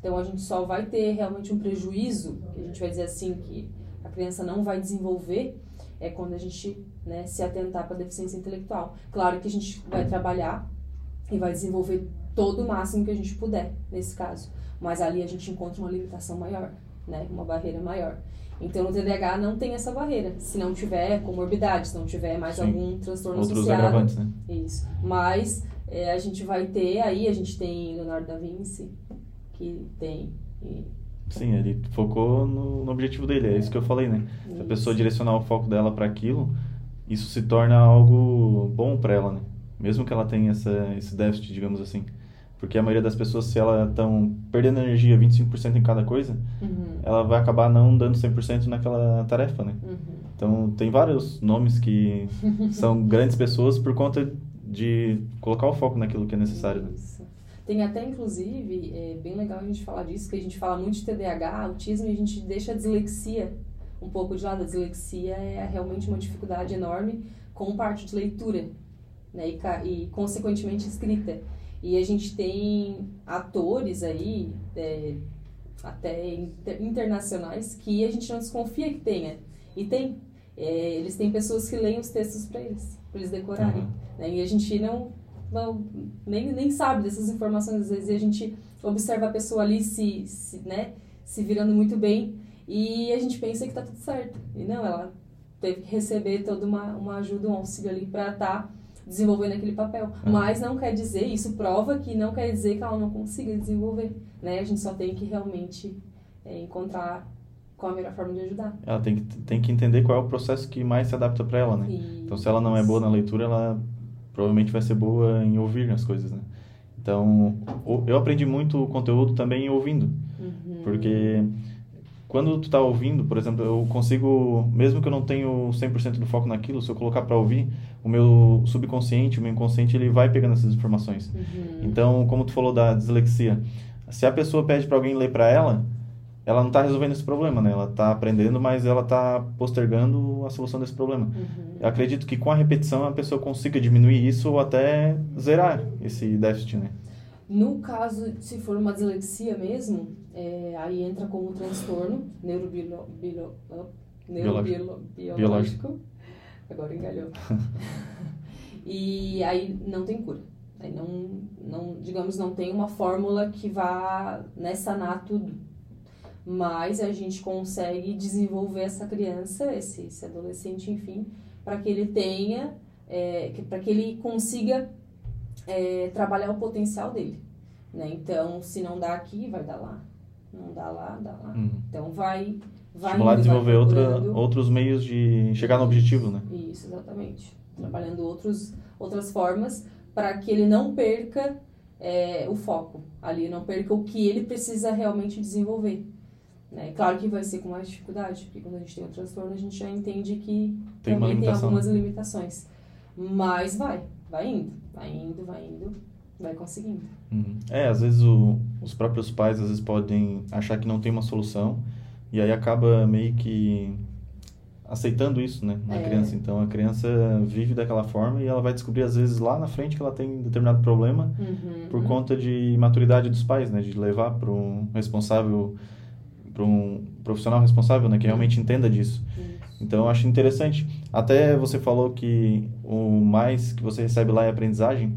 Então, 0.00 0.18
a 0.18 0.24
gente 0.24 0.40
só 0.40 0.64
vai 0.64 0.86
ter 0.86 1.12
realmente 1.12 1.52
um 1.54 1.58
prejuízo, 1.60 2.40
que 2.52 2.60
a 2.60 2.64
gente 2.64 2.80
vai 2.80 2.90
dizer 2.90 3.04
assim, 3.04 3.34
que 3.34 3.70
criança 4.14 4.44
não 4.44 4.64
vai 4.64 4.80
desenvolver, 4.80 5.60
é 6.00 6.08
quando 6.10 6.34
a 6.34 6.38
gente 6.38 6.82
né, 7.04 7.26
se 7.26 7.42
atentar 7.42 7.86
para 7.86 7.96
a 7.96 7.98
deficiência 7.98 8.36
intelectual. 8.36 8.94
Claro 9.10 9.40
que 9.40 9.48
a 9.48 9.50
gente 9.50 9.82
vai 9.88 10.06
trabalhar 10.06 10.68
e 11.30 11.38
vai 11.38 11.52
desenvolver 11.52 12.08
todo 12.34 12.62
o 12.62 12.68
máximo 12.68 13.04
que 13.04 13.10
a 13.10 13.14
gente 13.14 13.34
puder, 13.34 13.72
nesse 13.90 14.14
caso. 14.14 14.50
Mas 14.80 15.00
ali 15.00 15.22
a 15.22 15.26
gente 15.26 15.50
encontra 15.50 15.80
uma 15.80 15.90
limitação 15.90 16.36
maior, 16.36 16.72
né? 17.06 17.26
Uma 17.30 17.44
barreira 17.44 17.80
maior. 17.80 18.18
Então, 18.60 18.84
no 18.84 18.92
TDAH 18.92 19.38
não 19.38 19.56
tem 19.56 19.74
essa 19.74 19.90
barreira. 19.92 20.34
Se 20.38 20.58
não 20.58 20.72
tiver 20.72 21.22
comorbidade, 21.22 21.88
se 21.88 21.98
não 21.98 22.06
tiver 22.06 22.38
mais 22.38 22.56
Sim. 22.56 22.62
algum 22.62 22.98
transtorno 22.98 23.40
Outros 23.40 23.58
associado. 23.58 23.86
agravantes, 23.86 24.16
né? 24.16 24.28
Isso. 24.48 24.88
Mas 25.02 25.64
é, 25.88 26.12
a 26.12 26.18
gente 26.18 26.44
vai 26.44 26.66
ter, 26.66 27.00
aí 27.00 27.28
a 27.28 27.32
gente 27.32 27.58
tem 27.58 27.94
Leonardo 27.96 28.26
da 28.26 28.38
Vinci, 28.38 28.90
que 29.54 29.86
tem... 29.98 30.32
Sim, 31.28 31.54
ele 31.54 31.80
focou 31.90 32.46
no, 32.46 32.84
no, 32.84 32.92
objetivo 32.92 33.26
dele, 33.26 33.48
é 33.48 33.58
isso 33.58 33.70
que 33.70 33.76
eu 33.76 33.82
falei, 33.82 34.08
né? 34.08 34.26
Isso. 34.46 34.56
Se 34.56 34.60
a 34.60 34.64
pessoa 34.64 34.94
direcionar 34.94 35.36
o 35.36 35.40
foco 35.40 35.68
dela 35.68 35.90
para 35.90 36.06
aquilo, 36.06 36.54
isso 37.08 37.28
se 37.28 37.42
torna 37.42 37.76
algo 37.76 38.70
bom 38.74 38.96
para 38.96 39.14
ela, 39.14 39.32
né? 39.32 39.40
Mesmo 39.78 40.04
que 40.04 40.12
ela 40.12 40.24
tenha 40.24 40.50
essa, 40.50 40.94
esse 40.96 41.16
déficit, 41.16 41.52
digamos 41.52 41.80
assim. 41.80 42.04
Porque 42.58 42.78
a 42.78 42.82
maioria 42.82 43.02
das 43.02 43.14
pessoas, 43.14 43.46
se 43.46 43.58
elas 43.58 43.90
estão 43.90 44.34
perdendo 44.50 44.80
energia 44.80 45.18
25% 45.18 45.76
em 45.76 45.82
cada 45.82 46.04
coisa, 46.04 46.38
uhum. 46.62 47.00
ela 47.02 47.22
vai 47.22 47.40
acabar 47.40 47.68
não 47.68 47.96
dando 47.96 48.16
100% 48.16 48.66
naquela 48.66 49.24
tarefa, 49.24 49.64
né? 49.64 49.74
Uhum. 49.82 49.96
Então, 50.34 50.70
tem 50.70 50.90
vários 50.90 51.40
nomes 51.40 51.78
que 51.78 52.26
são 52.72 53.02
grandes 53.02 53.36
pessoas 53.36 53.78
por 53.78 53.92
conta 53.94 54.32
de 54.66 55.20
colocar 55.40 55.66
o 55.66 55.74
foco 55.74 55.98
naquilo 55.98 56.26
que 56.26 56.34
é 56.34 56.38
necessário, 56.38 56.82
né? 56.82 56.88
Tem 57.66 57.82
até, 57.82 58.04
inclusive, 58.04 58.92
é 58.94 59.14
bem 59.22 59.34
legal 59.34 59.58
a 59.58 59.64
gente 59.64 59.84
falar 59.84 60.04
disso, 60.04 60.28
que 60.28 60.36
a 60.36 60.40
gente 60.40 60.58
fala 60.58 60.76
muito 60.76 60.96
de 60.96 61.06
TDAH, 61.06 61.62
autismo, 61.62 62.06
e 62.06 62.12
a 62.12 62.16
gente 62.16 62.40
deixa 62.40 62.72
a 62.72 62.74
dislexia 62.74 63.56
um 64.02 64.08
pouco 64.10 64.36
de 64.36 64.44
lado. 64.44 64.62
A 64.62 64.66
dislexia 64.66 65.34
é 65.34 65.66
realmente 65.66 66.08
uma 66.08 66.18
dificuldade 66.18 66.74
enorme 66.74 67.24
com 67.54 67.74
parte 67.74 68.04
de 68.04 68.14
leitura, 68.14 68.68
né? 69.32 69.48
E, 69.48 69.58
e 69.88 70.06
consequentemente, 70.08 70.86
escrita. 70.86 71.40
E 71.82 71.96
a 71.96 72.04
gente 72.04 72.34
tem 72.36 73.08
atores 73.26 74.02
aí, 74.02 74.52
é, 74.76 75.16
até 75.82 76.48
internacionais, 76.80 77.74
que 77.74 78.04
a 78.04 78.10
gente 78.10 78.30
não 78.30 78.38
desconfia 78.38 78.92
que 78.92 79.00
tenha. 79.00 79.38
E 79.76 79.84
tem. 79.84 80.18
É, 80.56 80.94
eles 80.94 81.16
têm 81.16 81.32
pessoas 81.32 81.68
que 81.68 81.76
leem 81.76 81.98
os 81.98 82.10
textos 82.10 82.46
para 82.46 82.60
eles, 82.60 82.98
para 83.10 83.20
eles 83.20 83.30
decorarem. 83.30 83.82
Uhum. 83.82 83.90
Né? 84.18 84.36
E 84.36 84.40
a 84.40 84.46
gente 84.46 84.78
não, 84.78 85.12
não 85.54 85.82
nem, 86.26 86.52
nem 86.52 86.70
sabe 86.70 87.04
dessas 87.04 87.28
informações, 87.28 87.82
às 87.82 87.90
vezes, 87.90 88.08
e 88.08 88.14
a 88.14 88.20
gente 88.20 88.58
observa 88.82 89.26
a 89.26 89.30
pessoa 89.30 89.62
ali 89.62 89.82
se, 89.82 90.26
se, 90.26 90.58
né, 90.66 90.92
se 91.24 91.42
virando 91.42 91.72
muito 91.72 91.96
bem 91.96 92.34
e 92.66 93.12
a 93.12 93.18
gente 93.18 93.38
pensa 93.38 93.66
que 93.66 93.72
tá 93.72 93.82
tudo 93.82 93.98
certo. 93.98 94.38
E 94.54 94.64
não, 94.64 94.84
ela 94.84 95.12
teve 95.60 95.82
que 95.82 95.90
receber 95.90 96.42
toda 96.42 96.66
uma, 96.66 96.94
uma 96.96 97.16
ajuda, 97.16 97.48
um 97.48 97.54
auxílio 97.54 97.90
ali 97.90 98.06
para 98.06 98.32
estar 98.32 98.62
tá 98.62 98.70
desenvolvendo 99.06 99.52
aquele 99.52 99.72
papel. 99.72 100.10
É. 100.24 100.30
Mas 100.30 100.60
não 100.60 100.76
quer 100.76 100.92
dizer, 100.92 101.26
isso 101.26 101.52
prova 101.52 101.98
que 101.98 102.14
não 102.14 102.32
quer 102.32 102.50
dizer 102.50 102.76
que 102.76 102.82
ela 102.82 102.98
não 102.98 103.10
consiga 103.10 103.56
desenvolver, 103.56 104.14
né? 104.42 104.58
A 104.58 104.64
gente 104.64 104.80
só 104.80 104.94
tem 104.94 105.14
que 105.14 105.24
realmente 105.24 105.96
é, 106.44 106.60
encontrar 106.62 107.26
qual 107.76 107.92
a 107.92 107.94
melhor 107.94 108.12
forma 108.14 108.32
de 108.32 108.40
ajudar. 108.40 108.76
Ela 108.86 109.00
tem 109.00 109.16
que, 109.16 109.38
tem 109.38 109.60
que 109.60 109.70
entender 109.70 110.02
qual 110.02 110.18
é 110.18 110.20
o 110.22 110.28
processo 110.28 110.68
que 110.68 110.82
mais 110.82 111.08
se 111.08 111.14
adapta 111.14 111.44
para 111.44 111.58
ela, 111.58 111.76
né? 111.76 111.86
Isso. 111.90 112.22
Então, 112.24 112.36
se 112.36 112.48
ela 112.48 112.60
não 112.60 112.76
é 112.76 112.82
boa 112.82 113.00
na 113.00 113.08
leitura, 113.08 113.44
ela 113.44 113.80
provavelmente 114.34 114.70
vai 114.70 114.82
ser 114.82 114.94
boa 114.94 115.42
em 115.44 115.56
ouvir 115.58 115.90
as 115.90 116.04
coisas, 116.04 116.30
né? 116.30 116.38
Então, 117.00 117.54
eu 118.06 118.16
aprendi 118.16 118.44
muito 118.44 118.82
o 118.82 118.86
conteúdo 118.86 119.34
também 119.34 119.68
ouvindo. 119.68 120.08
Uhum. 120.38 120.80
Porque 120.82 121.44
quando 122.26 122.58
tu 122.58 122.68
tá 122.68 122.80
ouvindo, 122.80 123.24
por 123.24 123.38
exemplo, 123.38 123.64
eu 123.64 123.86
consigo, 123.88 124.68
mesmo 124.72 125.00
que 125.00 125.06
eu 125.06 125.12
não 125.12 125.22
tenho 125.22 125.70
100% 125.70 126.18
do 126.18 126.26
foco 126.26 126.48
naquilo, 126.48 126.82
se 126.82 126.90
eu 126.90 126.94
colocar 126.94 127.22
para 127.22 127.36
ouvir, 127.36 127.68
o 128.02 128.08
meu 128.08 128.62
subconsciente, 128.66 129.38
o 129.38 129.42
meu 129.42 129.52
inconsciente, 129.52 129.96
ele 129.96 130.08
vai 130.08 130.28
pegando 130.30 130.54
essas 130.54 130.74
informações. 130.74 131.32
Uhum. 131.32 131.80
Então, 131.84 132.26
como 132.26 132.44
tu 132.44 132.52
falou 132.52 132.72
da 132.72 132.92
dislexia, 132.94 133.62
se 134.08 134.26
a 134.26 134.32
pessoa 134.32 134.64
pede 134.64 134.86
para 134.86 134.96
alguém 134.96 135.14
ler 135.14 135.30
para 135.30 135.48
ela, 135.48 135.84
ela 136.46 136.60
não 136.60 136.68
está 136.68 136.82
resolvendo 136.82 137.12
esse 137.12 137.24
problema, 137.24 137.62
né? 137.62 137.70
Ela 137.72 137.88
está 137.88 138.10
aprendendo, 138.10 138.60
mas 138.60 138.84
ela 138.84 139.00
está 139.00 139.40
postergando 139.56 140.44
a 140.44 140.50
solução 140.50 140.78
desse 140.78 140.92
problema. 140.92 141.26
Uhum. 141.26 141.78
Acredito 141.86 142.26
que 142.26 142.36
com 142.36 142.50
a 142.50 142.54
repetição 142.54 143.04
a 143.04 143.12
pessoa 143.12 143.40
consiga 143.40 143.80
diminuir 143.80 144.26
isso 144.26 144.50
ou 144.50 144.60
até 144.60 145.16
zerar 145.38 145.82
esse 146.02 146.36
déficit, 146.36 146.76
né? 146.76 146.90
No 147.48 147.78
caso, 147.78 148.34
se 148.40 148.58
for 148.58 148.76
uma 148.76 148.92
dislexia 148.92 149.56
mesmo, 149.56 150.16
é, 150.34 150.74
aí 150.78 151.02
entra 151.02 151.26
como 151.26 151.52
transtorno 151.52 152.30
neurobiolo, 152.42 153.08
bio, 153.20 153.52
neurobiológico. 154.28 156.00
Agora 156.68 156.94
engalhou. 156.94 157.30
e 158.84 159.42
aí 159.44 159.78
não 159.86 160.04
tem 160.04 160.22
cura. 160.22 160.40
Aí 160.80 160.92
não, 160.92 161.42
não, 161.60 161.96
digamos, 162.00 162.36
não 162.36 162.54
tem 162.54 162.72
uma 162.72 162.88
fórmula 162.88 163.50
que 163.50 163.68
vá 163.68 164.44
né, 164.56 164.74
sanar 164.74 165.24
tudo. 165.24 165.52
Mas 166.46 167.00
a 167.00 167.10
gente 167.12 167.40
consegue 167.40 168.14
desenvolver 168.14 168.82
essa 168.82 169.06
criança, 169.06 169.74
esse, 169.74 170.02
esse 170.02 170.24
adolescente, 170.24 170.90
enfim, 170.90 171.26
para 171.64 171.78
que 171.78 171.88
ele 171.88 172.06
tenha, 172.06 172.74
é, 173.08 173.52
para 173.68 173.78
que 173.78 173.88
ele 173.88 174.18
consiga 174.22 174.90
é, 175.66 176.10
trabalhar 176.12 176.50
o 176.50 176.56
potencial 176.56 177.12
dele. 177.12 177.40
Né? 177.92 178.10
Então, 178.12 178.62
se 178.62 178.82
não 178.82 178.98
dá 178.98 179.14
aqui, 179.14 179.48
vai 179.48 179.62
dar 179.62 179.76
lá. 179.76 180.04
Não 180.52 180.72
dá 180.72 180.90
lá, 180.90 181.18
dá 181.20 181.32
lá. 181.32 181.54
Uhum. 181.56 181.70
Então, 181.88 182.12
vai. 182.12 182.58
vai 182.94 183.12
Estimular 183.12 183.32
a 183.32 183.36
desenvolver 183.36 183.74
outra, 183.74 184.20
outros 184.32 184.68
meios 184.68 185.02
de 185.04 185.54
chegar 185.54 185.78
no 185.78 185.84
objetivo, 185.84 186.30
né? 186.30 186.42
Isso, 186.52 186.86
exatamente. 186.86 187.56
Trabalhando 187.76 188.20
outros, 188.20 188.74
outras 188.98 189.32
formas 189.32 189.86
para 190.14 190.36
que 190.38 190.50
ele 190.50 190.66
não 190.66 190.94
perca 190.94 191.60
é, 191.98 192.46
o 192.48 192.54
foco 192.54 193.02
ali, 193.20 193.48
não 193.48 193.64
perca 193.64 193.92
o 193.92 194.04
que 194.04 194.28
ele 194.28 194.44
precisa 194.44 194.92
realmente 194.92 195.40
desenvolver. 195.40 196.06
Né? 196.74 196.92
Claro 196.94 197.18
que 197.18 197.28
vai 197.28 197.44
ser 197.44 197.60
com 197.60 197.68
mais 197.68 197.88
dificuldade, 197.88 198.44
porque 198.44 198.60
quando 198.60 198.74
a 198.74 198.78
gente 198.78 198.94
tem 198.94 199.04
um 199.04 199.08
transtorno, 199.08 199.52
a 199.52 199.56
gente 199.56 199.76
já 199.76 199.88
entende 199.88 200.36
que 200.36 200.76
tem 201.02 201.14
também 201.14 201.40
tem 201.40 201.48
algumas 201.48 201.86
limitações. 201.86 202.66
Mas 203.16 203.76
vai, 203.76 204.02
vai 204.28 204.48
indo, 204.48 204.72
vai 204.92 205.08
indo, 205.08 205.44
vai 205.44 205.64
indo, 205.64 205.96
vai 206.38 206.54
conseguindo. 206.54 207.02
Uhum. 207.30 207.60
É, 207.70 207.88
às 207.88 208.00
vezes 208.00 208.22
o, 208.22 208.58
os 208.82 208.92
próprios 208.92 209.30
pais 209.30 209.60
às 209.60 209.68
vezes 209.68 209.80
podem 209.80 210.42
achar 210.50 210.78
que 210.78 210.88
não 210.88 211.00
tem 211.00 211.12
uma 211.12 211.22
solução 211.22 211.78
e 212.32 212.40
aí 212.40 212.50
acaba 212.50 213.06
meio 213.06 213.34
que 213.34 213.94
aceitando 214.86 215.40
isso, 215.40 215.64
né, 215.64 215.78
na 215.86 215.96
é. 215.96 216.02
criança. 216.02 216.34
Então 216.34 216.60
a 216.60 216.66
criança 216.66 217.08
vive 217.46 217.72
daquela 217.72 218.02
forma 218.02 218.42
e 218.42 218.46
ela 218.46 218.60
vai 218.60 218.74
descobrir 218.74 219.02
às 219.02 219.14
vezes 219.14 219.38
lá 219.38 219.58
na 219.58 219.68
frente 219.68 219.96
que 219.96 220.02
ela 220.02 220.12
tem 220.12 220.42
determinado 220.42 220.82
problema 220.82 221.32
uhum. 221.38 221.88
por 221.88 222.02
conta 222.02 222.36
de 222.36 222.74
maturidade 222.78 223.30
dos 223.30 223.44
pais, 223.44 223.70
né, 223.70 223.80
de 223.80 223.96
levar 223.96 224.32
para 224.32 224.50
um 224.50 224.88
responsável 224.92 225.76
para 226.54 226.64
um 226.64 227.04
profissional 227.24 227.60
responsável, 227.60 228.08
né, 228.08 228.16
que 228.16 228.26
realmente 228.26 228.60
entenda 228.60 228.88
disso. 228.88 229.22
Isso. 229.36 229.54
Então 229.80 230.04
eu 230.04 230.08
acho 230.08 230.26
interessante. 230.26 230.86
Até 231.12 231.56
você 231.56 231.78
falou 231.78 232.10
que 232.10 232.68
o 232.82 233.20
mais 233.20 233.72
que 233.72 233.82
você 233.82 234.02
recebe 234.02 234.32
lá 234.32 234.44
é 234.44 234.50
aprendizagem. 234.50 235.14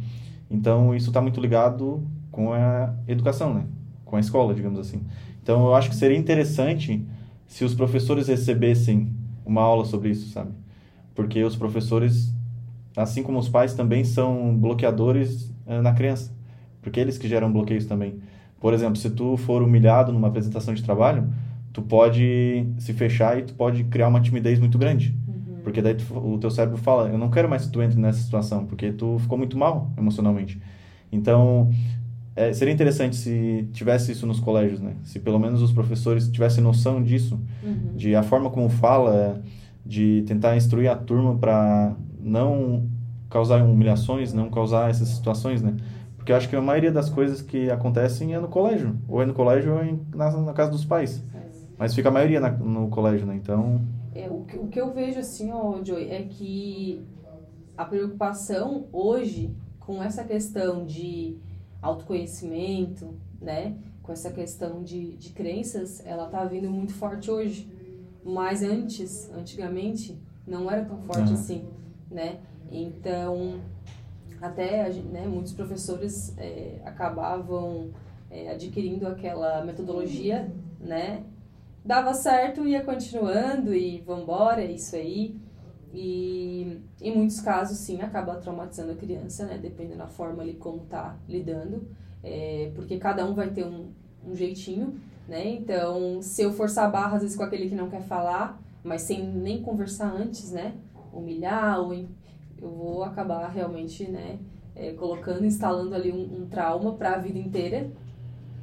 Então 0.49 0.95
isso 0.95 1.09
está 1.09 1.21
muito 1.21 1.39
ligado 1.39 2.03
com 2.31 2.53
a 2.53 2.93
educação, 3.07 3.53
né? 3.53 3.65
Com 4.03 4.15
a 4.15 4.19
escola, 4.19 4.53
digamos 4.53 4.79
assim. 4.79 5.01
Então 5.41 5.67
eu 5.67 5.75
acho 5.75 5.89
que 5.89 5.95
seria 5.95 6.17
interessante 6.17 7.05
se 7.45 7.63
os 7.63 7.73
professores 7.73 8.27
recebessem 8.27 9.13
uma 9.45 9.61
aula 9.61 9.85
sobre 9.85 10.09
isso, 10.09 10.29
sabe? 10.29 10.51
Porque 11.15 11.43
os 11.43 11.55
professores, 11.55 12.33
assim 12.95 13.23
como 13.23 13.39
os 13.39 13.47
pais, 13.47 13.73
também 13.73 14.03
são 14.03 14.55
bloqueadores 14.57 15.49
uh, 15.65 15.81
na 15.81 15.93
criança. 15.93 16.35
Porque 16.81 16.99
eles 16.99 17.17
que 17.17 17.27
geram 17.27 17.51
bloqueios 17.51 17.85
também. 17.85 18.19
Por 18.59 18.73
exemplo, 18.73 18.95
se 18.95 19.09
tu 19.09 19.37
for 19.37 19.61
humilhado 19.61 20.11
numa 20.11 20.27
apresentação 20.27 20.73
de 20.73 20.83
trabalho, 20.83 21.27
tu 21.71 21.81
pode 21.81 22.65
se 22.79 22.93
fechar 22.93 23.37
e 23.37 23.43
tu 23.43 23.53
pode 23.53 23.83
criar 23.85 24.07
uma 24.07 24.19
timidez 24.19 24.59
muito 24.59 24.77
grande. 24.77 25.15
Uhum. 25.27 25.59
Porque 25.63 25.81
daí 25.81 25.95
tu, 25.95 26.17
o 26.17 26.37
teu 26.39 26.49
cérebro 26.49 26.77
fala, 26.77 27.09
eu 27.09 27.17
não 27.17 27.29
quero 27.29 27.47
mais 27.47 27.65
que 27.65 27.71
tu 27.71 27.81
entre 27.81 27.99
nessa 27.99 28.19
situação, 28.19 28.65
porque 28.65 28.91
tu 28.91 29.17
ficou 29.19 29.37
muito 29.37 29.57
mal 29.57 29.91
emocionalmente. 29.97 30.59
Então, 31.11 31.69
é, 32.35 32.51
seria 32.53 32.73
interessante 32.73 33.15
se 33.15 33.67
tivesse 33.73 34.11
isso 34.11 34.25
nos 34.27 34.39
colégios, 34.39 34.79
né? 34.79 34.93
Se 35.03 35.19
pelo 35.19 35.39
menos 35.39 35.61
os 35.61 35.71
professores 35.71 36.27
tivessem 36.27 36.63
noção 36.63 37.01
disso, 37.01 37.39
uhum. 37.63 37.95
de 37.95 38.15
a 38.15 38.23
forma 38.23 38.49
como 38.49 38.69
fala, 38.69 39.41
de 39.85 40.23
tentar 40.27 40.55
instruir 40.57 40.89
a 40.89 40.95
turma 40.95 41.35
para 41.35 41.95
não 42.19 42.87
causar 43.29 43.63
humilhações, 43.63 44.33
não 44.33 44.49
causar 44.49 44.89
essas 44.89 45.09
situações, 45.09 45.61
né? 45.61 45.75
Porque 46.27 46.33
eu 46.33 46.37
acho 46.37 46.49
que 46.49 46.57
a 46.57 46.61
maioria 46.61 46.91
das 46.91 47.09
coisas 47.09 47.41
que 47.41 47.71
acontecem 47.71 48.35
é 48.35 48.39
no 48.39 48.49
colégio, 48.49 48.99
ou 49.07 49.21
é 49.21 49.25
no 49.25 49.33
colégio 49.33 49.75
ou 49.75 49.79
é 49.79 49.95
na, 50.13 50.29
na 50.41 50.51
casa 50.51 50.69
dos 50.69 50.83
pais. 50.83 51.23
Mas 51.77 51.95
fica 51.95 52.09
a 52.09 52.11
maioria 52.11 52.41
na, 52.41 52.51
no 52.51 52.89
colégio, 52.89 53.25
né? 53.25 53.33
Então. 53.33 53.79
É, 54.13 54.29
o, 54.29 54.41
que, 54.41 54.57
o 54.57 54.67
que 54.67 54.77
eu 54.77 54.93
vejo 54.93 55.21
assim, 55.21 55.53
ó, 55.53 55.81
Joey, 55.81 56.11
é 56.11 56.23
que 56.23 57.01
a 57.77 57.85
preocupação 57.85 58.87
hoje 58.91 59.55
com 59.79 60.03
essa 60.03 60.21
questão 60.25 60.85
de 60.85 61.37
autoconhecimento, 61.81 63.13
né? 63.41 63.77
Com 64.03 64.11
essa 64.11 64.29
questão 64.29 64.83
de, 64.83 65.15
de 65.15 65.29
crenças, 65.29 66.05
ela 66.05 66.27
tá 66.27 66.43
vindo 66.43 66.69
muito 66.69 66.93
forte 66.93 67.31
hoje. 67.31 67.71
Mas 68.21 68.63
antes, 68.63 69.31
antigamente, 69.33 70.21
não 70.45 70.69
era 70.69 70.83
tão 70.83 70.97
forte 71.03 71.29
uhum. 71.29 71.35
assim, 71.35 71.65
né? 72.11 72.39
Então, 72.69 73.61
até 74.41 74.89
né, 74.89 75.25
muitos 75.27 75.53
professores 75.53 76.33
é, 76.37 76.79
acabavam 76.85 77.89
é, 78.29 78.51
adquirindo 78.51 79.07
aquela 79.07 79.63
metodologia, 79.63 80.51
né? 80.79 81.23
dava 81.87 82.13
certo, 82.13 82.67
ia 82.67 82.83
continuando 82.83 83.73
e 83.73 84.01
vambora, 84.01 84.61
é 84.61 84.69
isso 84.69 84.93
aí. 84.97 85.39
E 85.93 86.81
em 87.01 87.15
muitos 87.15 87.39
casos, 87.39 87.77
sim, 87.77 88.01
acaba 88.01 88.35
traumatizando 88.35 88.91
a 88.91 88.95
criança, 88.95 89.45
né? 89.45 89.57
Dependendo 89.57 89.99
da 89.99 90.07
forma 90.07 90.43
ali 90.43 90.55
como 90.55 90.79
tá 90.81 91.15
lidando. 91.29 91.87
É, 92.21 92.71
porque 92.75 92.97
cada 92.97 93.25
um 93.25 93.33
vai 93.33 93.49
ter 93.51 93.65
um, 93.65 93.87
um 94.27 94.35
jeitinho, 94.35 94.99
né? 95.29 95.47
Então, 95.47 96.21
se 96.21 96.41
eu 96.41 96.51
forçar 96.51 96.85
a 96.85 96.89
barra, 96.89 97.15
às 97.15 97.21
vezes, 97.21 97.37
com 97.37 97.43
aquele 97.43 97.69
que 97.69 97.75
não 97.75 97.89
quer 97.89 98.01
falar, 98.01 98.61
mas 98.83 99.03
sem 99.03 99.25
nem 99.25 99.61
conversar 99.61 100.13
antes, 100.13 100.51
né? 100.51 100.75
Humilhar, 101.13 101.79
ou 101.79 101.93
eu 102.61 102.69
vou 102.69 103.03
acabar 103.03 103.47
realmente, 103.49 104.07
né? 104.09 104.39
É, 104.75 104.93
colocando, 104.93 105.43
instalando 105.43 105.95
ali 105.95 106.11
um, 106.11 106.41
um 106.41 106.47
trauma 106.47 106.93
para 106.93 107.13
a 107.13 107.17
vida 107.17 107.39
inteira 107.39 107.91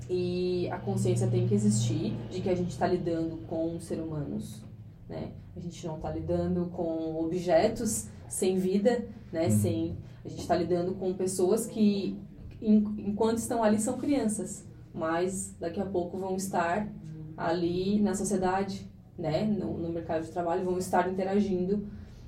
e 0.09 0.68
a 0.70 0.78
consciência 0.78 1.26
tem 1.28 1.47
que 1.47 1.55
existir 1.55 2.16
de 2.30 2.40
que 2.40 2.49
a 2.49 2.55
gente 2.55 2.70
está 2.70 2.86
lidando 2.86 3.38
com 3.49 3.80
seres 3.80 4.05
humanos, 4.05 4.62
né? 5.09 5.32
A 5.57 5.61
gente 5.61 5.86
não 5.86 5.97
está 5.97 6.11
lidando 6.11 6.66
com 6.66 7.16
objetos 7.24 8.09
sem 8.28 8.59
vida, 8.59 9.07
né? 9.32 9.47
Uhum. 9.47 9.51
Sem, 9.51 9.97
a 10.24 10.28
gente 10.28 10.40
está 10.40 10.57
lidando 10.57 10.95
com 10.95 11.12
pessoas 11.14 11.66
que, 11.66 12.18
enquanto 12.61 13.38
estão 13.38 13.62
ali, 13.62 13.78
são 13.78 13.99
crianças, 13.99 14.66
mas 14.92 15.55
daqui 15.59 15.80
a 15.80 15.86
pouco 15.86 16.18
vão 16.18 16.36
estar 16.36 16.88
ali 17.36 18.01
na 18.01 18.14
sociedade, 18.14 18.90
né? 19.18 19.45
No, 19.45 19.78
no 19.78 19.88
mercado 19.88 20.24
de 20.24 20.30
trabalho, 20.30 20.64
vão 20.64 20.78
estar 20.78 21.11
interagindo 21.11 21.86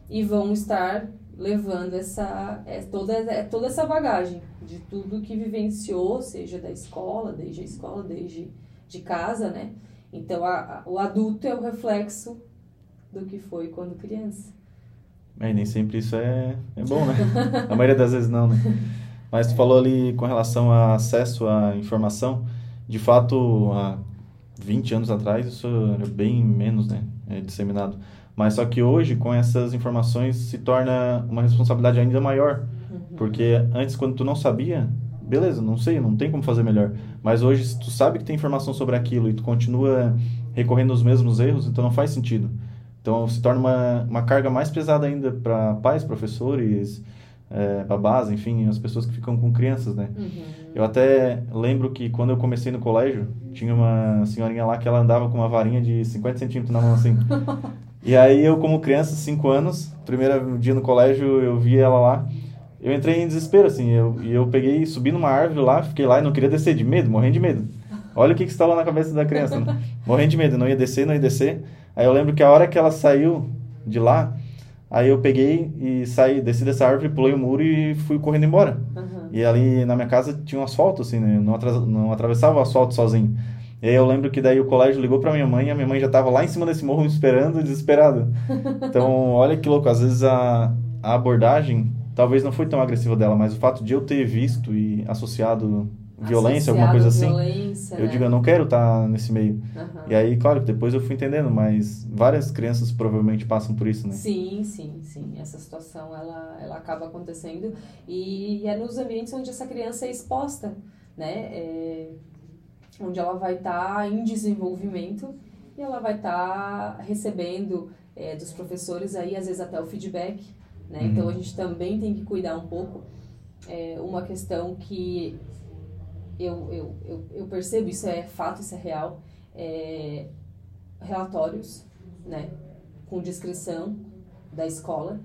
e 0.09 0.23
vão 0.23 0.53
estar 0.53 1.11
levando 1.37 1.95
essa 1.95 2.63
é, 2.67 2.81
toda 2.81 3.13
é, 3.13 3.43
toda 3.45 3.67
essa 3.67 3.85
bagagem 3.85 4.43
de 4.63 4.79
tudo 4.81 5.21
que 5.21 5.37
vivenciou, 5.37 6.23
seja 6.23 6.59
da 6.59 6.71
escola, 6.71 7.33
desde 7.33 7.61
a 7.61 7.65
escola, 7.65 8.03
desde 8.03 8.51
de 8.89 9.01
casa, 9.01 9.51
né? 9.51 9.73
Então 10.13 10.45
a, 10.45 10.59
a, 10.59 10.83
o 10.87 10.99
adulto 10.99 11.47
é 11.47 11.55
o 11.55 11.61
reflexo 11.61 12.41
do 13.13 13.25
que 13.27 13.39
foi 13.39 13.69
quando 13.69 13.97
criança. 13.97 14.55
É, 15.39 15.53
nem 15.53 15.67
sempre 15.67 15.99
isso 15.99 16.17
é, 16.17 16.57
é 16.75 16.85
bom, 16.85 17.05
né? 17.05 17.15
a 17.69 17.77
maioria 17.77 17.95
das 17.97 18.13
vezes 18.13 18.29
não, 18.29 18.49
né? 18.49 18.57
Mas 19.31 19.49
tu 19.49 19.57
falou 19.57 19.79
ali 19.79 20.15
com 20.15 20.25
relação 20.25 20.71
a 20.71 20.95
acesso 20.95 21.47
à 21.47 21.77
informação, 21.77 22.47
de 22.89 22.99
fato, 22.99 23.71
há 23.73 23.99
20 24.59 24.95
anos 24.95 25.11
atrás 25.11 25.47
isso 25.47 25.67
era 25.95 26.07
bem 26.07 26.43
menos, 26.43 26.89
né? 26.89 27.03
É 27.29 27.41
disseminado. 27.41 27.99
Mas 28.37 28.55
só 28.55 28.67
que 28.67 28.83
hoje, 28.83 29.17
com 29.17 29.33
essas 29.33 29.73
informações, 29.73 30.37
se 30.37 30.59
torna 30.59 31.27
uma 31.29 31.41
responsabilidade 31.41 31.99
ainda 31.99 32.21
maior. 32.21 32.67
Uhum. 32.91 33.17
Porque 33.17 33.63
antes, 33.75 33.97
quando 33.97 34.15
tu 34.15 34.25
não 34.25 34.37
sabia, 34.37 34.87
beleza, 35.23 35.63
não 35.63 35.79
sei, 35.79 35.99
não 35.99 36.15
tem 36.15 36.31
como 36.31 36.43
fazer 36.43 36.63
melhor. 36.63 36.93
Mas 37.23 37.43
hoje, 37.43 37.65
se 37.65 37.79
tu 37.79 37.91
sabe 37.91 38.19
que 38.19 38.25
tem 38.25 38.37
informação 38.37 38.75
sobre 38.75 38.95
aquilo 38.95 39.29
e 39.29 39.33
tu 39.33 39.43
continua 39.43 40.15
recorrendo 40.53 40.91
aos 40.93 41.03
mesmos 41.03 41.41
erros, 41.41 41.67
então 41.67 41.83
não 41.83 41.91
faz 41.91 42.11
sentido. 42.11 42.51
Então 43.01 43.27
se 43.27 43.41
torna 43.41 43.59
uma, 43.59 44.03
uma 44.03 44.23
carga 44.23 44.51
mais 44.51 44.71
pesada 44.71 45.07
ainda 45.07 45.31
para 45.31 45.75
pais, 45.75 46.05
professores, 46.05 47.03
é, 47.51 47.85
babás, 47.85 48.31
enfim, 48.31 48.67
as 48.69 48.79
pessoas 48.79 49.07
que 49.07 49.13
ficam 49.13 49.37
com 49.37 49.53
crianças, 49.53 49.95
né? 49.95 50.11
Uhum. 50.17 50.43
Eu 50.75 50.85
até 50.85 51.43
lembro 51.53 51.91
que 51.91 52.11
quando 52.11 52.31
eu 52.31 52.37
comecei 52.37 52.71
no 52.71 52.81
colégio, 52.81 53.29
tinha 53.55 53.75
uma 53.75 54.27
senhorinha 54.27 54.67
lá 54.67 54.77
que 54.77 54.87
ela 54.87 54.99
andava 54.99 55.29
com 55.31 55.39
uma 55.39 55.49
varinha 55.49 55.81
de 55.81 56.05
50 56.05 56.39
centímetros 56.39 56.73
na 56.73 56.83
mão 56.83 56.95
assim. 56.95 57.17
E 58.07 58.17
aí 58.17 58.45
eu, 58.45 58.57
como 58.59 58.79
criança, 58.79 59.17
5 59.17 59.49
anos, 59.49 59.93
primeiro 60.05 60.57
dia 60.59 60.73
no 60.73 60.81
colégio, 60.81 61.43
eu 61.43 61.59
vi 61.59 61.77
ela 61.77 61.99
lá. 61.99 62.27
Eu 62.81 62.95
entrei 62.95 63.21
em 63.21 63.27
desespero, 63.27 63.67
assim. 63.67 63.91
Eu, 63.91 64.17
e 64.23 64.33
eu 64.33 64.47
peguei, 64.47 64.87
subi 64.87 65.11
numa 65.11 65.29
árvore 65.29 65.59
lá, 65.59 65.83
fiquei 65.83 66.07
lá 66.07 66.21
e 66.21 66.23
não 66.23 66.33
queria 66.33 66.49
descer, 66.49 66.73
de 66.77 66.85
medo, 66.85 67.11
morrendo 67.11 67.33
de 67.33 67.41
medo. 67.41 67.67
Olha 68.15 68.33
o 68.33 68.37
que, 68.37 68.45
que 68.45 68.53
está 68.53 68.65
lá 68.65 68.77
na 68.77 68.85
cabeça 68.85 69.13
da 69.13 69.25
criança. 69.25 69.59
Né? 69.59 69.77
Morrendo 70.07 70.31
de 70.31 70.37
medo, 70.37 70.57
não 70.57 70.69
ia 70.69 70.77
descer, 70.77 71.05
não 71.05 71.15
ia 71.15 71.21
descer. 71.21 71.65
Aí 71.97 72.07
eu 72.07 72.13
lembro 72.13 72.33
que 72.33 72.45
a 72.45 72.51
hora 72.51 72.69
que 72.69 72.79
ela 72.79 72.93
saiu 72.93 73.51
de 73.85 73.99
lá, 73.99 74.37
aí 74.89 75.09
eu 75.09 75.19
peguei 75.19 75.73
e 75.77 76.07
saí, 76.07 76.41
desci 76.41 76.65
dessa 76.65 76.87
árvore, 76.87 77.09
pulei 77.09 77.35
o 77.35 77.39
muro 77.39 77.61
e 77.61 77.97
fui 77.97 78.21
correndo 78.21 78.45
embora. 78.45 78.79
Uhum. 78.95 79.29
E 79.33 79.45
ali 79.45 79.85
na 79.85 79.97
minha 79.97 80.07
casa 80.07 80.41
tinha 80.45 80.61
um 80.61 80.65
asfalto, 80.65 81.03
assim, 81.03 81.19
né? 81.19 81.41
Não, 81.41 81.59
não 81.87 82.13
atravessava 82.13 82.57
o 82.57 82.63
asfalto 82.63 82.95
sozinho. 82.95 83.37
E 83.83 83.89
aí 83.89 83.95
eu 83.95 84.07
lembro 84.07 84.31
que 84.31 84.41
daí 84.41 84.59
o 84.59 84.65
colégio 84.67 85.01
ligou 85.01 85.21
para 85.21 85.33
minha 85.33 85.47
mãe 85.47 85.67
e 85.67 85.71
a 85.71 85.75
minha 85.75 85.87
mãe 85.87 86.01
já 86.01 86.07
estava 86.07 86.31
lá 86.31 86.45
em 86.45 86.49
cima 86.49 86.65
desse 86.65 86.85
morro 86.85 87.03
me 87.03 87.09
esperando, 87.09 87.63
desesperada. 87.63 88.29
Então, 88.89 89.33
olha 89.33 89.57
que 89.57 89.69
louco, 89.69 89.89
às 89.89 90.01
vezes 90.01 90.23
a, 90.23 90.73
a 91.03 91.15
abordagem 91.15 91.93
talvez 92.15 92.43
não 92.43 92.53
foi 92.53 92.67
tão 92.67 92.81
agressiva 92.81 93.15
dela, 93.15 93.37
mas 93.37 93.53
o 93.53 93.59
fato 93.59 93.85
de 93.85 93.93
eu 93.93 94.01
ter 94.01 94.25
visto 94.25 94.75
e 94.75 95.05
associado 95.07 95.91
violência, 96.19 96.71
alguma 96.71 96.91
coisa 96.91 97.09
assim, 97.09 97.27
violência, 97.27 97.97
eu 97.97 98.05
né? 98.05 98.07
digo, 98.09 98.25
eu 98.25 98.31
não 98.31 98.41
quero 98.41 98.65
estar 98.65 99.03
tá 99.03 99.09
nesse 99.09 99.31
meio. 99.31 99.55
Uhum. 99.55 99.87
E 100.07 100.15
aí, 100.15 100.37
claro, 100.37 100.61
depois 100.61 100.95
eu 100.95 101.01
fui 101.01 101.15
entendendo, 101.15 101.51
mas 101.51 102.05
várias 102.11 102.51
crianças 102.51 102.91
provavelmente 102.91 103.45
passam 103.45 103.75
por 103.75 103.87
isso, 103.87 104.07
né? 104.09 104.15
Sim, 104.15 104.63
sim, 104.65 105.01
sim. 105.03 105.35
Essa 105.39 105.59
situação, 105.59 106.17
ela, 106.17 106.59
ela 106.63 106.77
acaba 106.77 107.07
acontecendo 107.07 107.75
e 108.09 108.67
é 108.67 108.77
nos 108.77 108.97
ambientes 108.97 109.33
onde 109.33 109.51
essa 109.51 109.67
criança 109.67 110.07
é 110.07 110.11
exposta, 110.11 110.75
né? 111.17 111.49
É, 111.53 112.11
onde 113.01 113.19
ela 113.19 113.35
vai 113.35 113.57
estar 113.57 113.97
tá 113.97 114.09
em 114.09 114.25
desenvolvimento 114.25 115.35
e 115.77 115.83
ela 115.83 116.01
vai 116.01 116.17
estar 116.17 116.97
tá 116.97 117.03
recebendo 117.03 117.91
é, 118.15 118.35
dos 118.35 118.53
professores 118.53 119.15
aí, 119.15 119.37
às 119.37 119.47
vezes 119.47 119.61
até 119.61 119.81
o 119.81 119.87
feedback, 119.87 120.43
né? 120.89 121.01
Uhum. 121.01 121.07
Então, 121.07 121.29
a 121.29 121.33
gente 121.33 121.55
também 121.55 122.01
tem 122.01 122.15
que 122.15 122.25
cuidar 122.25 122.57
um 122.57 122.67
pouco. 122.67 123.03
É 123.69 123.97
uma 124.01 124.23
questão 124.23 124.75
que 124.77 125.39
eu, 126.39 126.73
eu, 126.73 126.97
eu, 127.05 127.25
eu 127.33 127.47
percebo, 127.47 127.89
isso 127.89 128.09
é 128.09 128.23
fato, 128.23 128.61
isso 128.61 128.75
é 128.75 128.79
real, 128.79 129.21
é, 129.55 130.29
relatórios, 131.01 131.85
né? 132.25 132.51
Com 133.07 133.21
descrição 133.21 133.97
da 134.53 134.67
escola, 134.67 135.21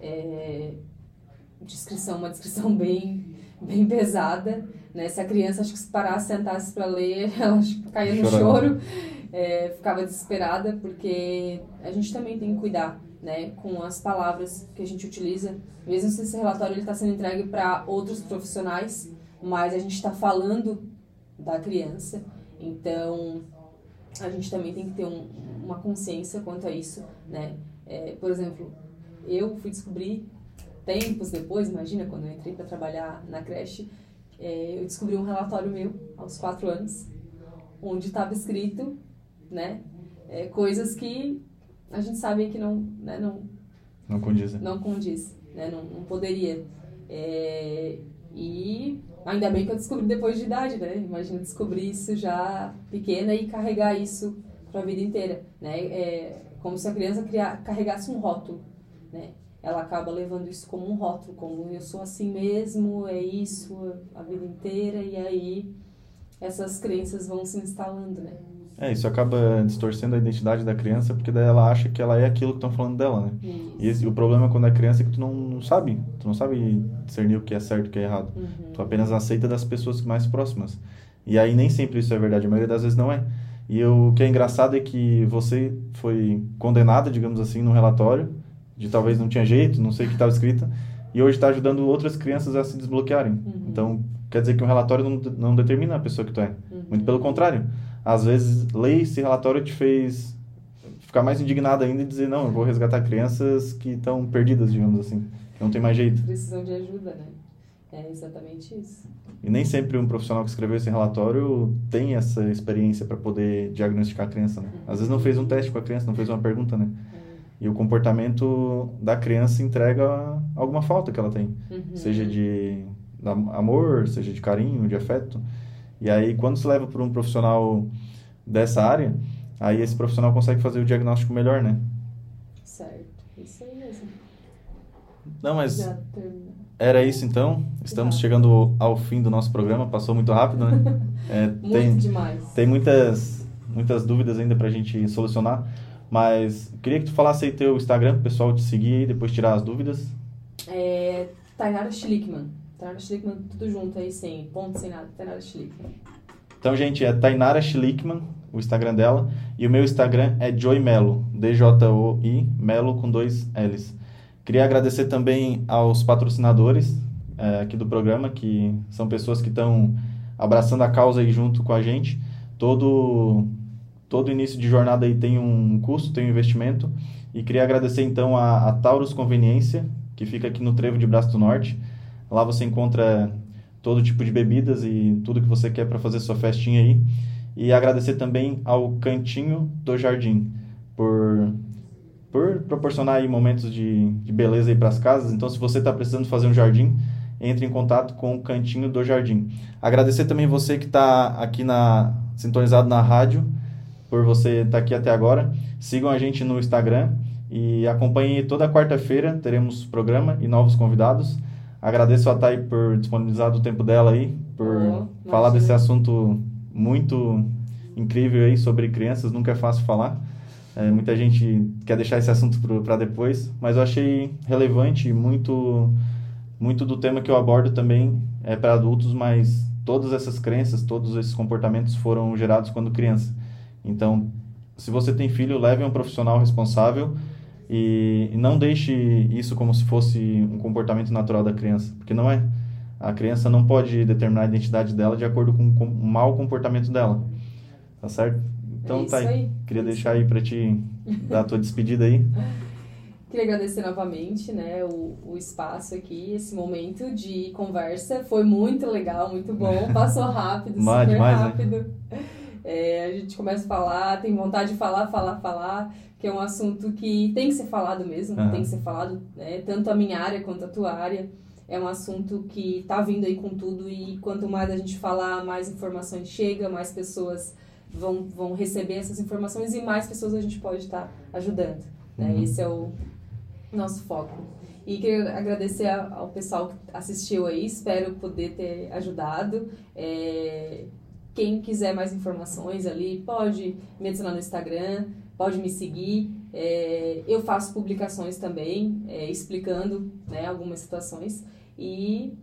é, 0.00 0.74
descrição, 1.60 2.18
uma 2.18 2.30
descrição 2.30 2.74
bem, 2.76 3.36
bem 3.60 3.86
pesada, 3.86 4.68
né? 4.94 5.08
Se 5.08 5.20
a 5.20 5.24
criança, 5.24 5.62
acho 5.62 5.72
que 5.72 5.78
se 5.78 5.88
parasse, 5.88 6.28
sentasse 6.28 6.72
para 6.72 6.86
ler, 6.86 7.32
ela 7.40 7.60
caía 7.92 8.22
no 8.22 8.28
choro, 8.28 8.80
é, 9.32 9.70
ficava 9.70 10.04
desesperada, 10.04 10.78
porque 10.80 11.60
a 11.82 11.90
gente 11.90 12.12
também 12.12 12.38
tem 12.38 12.54
que 12.54 12.60
cuidar, 12.60 13.00
né? 13.22 13.50
Com 13.50 13.82
as 13.82 14.00
palavras 14.00 14.68
que 14.74 14.82
a 14.82 14.86
gente 14.86 15.06
utiliza, 15.06 15.58
mesmo 15.86 16.10
se 16.10 16.22
esse 16.22 16.36
relatório 16.36 16.78
está 16.78 16.94
sendo 16.94 17.14
entregue 17.14 17.48
para 17.48 17.84
outros 17.86 18.20
profissionais, 18.20 19.10
mas 19.42 19.74
a 19.74 19.78
gente 19.78 19.94
está 19.94 20.12
falando 20.12 20.90
da 21.38 21.58
criança, 21.58 22.22
então 22.60 23.42
a 24.20 24.28
gente 24.28 24.50
também 24.50 24.72
tem 24.72 24.90
que 24.90 24.94
ter 24.94 25.04
um, 25.04 25.28
uma 25.64 25.78
consciência 25.78 26.40
quanto 26.40 26.66
a 26.66 26.70
isso, 26.70 27.02
né? 27.28 27.56
É, 27.86 28.14
por 28.20 28.30
exemplo, 28.30 28.72
eu 29.26 29.56
fui 29.56 29.70
descobrir 29.70 30.26
tempos 30.84 31.30
depois, 31.30 31.68
imagina, 31.68 32.06
quando 32.06 32.26
eu 32.26 32.32
entrei 32.32 32.54
para 32.54 32.64
trabalhar 32.64 33.24
na 33.28 33.42
creche, 33.42 33.90
é, 34.42 34.78
eu 34.78 34.82
descobri 34.82 35.16
um 35.16 35.22
relatório 35.22 35.70
meu 35.70 35.92
aos 36.16 36.36
quatro 36.36 36.68
anos, 36.68 37.08
onde 37.80 38.08
estava 38.08 38.32
escrito, 38.32 38.98
né, 39.50 39.82
é, 40.28 40.46
coisas 40.48 40.94
que 40.94 41.40
a 41.90 42.00
gente 42.00 42.18
sabe 42.18 42.48
que 42.48 42.58
não, 42.58 42.76
né, 42.76 43.18
não 43.18 43.42
não 44.08 44.20
condiz, 44.20 44.60
não 44.60 44.78
condiz, 44.80 45.38
né, 45.54 45.70
não, 45.70 45.84
não 45.84 46.02
poderia. 46.04 46.66
É, 47.08 47.98
e 48.34 49.00
ainda 49.24 49.50
bem 49.50 49.64
que 49.64 49.72
eu 49.72 49.76
descobri 49.76 50.06
depois 50.06 50.38
de 50.38 50.44
idade, 50.44 50.76
né? 50.78 50.96
Imagina 50.96 51.38
descobrir 51.38 51.90
isso 51.90 52.16
já 52.16 52.74
pequena 52.90 53.34
e 53.34 53.46
carregar 53.46 53.98
isso 53.98 54.42
para 54.70 54.80
a 54.80 54.84
vida 54.84 55.00
inteira, 55.00 55.44
né? 55.60 55.78
É 55.86 56.42
como 56.60 56.78
se 56.78 56.88
a 56.88 56.94
criança 56.94 57.22
criar, 57.22 57.62
carregasse 57.64 58.10
um 58.10 58.18
rótulo, 58.18 58.62
né? 59.12 59.32
Ela 59.62 59.82
acaba 59.82 60.10
levando 60.10 60.48
isso 60.48 60.66
como 60.66 60.90
um 60.90 60.96
rótulo, 60.96 61.34
como 61.34 61.68
eu 61.70 61.80
sou 61.80 62.02
assim 62.02 62.32
mesmo, 62.32 63.06
é 63.06 63.20
isso 63.20 63.94
a 64.14 64.22
vida 64.22 64.44
inteira 64.44 64.98
e 64.98 65.16
aí 65.16 65.74
essas 66.40 66.78
crenças 66.78 67.28
vão 67.28 67.46
se 67.46 67.58
instalando, 67.58 68.20
né? 68.20 68.32
É, 68.76 68.90
isso 68.90 69.06
acaba 69.06 69.62
distorcendo 69.64 70.16
a 70.16 70.18
identidade 70.18 70.64
da 70.64 70.74
criança, 70.74 71.14
porque 71.14 71.30
daí 71.30 71.44
ela 71.44 71.70
acha 71.70 71.88
que 71.88 72.02
ela 72.02 72.18
é 72.18 72.26
aquilo 72.26 72.50
que 72.52 72.56
estão 72.56 72.72
falando 72.72 72.96
dela, 72.96 73.20
né? 73.20 73.32
Isso. 73.40 73.76
E 73.78 73.86
esse, 73.86 74.06
o 74.06 74.12
problema 74.12 74.48
quando 74.48 74.66
é 74.66 74.72
criança 74.72 75.02
é 75.02 75.04
que 75.04 75.12
tu 75.12 75.20
não, 75.20 75.32
não 75.32 75.62
sabe, 75.62 76.00
tu 76.18 76.26
não 76.26 76.34
sabe 76.34 76.84
discernir 77.06 77.36
o 77.36 77.42
que 77.42 77.54
é 77.54 77.60
certo 77.60 77.86
e 77.86 77.88
o 77.88 77.90
que 77.92 78.00
é 78.00 78.02
errado. 78.02 78.32
Uhum. 78.34 78.72
Tu 78.72 78.82
apenas 78.82 79.12
aceita 79.12 79.46
das 79.46 79.62
pessoas 79.62 80.02
mais 80.02 80.26
próximas. 80.26 80.80
E 81.24 81.38
aí 81.38 81.54
nem 81.54 81.70
sempre 81.70 82.00
isso 82.00 82.12
é 82.12 82.18
verdade, 82.18 82.46
a 82.46 82.50
maioria 82.50 82.66
das 82.66 82.82
vezes 82.82 82.98
não 82.98 83.12
é. 83.12 83.22
E 83.68 83.84
o 83.84 84.12
que 84.12 84.24
é 84.24 84.28
engraçado 84.28 84.76
é 84.76 84.80
que 84.80 85.24
você 85.26 85.72
foi 85.92 86.42
condenada, 86.58 87.08
digamos 87.08 87.38
assim, 87.38 87.62
no 87.62 87.70
relatório, 87.70 88.34
de 88.76 88.88
talvez 88.88 89.18
não 89.18 89.28
tinha 89.28 89.44
jeito, 89.44 89.80
não 89.80 89.92
sei 89.92 90.06
o 90.06 90.08
que 90.08 90.14
estava 90.14 90.30
escrito, 90.30 90.68
e 91.14 91.22
hoje 91.22 91.36
está 91.36 91.48
ajudando 91.48 91.86
outras 91.86 92.16
crianças 92.16 92.56
a 92.56 92.64
se 92.64 92.76
desbloquearem. 92.76 93.32
Uhum. 93.32 93.64
Então, 93.68 94.04
quer 94.30 94.40
dizer 94.40 94.56
que 94.56 94.64
um 94.64 94.66
relatório 94.66 95.04
não, 95.04 95.16
não 95.32 95.56
determina 95.56 95.96
a 95.96 95.98
pessoa 95.98 96.24
que 96.24 96.32
tu 96.32 96.40
é. 96.40 96.54
Uhum. 96.70 96.82
Muito 96.90 97.04
pelo 97.04 97.18
contrário 97.18 97.64
às 98.04 98.24
vezes, 98.24 98.66
ler 98.72 99.02
esse 99.02 99.20
relatório 99.20 99.62
te 99.62 99.72
fez 99.72 100.36
ficar 101.00 101.22
mais 101.22 101.40
indignado 101.40 101.84
ainda 101.84 102.02
e 102.02 102.06
dizer, 102.06 102.28
não, 102.28 102.46
eu 102.46 102.52
vou 102.52 102.64
resgatar 102.64 103.02
crianças 103.02 103.72
que 103.72 103.90
estão 103.90 104.26
perdidas, 104.26 104.72
digamos 104.72 104.98
assim, 104.98 105.24
não 105.60 105.70
tem 105.70 105.80
mais 105.80 105.96
jeito. 105.96 106.22
Precisam 106.22 106.64
de 106.64 106.72
ajuda, 106.72 107.14
né? 107.14 107.26
É 107.92 108.10
exatamente 108.10 108.74
isso. 108.74 109.06
E 109.42 109.50
nem 109.50 109.64
sempre 109.64 109.98
um 109.98 110.06
profissional 110.06 110.42
que 110.42 110.50
escreveu 110.50 110.76
esse 110.76 110.88
relatório 110.88 111.76
tem 111.90 112.14
essa 112.14 112.48
experiência 112.48 113.04
para 113.04 113.16
poder 113.16 113.70
diagnosticar 113.72 114.26
a 114.26 114.30
criança, 114.30 114.62
né? 114.62 114.68
Às 114.86 114.98
vezes 114.98 115.10
não 115.10 115.20
fez 115.20 115.36
um 115.36 115.44
teste 115.44 115.70
com 115.70 115.78
a 115.78 115.82
criança, 115.82 116.06
não 116.06 116.14
fez 116.14 116.28
uma 116.28 116.38
pergunta, 116.38 116.76
né? 116.76 116.88
E 117.62 117.68
o 117.68 117.74
comportamento 117.74 118.90
da 119.00 119.16
criança 119.16 119.62
entrega 119.62 120.04
alguma 120.56 120.82
falta 120.82 121.12
que 121.12 121.20
ela 121.20 121.30
tem, 121.30 121.56
uhum. 121.70 121.94
seja 121.94 122.26
de 122.26 122.84
amor, 123.52 124.08
seja 124.08 124.32
de 124.32 124.40
carinho, 124.40 124.88
de 124.88 124.96
afeto. 124.96 125.40
E 126.00 126.10
aí, 126.10 126.34
quando 126.34 126.56
se 126.56 126.66
leva 126.66 126.88
para 126.88 127.00
um 127.00 127.12
profissional 127.12 127.86
dessa 128.44 128.82
área, 128.82 129.14
aí 129.60 129.80
esse 129.80 129.94
profissional 129.94 130.32
consegue 130.32 130.60
fazer 130.60 130.80
o 130.80 130.84
diagnóstico 130.84 131.32
melhor, 131.32 131.62
né? 131.62 131.78
Certo, 132.64 133.22
isso 133.38 133.62
aí 133.62 133.76
mesmo. 133.76 134.08
Não, 135.40 135.54
mas 135.54 135.88
era 136.80 137.04
isso 137.04 137.24
então. 137.24 137.64
Estamos 137.84 138.18
chegando 138.18 138.74
ao 138.80 138.96
fim 138.96 139.22
do 139.22 139.30
nosso 139.30 139.52
programa, 139.52 139.86
passou 139.86 140.16
muito 140.16 140.32
rápido, 140.32 140.64
né? 140.64 141.00
É, 141.30 141.46
muito 141.46 141.70
tem, 141.70 141.96
demais. 141.96 142.52
Tem 142.52 142.66
muitas, 142.66 143.46
muitas 143.68 144.04
dúvidas 144.04 144.40
ainda 144.40 144.56
para 144.56 144.66
a 144.66 144.70
gente 144.70 145.08
solucionar, 145.08 145.64
mas 146.12 146.70
queria 146.82 147.00
que 147.00 147.06
tu 147.06 147.12
falasse 147.12 147.46
aí 147.46 147.52
teu 147.52 147.74
Instagram, 147.74 148.12
para 148.12 148.20
o 148.20 148.22
pessoal 148.24 148.54
te 148.54 148.60
seguir 148.60 149.04
e 149.04 149.06
depois 149.06 149.32
tirar 149.32 149.54
as 149.54 149.62
dúvidas. 149.62 150.06
É 150.68 151.28
Tainara 151.56 151.90
Schlickman. 151.90 152.50
Tainara 152.78 153.00
Schlickman, 153.00 153.36
tudo 153.50 153.70
junto 153.70 153.98
aí, 153.98 154.12
sem 154.12 154.44
ponto, 154.52 154.78
sem 154.78 154.90
nada. 154.90 155.08
Tainara 155.16 155.40
Schlickman. 155.40 155.94
Então, 156.60 156.76
gente, 156.76 157.02
é 157.02 157.14
Tainara 157.14 157.62
Schlickman, 157.62 158.20
o 158.52 158.58
Instagram 158.58 158.94
dela. 158.94 159.30
E 159.58 159.66
o 159.66 159.70
meu 159.70 159.82
Instagram 159.82 160.36
é 160.38 160.54
Joy 160.54 160.78
Melo, 160.78 161.24
D-J-O-I, 161.32 162.46
Melo 162.58 163.00
com 163.00 163.10
dois 163.10 163.48
L's. 163.54 163.94
Queria 164.44 164.66
agradecer 164.66 165.06
também 165.06 165.64
aos 165.66 166.02
patrocinadores 166.02 166.94
é, 167.38 167.60
aqui 167.62 167.74
do 167.74 167.86
programa, 167.86 168.28
que 168.28 168.78
são 168.90 169.08
pessoas 169.08 169.40
que 169.40 169.48
estão 169.48 169.96
abraçando 170.36 170.82
a 170.82 170.90
causa 170.90 171.22
aí 171.22 171.32
junto 171.32 171.62
com 171.62 171.72
a 171.72 171.80
gente. 171.80 172.20
Todo, 172.58 173.46
todo 174.12 174.30
início 174.30 174.60
de 174.60 174.68
jornada 174.68 175.06
aí 175.06 175.14
tem 175.14 175.38
um 175.38 175.80
custo, 175.80 176.12
tem 176.12 176.26
um 176.26 176.28
investimento. 176.28 176.92
E 177.32 177.42
queria 177.42 177.62
agradecer 177.62 178.02
então 178.02 178.36
a, 178.36 178.68
a 178.68 178.72
Taurus 178.74 179.14
Conveniência, 179.14 179.86
que 180.14 180.26
fica 180.26 180.48
aqui 180.48 180.62
no 180.62 180.74
Trevo 180.74 180.98
de 180.98 181.06
Braço 181.06 181.32
do 181.32 181.38
Norte. 181.38 181.80
Lá 182.30 182.44
você 182.44 182.62
encontra 182.62 183.34
todo 183.80 184.02
tipo 184.02 184.22
de 184.22 184.30
bebidas 184.30 184.84
e 184.84 185.18
tudo 185.24 185.40
que 185.40 185.48
você 185.48 185.70
quer 185.70 185.86
para 185.86 185.98
fazer 185.98 186.20
sua 186.20 186.36
festinha 186.36 186.82
aí. 186.82 187.00
E 187.56 187.72
agradecer 187.72 188.16
também 188.16 188.60
ao 188.66 188.92
Cantinho 188.96 189.72
do 189.82 189.96
Jardim 189.96 190.52
por, 190.94 191.54
por 192.30 192.64
proporcionar 192.68 193.14
aí 193.14 193.26
momentos 193.26 193.72
de, 193.72 194.10
de 194.10 194.30
beleza 194.30 194.70
aí 194.70 194.76
para 194.76 194.88
as 194.88 194.98
casas. 194.98 195.32
Então, 195.32 195.48
se 195.48 195.58
você 195.58 195.78
está 195.78 195.90
precisando 195.90 196.28
fazer 196.28 196.48
um 196.48 196.52
jardim, 196.52 196.98
entre 197.40 197.64
em 197.64 197.70
contato 197.70 198.12
com 198.12 198.36
o 198.36 198.42
Cantinho 198.42 198.90
do 198.90 199.02
Jardim. 199.02 199.48
Agradecer 199.80 200.26
também 200.26 200.46
você 200.46 200.76
que 200.76 200.84
está 200.84 201.28
aqui 201.42 201.64
na 201.64 202.12
sintonizado 202.36 202.88
na 202.88 203.00
rádio, 203.00 203.44
por 204.12 204.26
você 204.26 204.58
estar 204.58 204.72
tá 204.72 204.76
aqui 204.76 204.92
até 204.92 205.10
agora. 205.10 205.50
Sigam 205.80 206.10
a 206.10 206.18
gente 206.18 206.44
no 206.44 206.58
Instagram 206.58 207.12
e 207.50 207.88
acompanhem 207.88 208.46
toda 208.46 208.68
quarta-feira, 208.68 209.40
teremos 209.42 209.86
programa 209.86 210.36
e 210.38 210.46
novos 210.46 210.76
convidados. 210.76 211.38
Agradeço 211.80 212.28
a 212.28 212.34
Thay 212.34 212.58
por 212.58 212.98
disponibilizar 212.98 213.56
o 213.56 213.60
tempo 213.60 213.82
dela 213.82 214.10
aí, 214.10 214.36
por 214.54 214.76
oh, 214.76 215.30
falar 215.30 215.48
desse 215.48 215.72
assunto 215.72 216.38
muito 216.74 217.42
incrível 217.96 218.44
aí 218.44 218.58
sobre 218.58 218.90
crianças, 218.90 219.32
nunca 219.32 219.52
é 219.52 219.54
fácil 219.54 219.82
falar. 219.86 220.20
É, 220.76 220.90
muita 220.90 221.16
gente 221.16 221.66
quer 221.86 221.96
deixar 221.96 222.18
esse 222.18 222.30
assunto 222.30 222.58
para 222.84 222.98
depois, 222.98 223.50
mas 223.62 223.76
eu 223.76 223.82
achei 223.82 224.30
relevante 224.46 225.08
e 225.08 225.12
muito, 225.14 225.90
muito 226.60 226.84
do 226.84 226.98
tema 226.98 227.22
que 227.22 227.30
eu 227.30 227.36
abordo 227.36 227.70
também 227.70 228.20
é 228.44 228.56
para 228.56 228.74
adultos, 228.74 229.14
mas 229.14 229.66
todas 229.86 230.12
essas 230.12 230.38
crenças, 230.38 230.82
todos 230.82 231.16
esses 231.16 231.32
comportamentos 231.32 231.94
foram 231.94 232.36
gerados 232.36 232.68
quando 232.68 232.90
criança. 232.90 233.34
Então, 233.84 234.30
se 234.76 234.90
você 234.90 235.12
tem 235.12 235.28
filho, 235.28 235.58
leve 235.58 235.84
um 235.84 235.90
profissional 235.90 236.38
responsável 236.38 237.14
e, 237.68 238.30
não 238.34 238.58
deixe 238.58 238.92
isso 239.30 239.54
como 239.54 239.72
se 239.72 239.84
fosse 239.84 240.18
um 240.18 240.58
comportamento 240.58 241.12
natural 241.12 241.42
da 241.42 241.52
criança, 241.52 241.94
porque 241.96 242.12
não 242.12 242.30
é. 242.30 242.42
A 242.98 243.12
criança 243.12 243.50
não 243.50 243.64
pode 243.64 244.04
determinar 244.04 244.42
a 244.42 244.44
identidade 244.44 244.94
dela 244.94 245.16
de 245.16 245.24
acordo 245.24 245.52
com, 245.52 245.74
com 245.74 245.86
o 245.86 246.06
mau 246.06 246.36
comportamento 246.36 246.90
dela. 246.90 247.24
Tá 248.00 248.08
certo? 248.08 248.40
Então, 248.84 249.02
é 249.02 249.06
tá 249.06 249.18
aí. 249.18 249.26
aí. 249.26 249.50
Queria 249.66 249.82
deixar 249.82 250.12
aí 250.12 250.24
para 250.24 250.40
te 250.40 250.78
dar 251.28 251.40
a 251.40 251.44
tua 251.44 251.58
despedida 251.58 252.04
aí. 252.04 252.24
Queria 253.30 253.46
agradecer 253.46 253.80
novamente 253.80 254.52
né, 254.52 254.84
o, 254.84 255.16
o 255.24 255.38
espaço 255.38 255.94
aqui, 255.94 256.34
esse 256.34 256.54
momento 256.54 257.14
de 257.14 257.50
conversa. 257.52 258.22
Foi 258.24 258.44
muito 258.44 258.86
legal, 258.86 259.30
muito 259.30 259.54
bom. 259.54 259.88
Passou 259.94 260.24
rápido, 260.24 260.78
super 260.78 261.06
demais, 261.06 261.40
né? 261.40 261.46
rápido. 261.46 261.86
Né? 262.10 262.18
É, 262.64 263.06
a 263.06 263.12
gente 263.12 263.36
começa 263.36 263.64
a 263.64 263.68
falar, 263.68 264.22
tem 264.22 264.34
vontade 264.34 264.72
de 264.72 264.78
falar, 264.78 265.08
falar, 265.08 265.40
falar 265.40 265.92
que 266.22 266.28
é 266.28 266.32
um 266.32 266.38
assunto 266.38 266.92
que 266.92 267.32
tem 267.34 267.48
que 267.48 267.54
ser 267.54 267.66
falado 267.66 268.06
mesmo, 268.06 268.40
uhum. 268.40 268.50
tem 268.52 268.62
que 268.62 268.68
ser 268.68 268.78
falado, 268.78 269.20
né? 269.34 269.60
tanto 269.62 269.90
a 269.90 269.94
minha 269.94 270.20
área 270.20 270.40
quanto 270.40 270.64
a 270.64 270.68
tua 270.68 270.92
área. 270.92 271.28
É 271.66 271.80
um 271.80 271.88
assunto 271.88 272.44
que 272.48 272.78
está 272.78 273.00
vindo 273.00 273.26
aí 273.26 273.34
com 273.34 273.48
tudo 273.48 273.90
e 273.90 274.18
quanto 274.18 274.48
mais 274.48 274.70
a 274.70 274.76
gente 274.76 274.98
falar, 274.98 275.44
mais 275.44 275.68
informações 275.68 276.28
chega, 276.28 276.68
mais 276.68 276.92
pessoas 276.92 277.56
vão, 277.92 278.22
vão 278.22 278.54
receber 278.54 278.94
essas 278.94 279.18
informações 279.18 279.74
e 279.74 279.82
mais 279.82 280.06
pessoas 280.06 280.34
a 280.34 280.40
gente 280.40 280.60
pode 280.60 280.84
estar 280.84 281.06
tá 281.06 281.38
ajudando. 281.38 281.84
Né? 282.16 282.30
Uhum. 282.30 282.42
Esse 282.44 282.60
é 282.60 282.68
o 282.68 282.92
nosso 283.72 284.04
foco. 284.04 284.44
E 284.86 284.98
queria 284.98 285.36
agradecer 285.36 285.88
ao 285.88 286.28
pessoal 286.28 286.68
que 286.68 286.74
assistiu 286.92 287.46
aí, 287.46 287.66
espero 287.66 288.14
poder 288.14 288.54
ter 288.54 288.92
ajudado. 288.92 289.70
É, 289.96 290.84
quem 291.34 291.60
quiser 291.60 291.94
mais 291.94 292.12
informações 292.12 292.86
ali, 292.86 293.22
pode 293.24 293.76
me 293.98 294.08
adicionar 294.08 294.32
no 294.32 294.38
Instagram, 294.38 295.06
pode 295.36 295.58
me 295.58 295.68
seguir. 295.68 296.30
É, 296.52 297.22
eu 297.26 297.42
faço 297.42 297.72
publicações 297.72 298.36
também, 298.36 299.02
é, 299.08 299.30
explicando 299.30 300.12
né, 300.28 300.46
algumas 300.46 300.80
situações 300.80 301.44
e 301.78 302.34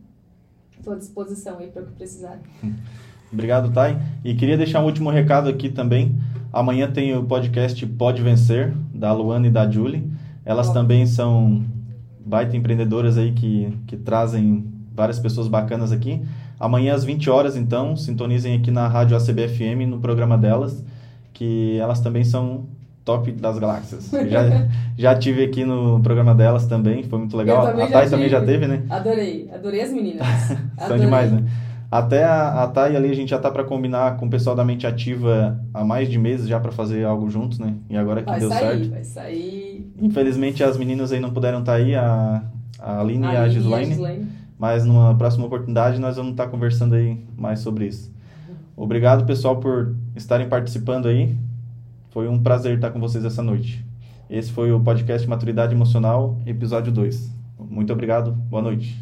estou 0.78 0.94
à 0.94 0.98
disposição 0.98 1.60
aí 1.60 1.68
para 1.68 1.84
o 1.84 1.86
que 1.86 1.94
precisar. 1.94 2.40
Obrigado, 3.32 3.72
Thay. 3.72 3.96
E 4.26 4.34
queria 4.34 4.58
deixar 4.58 4.82
um 4.82 4.86
último 4.86 5.12
recado 5.12 5.50
aqui 5.50 5.70
também. 5.70 6.18
Amanhã 6.52 6.92
tem 6.92 7.16
o 7.16 7.24
podcast 7.24 7.86
Pode 7.86 8.24
Vencer, 8.24 8.74
da 8.92 9.14
Luana 9.14 9.46
e 9.46 9.52
da 9.52 9.70
Julie. 9.70 10.12
Elas 10.44 10.72
também 10.74 11.06
são 11.06 11.64
baita 12.26 12.58
empreendedoras 12.58 13.20
aí 13.20 13.32
que, 13.34 13.72
que 13.86 13.96
trazem 13.96 14.66
várias 14.96 15.20
pessoas 15.20 15.48
bacanas 15.48 15.92
aqui. 15.92 16.22
Amanhã 16.60 16.94
às 16.94 17.04
20 17.06 17.30
horas, 17.30 17.56
então, 17.56 17.96
sintonizem 17.96 18.56
aqui 18.56 18.70
na 18.70 18.88
Rádio 18.88 19.16
ACBFM 19.16 19.88
no 19.88 20.00
programa 20.00 20.38
delas, 20.38 20.84
que 21.34 21.78
elas 21.80 22.02
também 22.02 22.26
são 22.26 22.66
top 23.06 23.32
das 23.32 23.58
galáxias. 23.58 24.12
já, 24.30 24.68
já 24.98 25.16
tive 25.16 25.44
aqui 25.44 25.64
no 25.64 26.02
programa 26.02 26.36
delas 26.36 26.68
também, 26.68 27.04
foi 27.04 27.20
muito 27.20 27.38
legal. 27.38 27.66
a 27.66 27.88
Thay 27.88 28.10
também 28.10 28.30
já 28.30 28.42
teve, 28.44 28.68
né? 28.68 28.84
Adorei, 28.90 29.50
adorei 29.54 29.82
as 29.82 29.92
meninas. 29.92 30.28
São 30.78 30.86
adorei. 30.86 31.06
demais, 31.06 31.32
né? 31.32 31.46
Até 31.92 32.24
a, 32.24 32.64
a 32.64 32.68
Thay 32.68 32.96
ali 32.96 33.10
a 33.10 33.16
gente 33.16 33.30
já 33.30 33.40
tá 33.40 33.50
para 33.50 33.64
combinar 33.64 34.18
com 34.18 34.28
o 34.28 34.30
pessoal 34.30 34.56
da 34.56 34.64
Mente 34.64 34.86
Ativa 34.86 35.60
há 35.74 35.84
mais 35.84 36.08
de 36.08 36.20
meses 36.20 36.48
já 36.48 36.60
para 36.60 36.72
fazer 36.72 37.04
algo 37.04 37.30
juntos, 37.32 37.58
né? 37.58 37.74
E 37.90 37.98
agora 37.98 38.22
que 38.22 38.30
vai 38.30 38.40
deu 38.40 38.50
sair, 38.50 38.60
certo. 38.60 38.90
Vai 38.92 39.04
sair. 39.04 39.92
Infelizmente 40.00 40.64
as 40.64 40.78
meninas 40.78 41.12
aí 41.12 41.20
não 41.20 41.32
puderam 41.32 41.62
estar 41.62 41.72
tá 41.72 41.78
aí, 41.80 41.96
a, 41.96 42.44
a 42.78 43.00
Aline 43.00 43.26
a 43.26 43.34
e 43.34 43.38
a 43.38 43.50
Gislaine. 43.50 44.28
Mas 44.60 44.84
numa 44.84 45.16
próxima 45.16 45.46
oportunidade 45.46 46.00
nós 46.00 46.18
vamos 46.18 46.32
estar 46.32 46.48
conversando 46.48 46.94
aí 46.94 47.26
mais 47.38 47.60
sobre 47.60 47.88
isso. 47.88 48.14
Obrigado, 48.76 49.26
pessoal, 49.26 49.58
por 49.58 49.96
estarem 50.16 50.48
participando 50.48 51.08
aí. 51.08 51.38
Foi 52.12 52.28
um 52.28 52.42
prazer 52.42 52.76
estar 52.76 52.92
com 52.92 53.00
vocês 53.00 53.24
essa 53.26 53.42
noite. 53.42 53.86
Esse 54.30 54.52
foi 54.52 54.72
o 54.72 54.80
podcast 54.80 55.28
Maturidade 55.28 55.74
Emocional, 55.74 56.38
episódio 56.46 56.92
2. 56.92 57.34
Muito 57.60 57.92
obrigado, 57.92 58.32
boa 58.32 58.62
noite. 58.62 58.98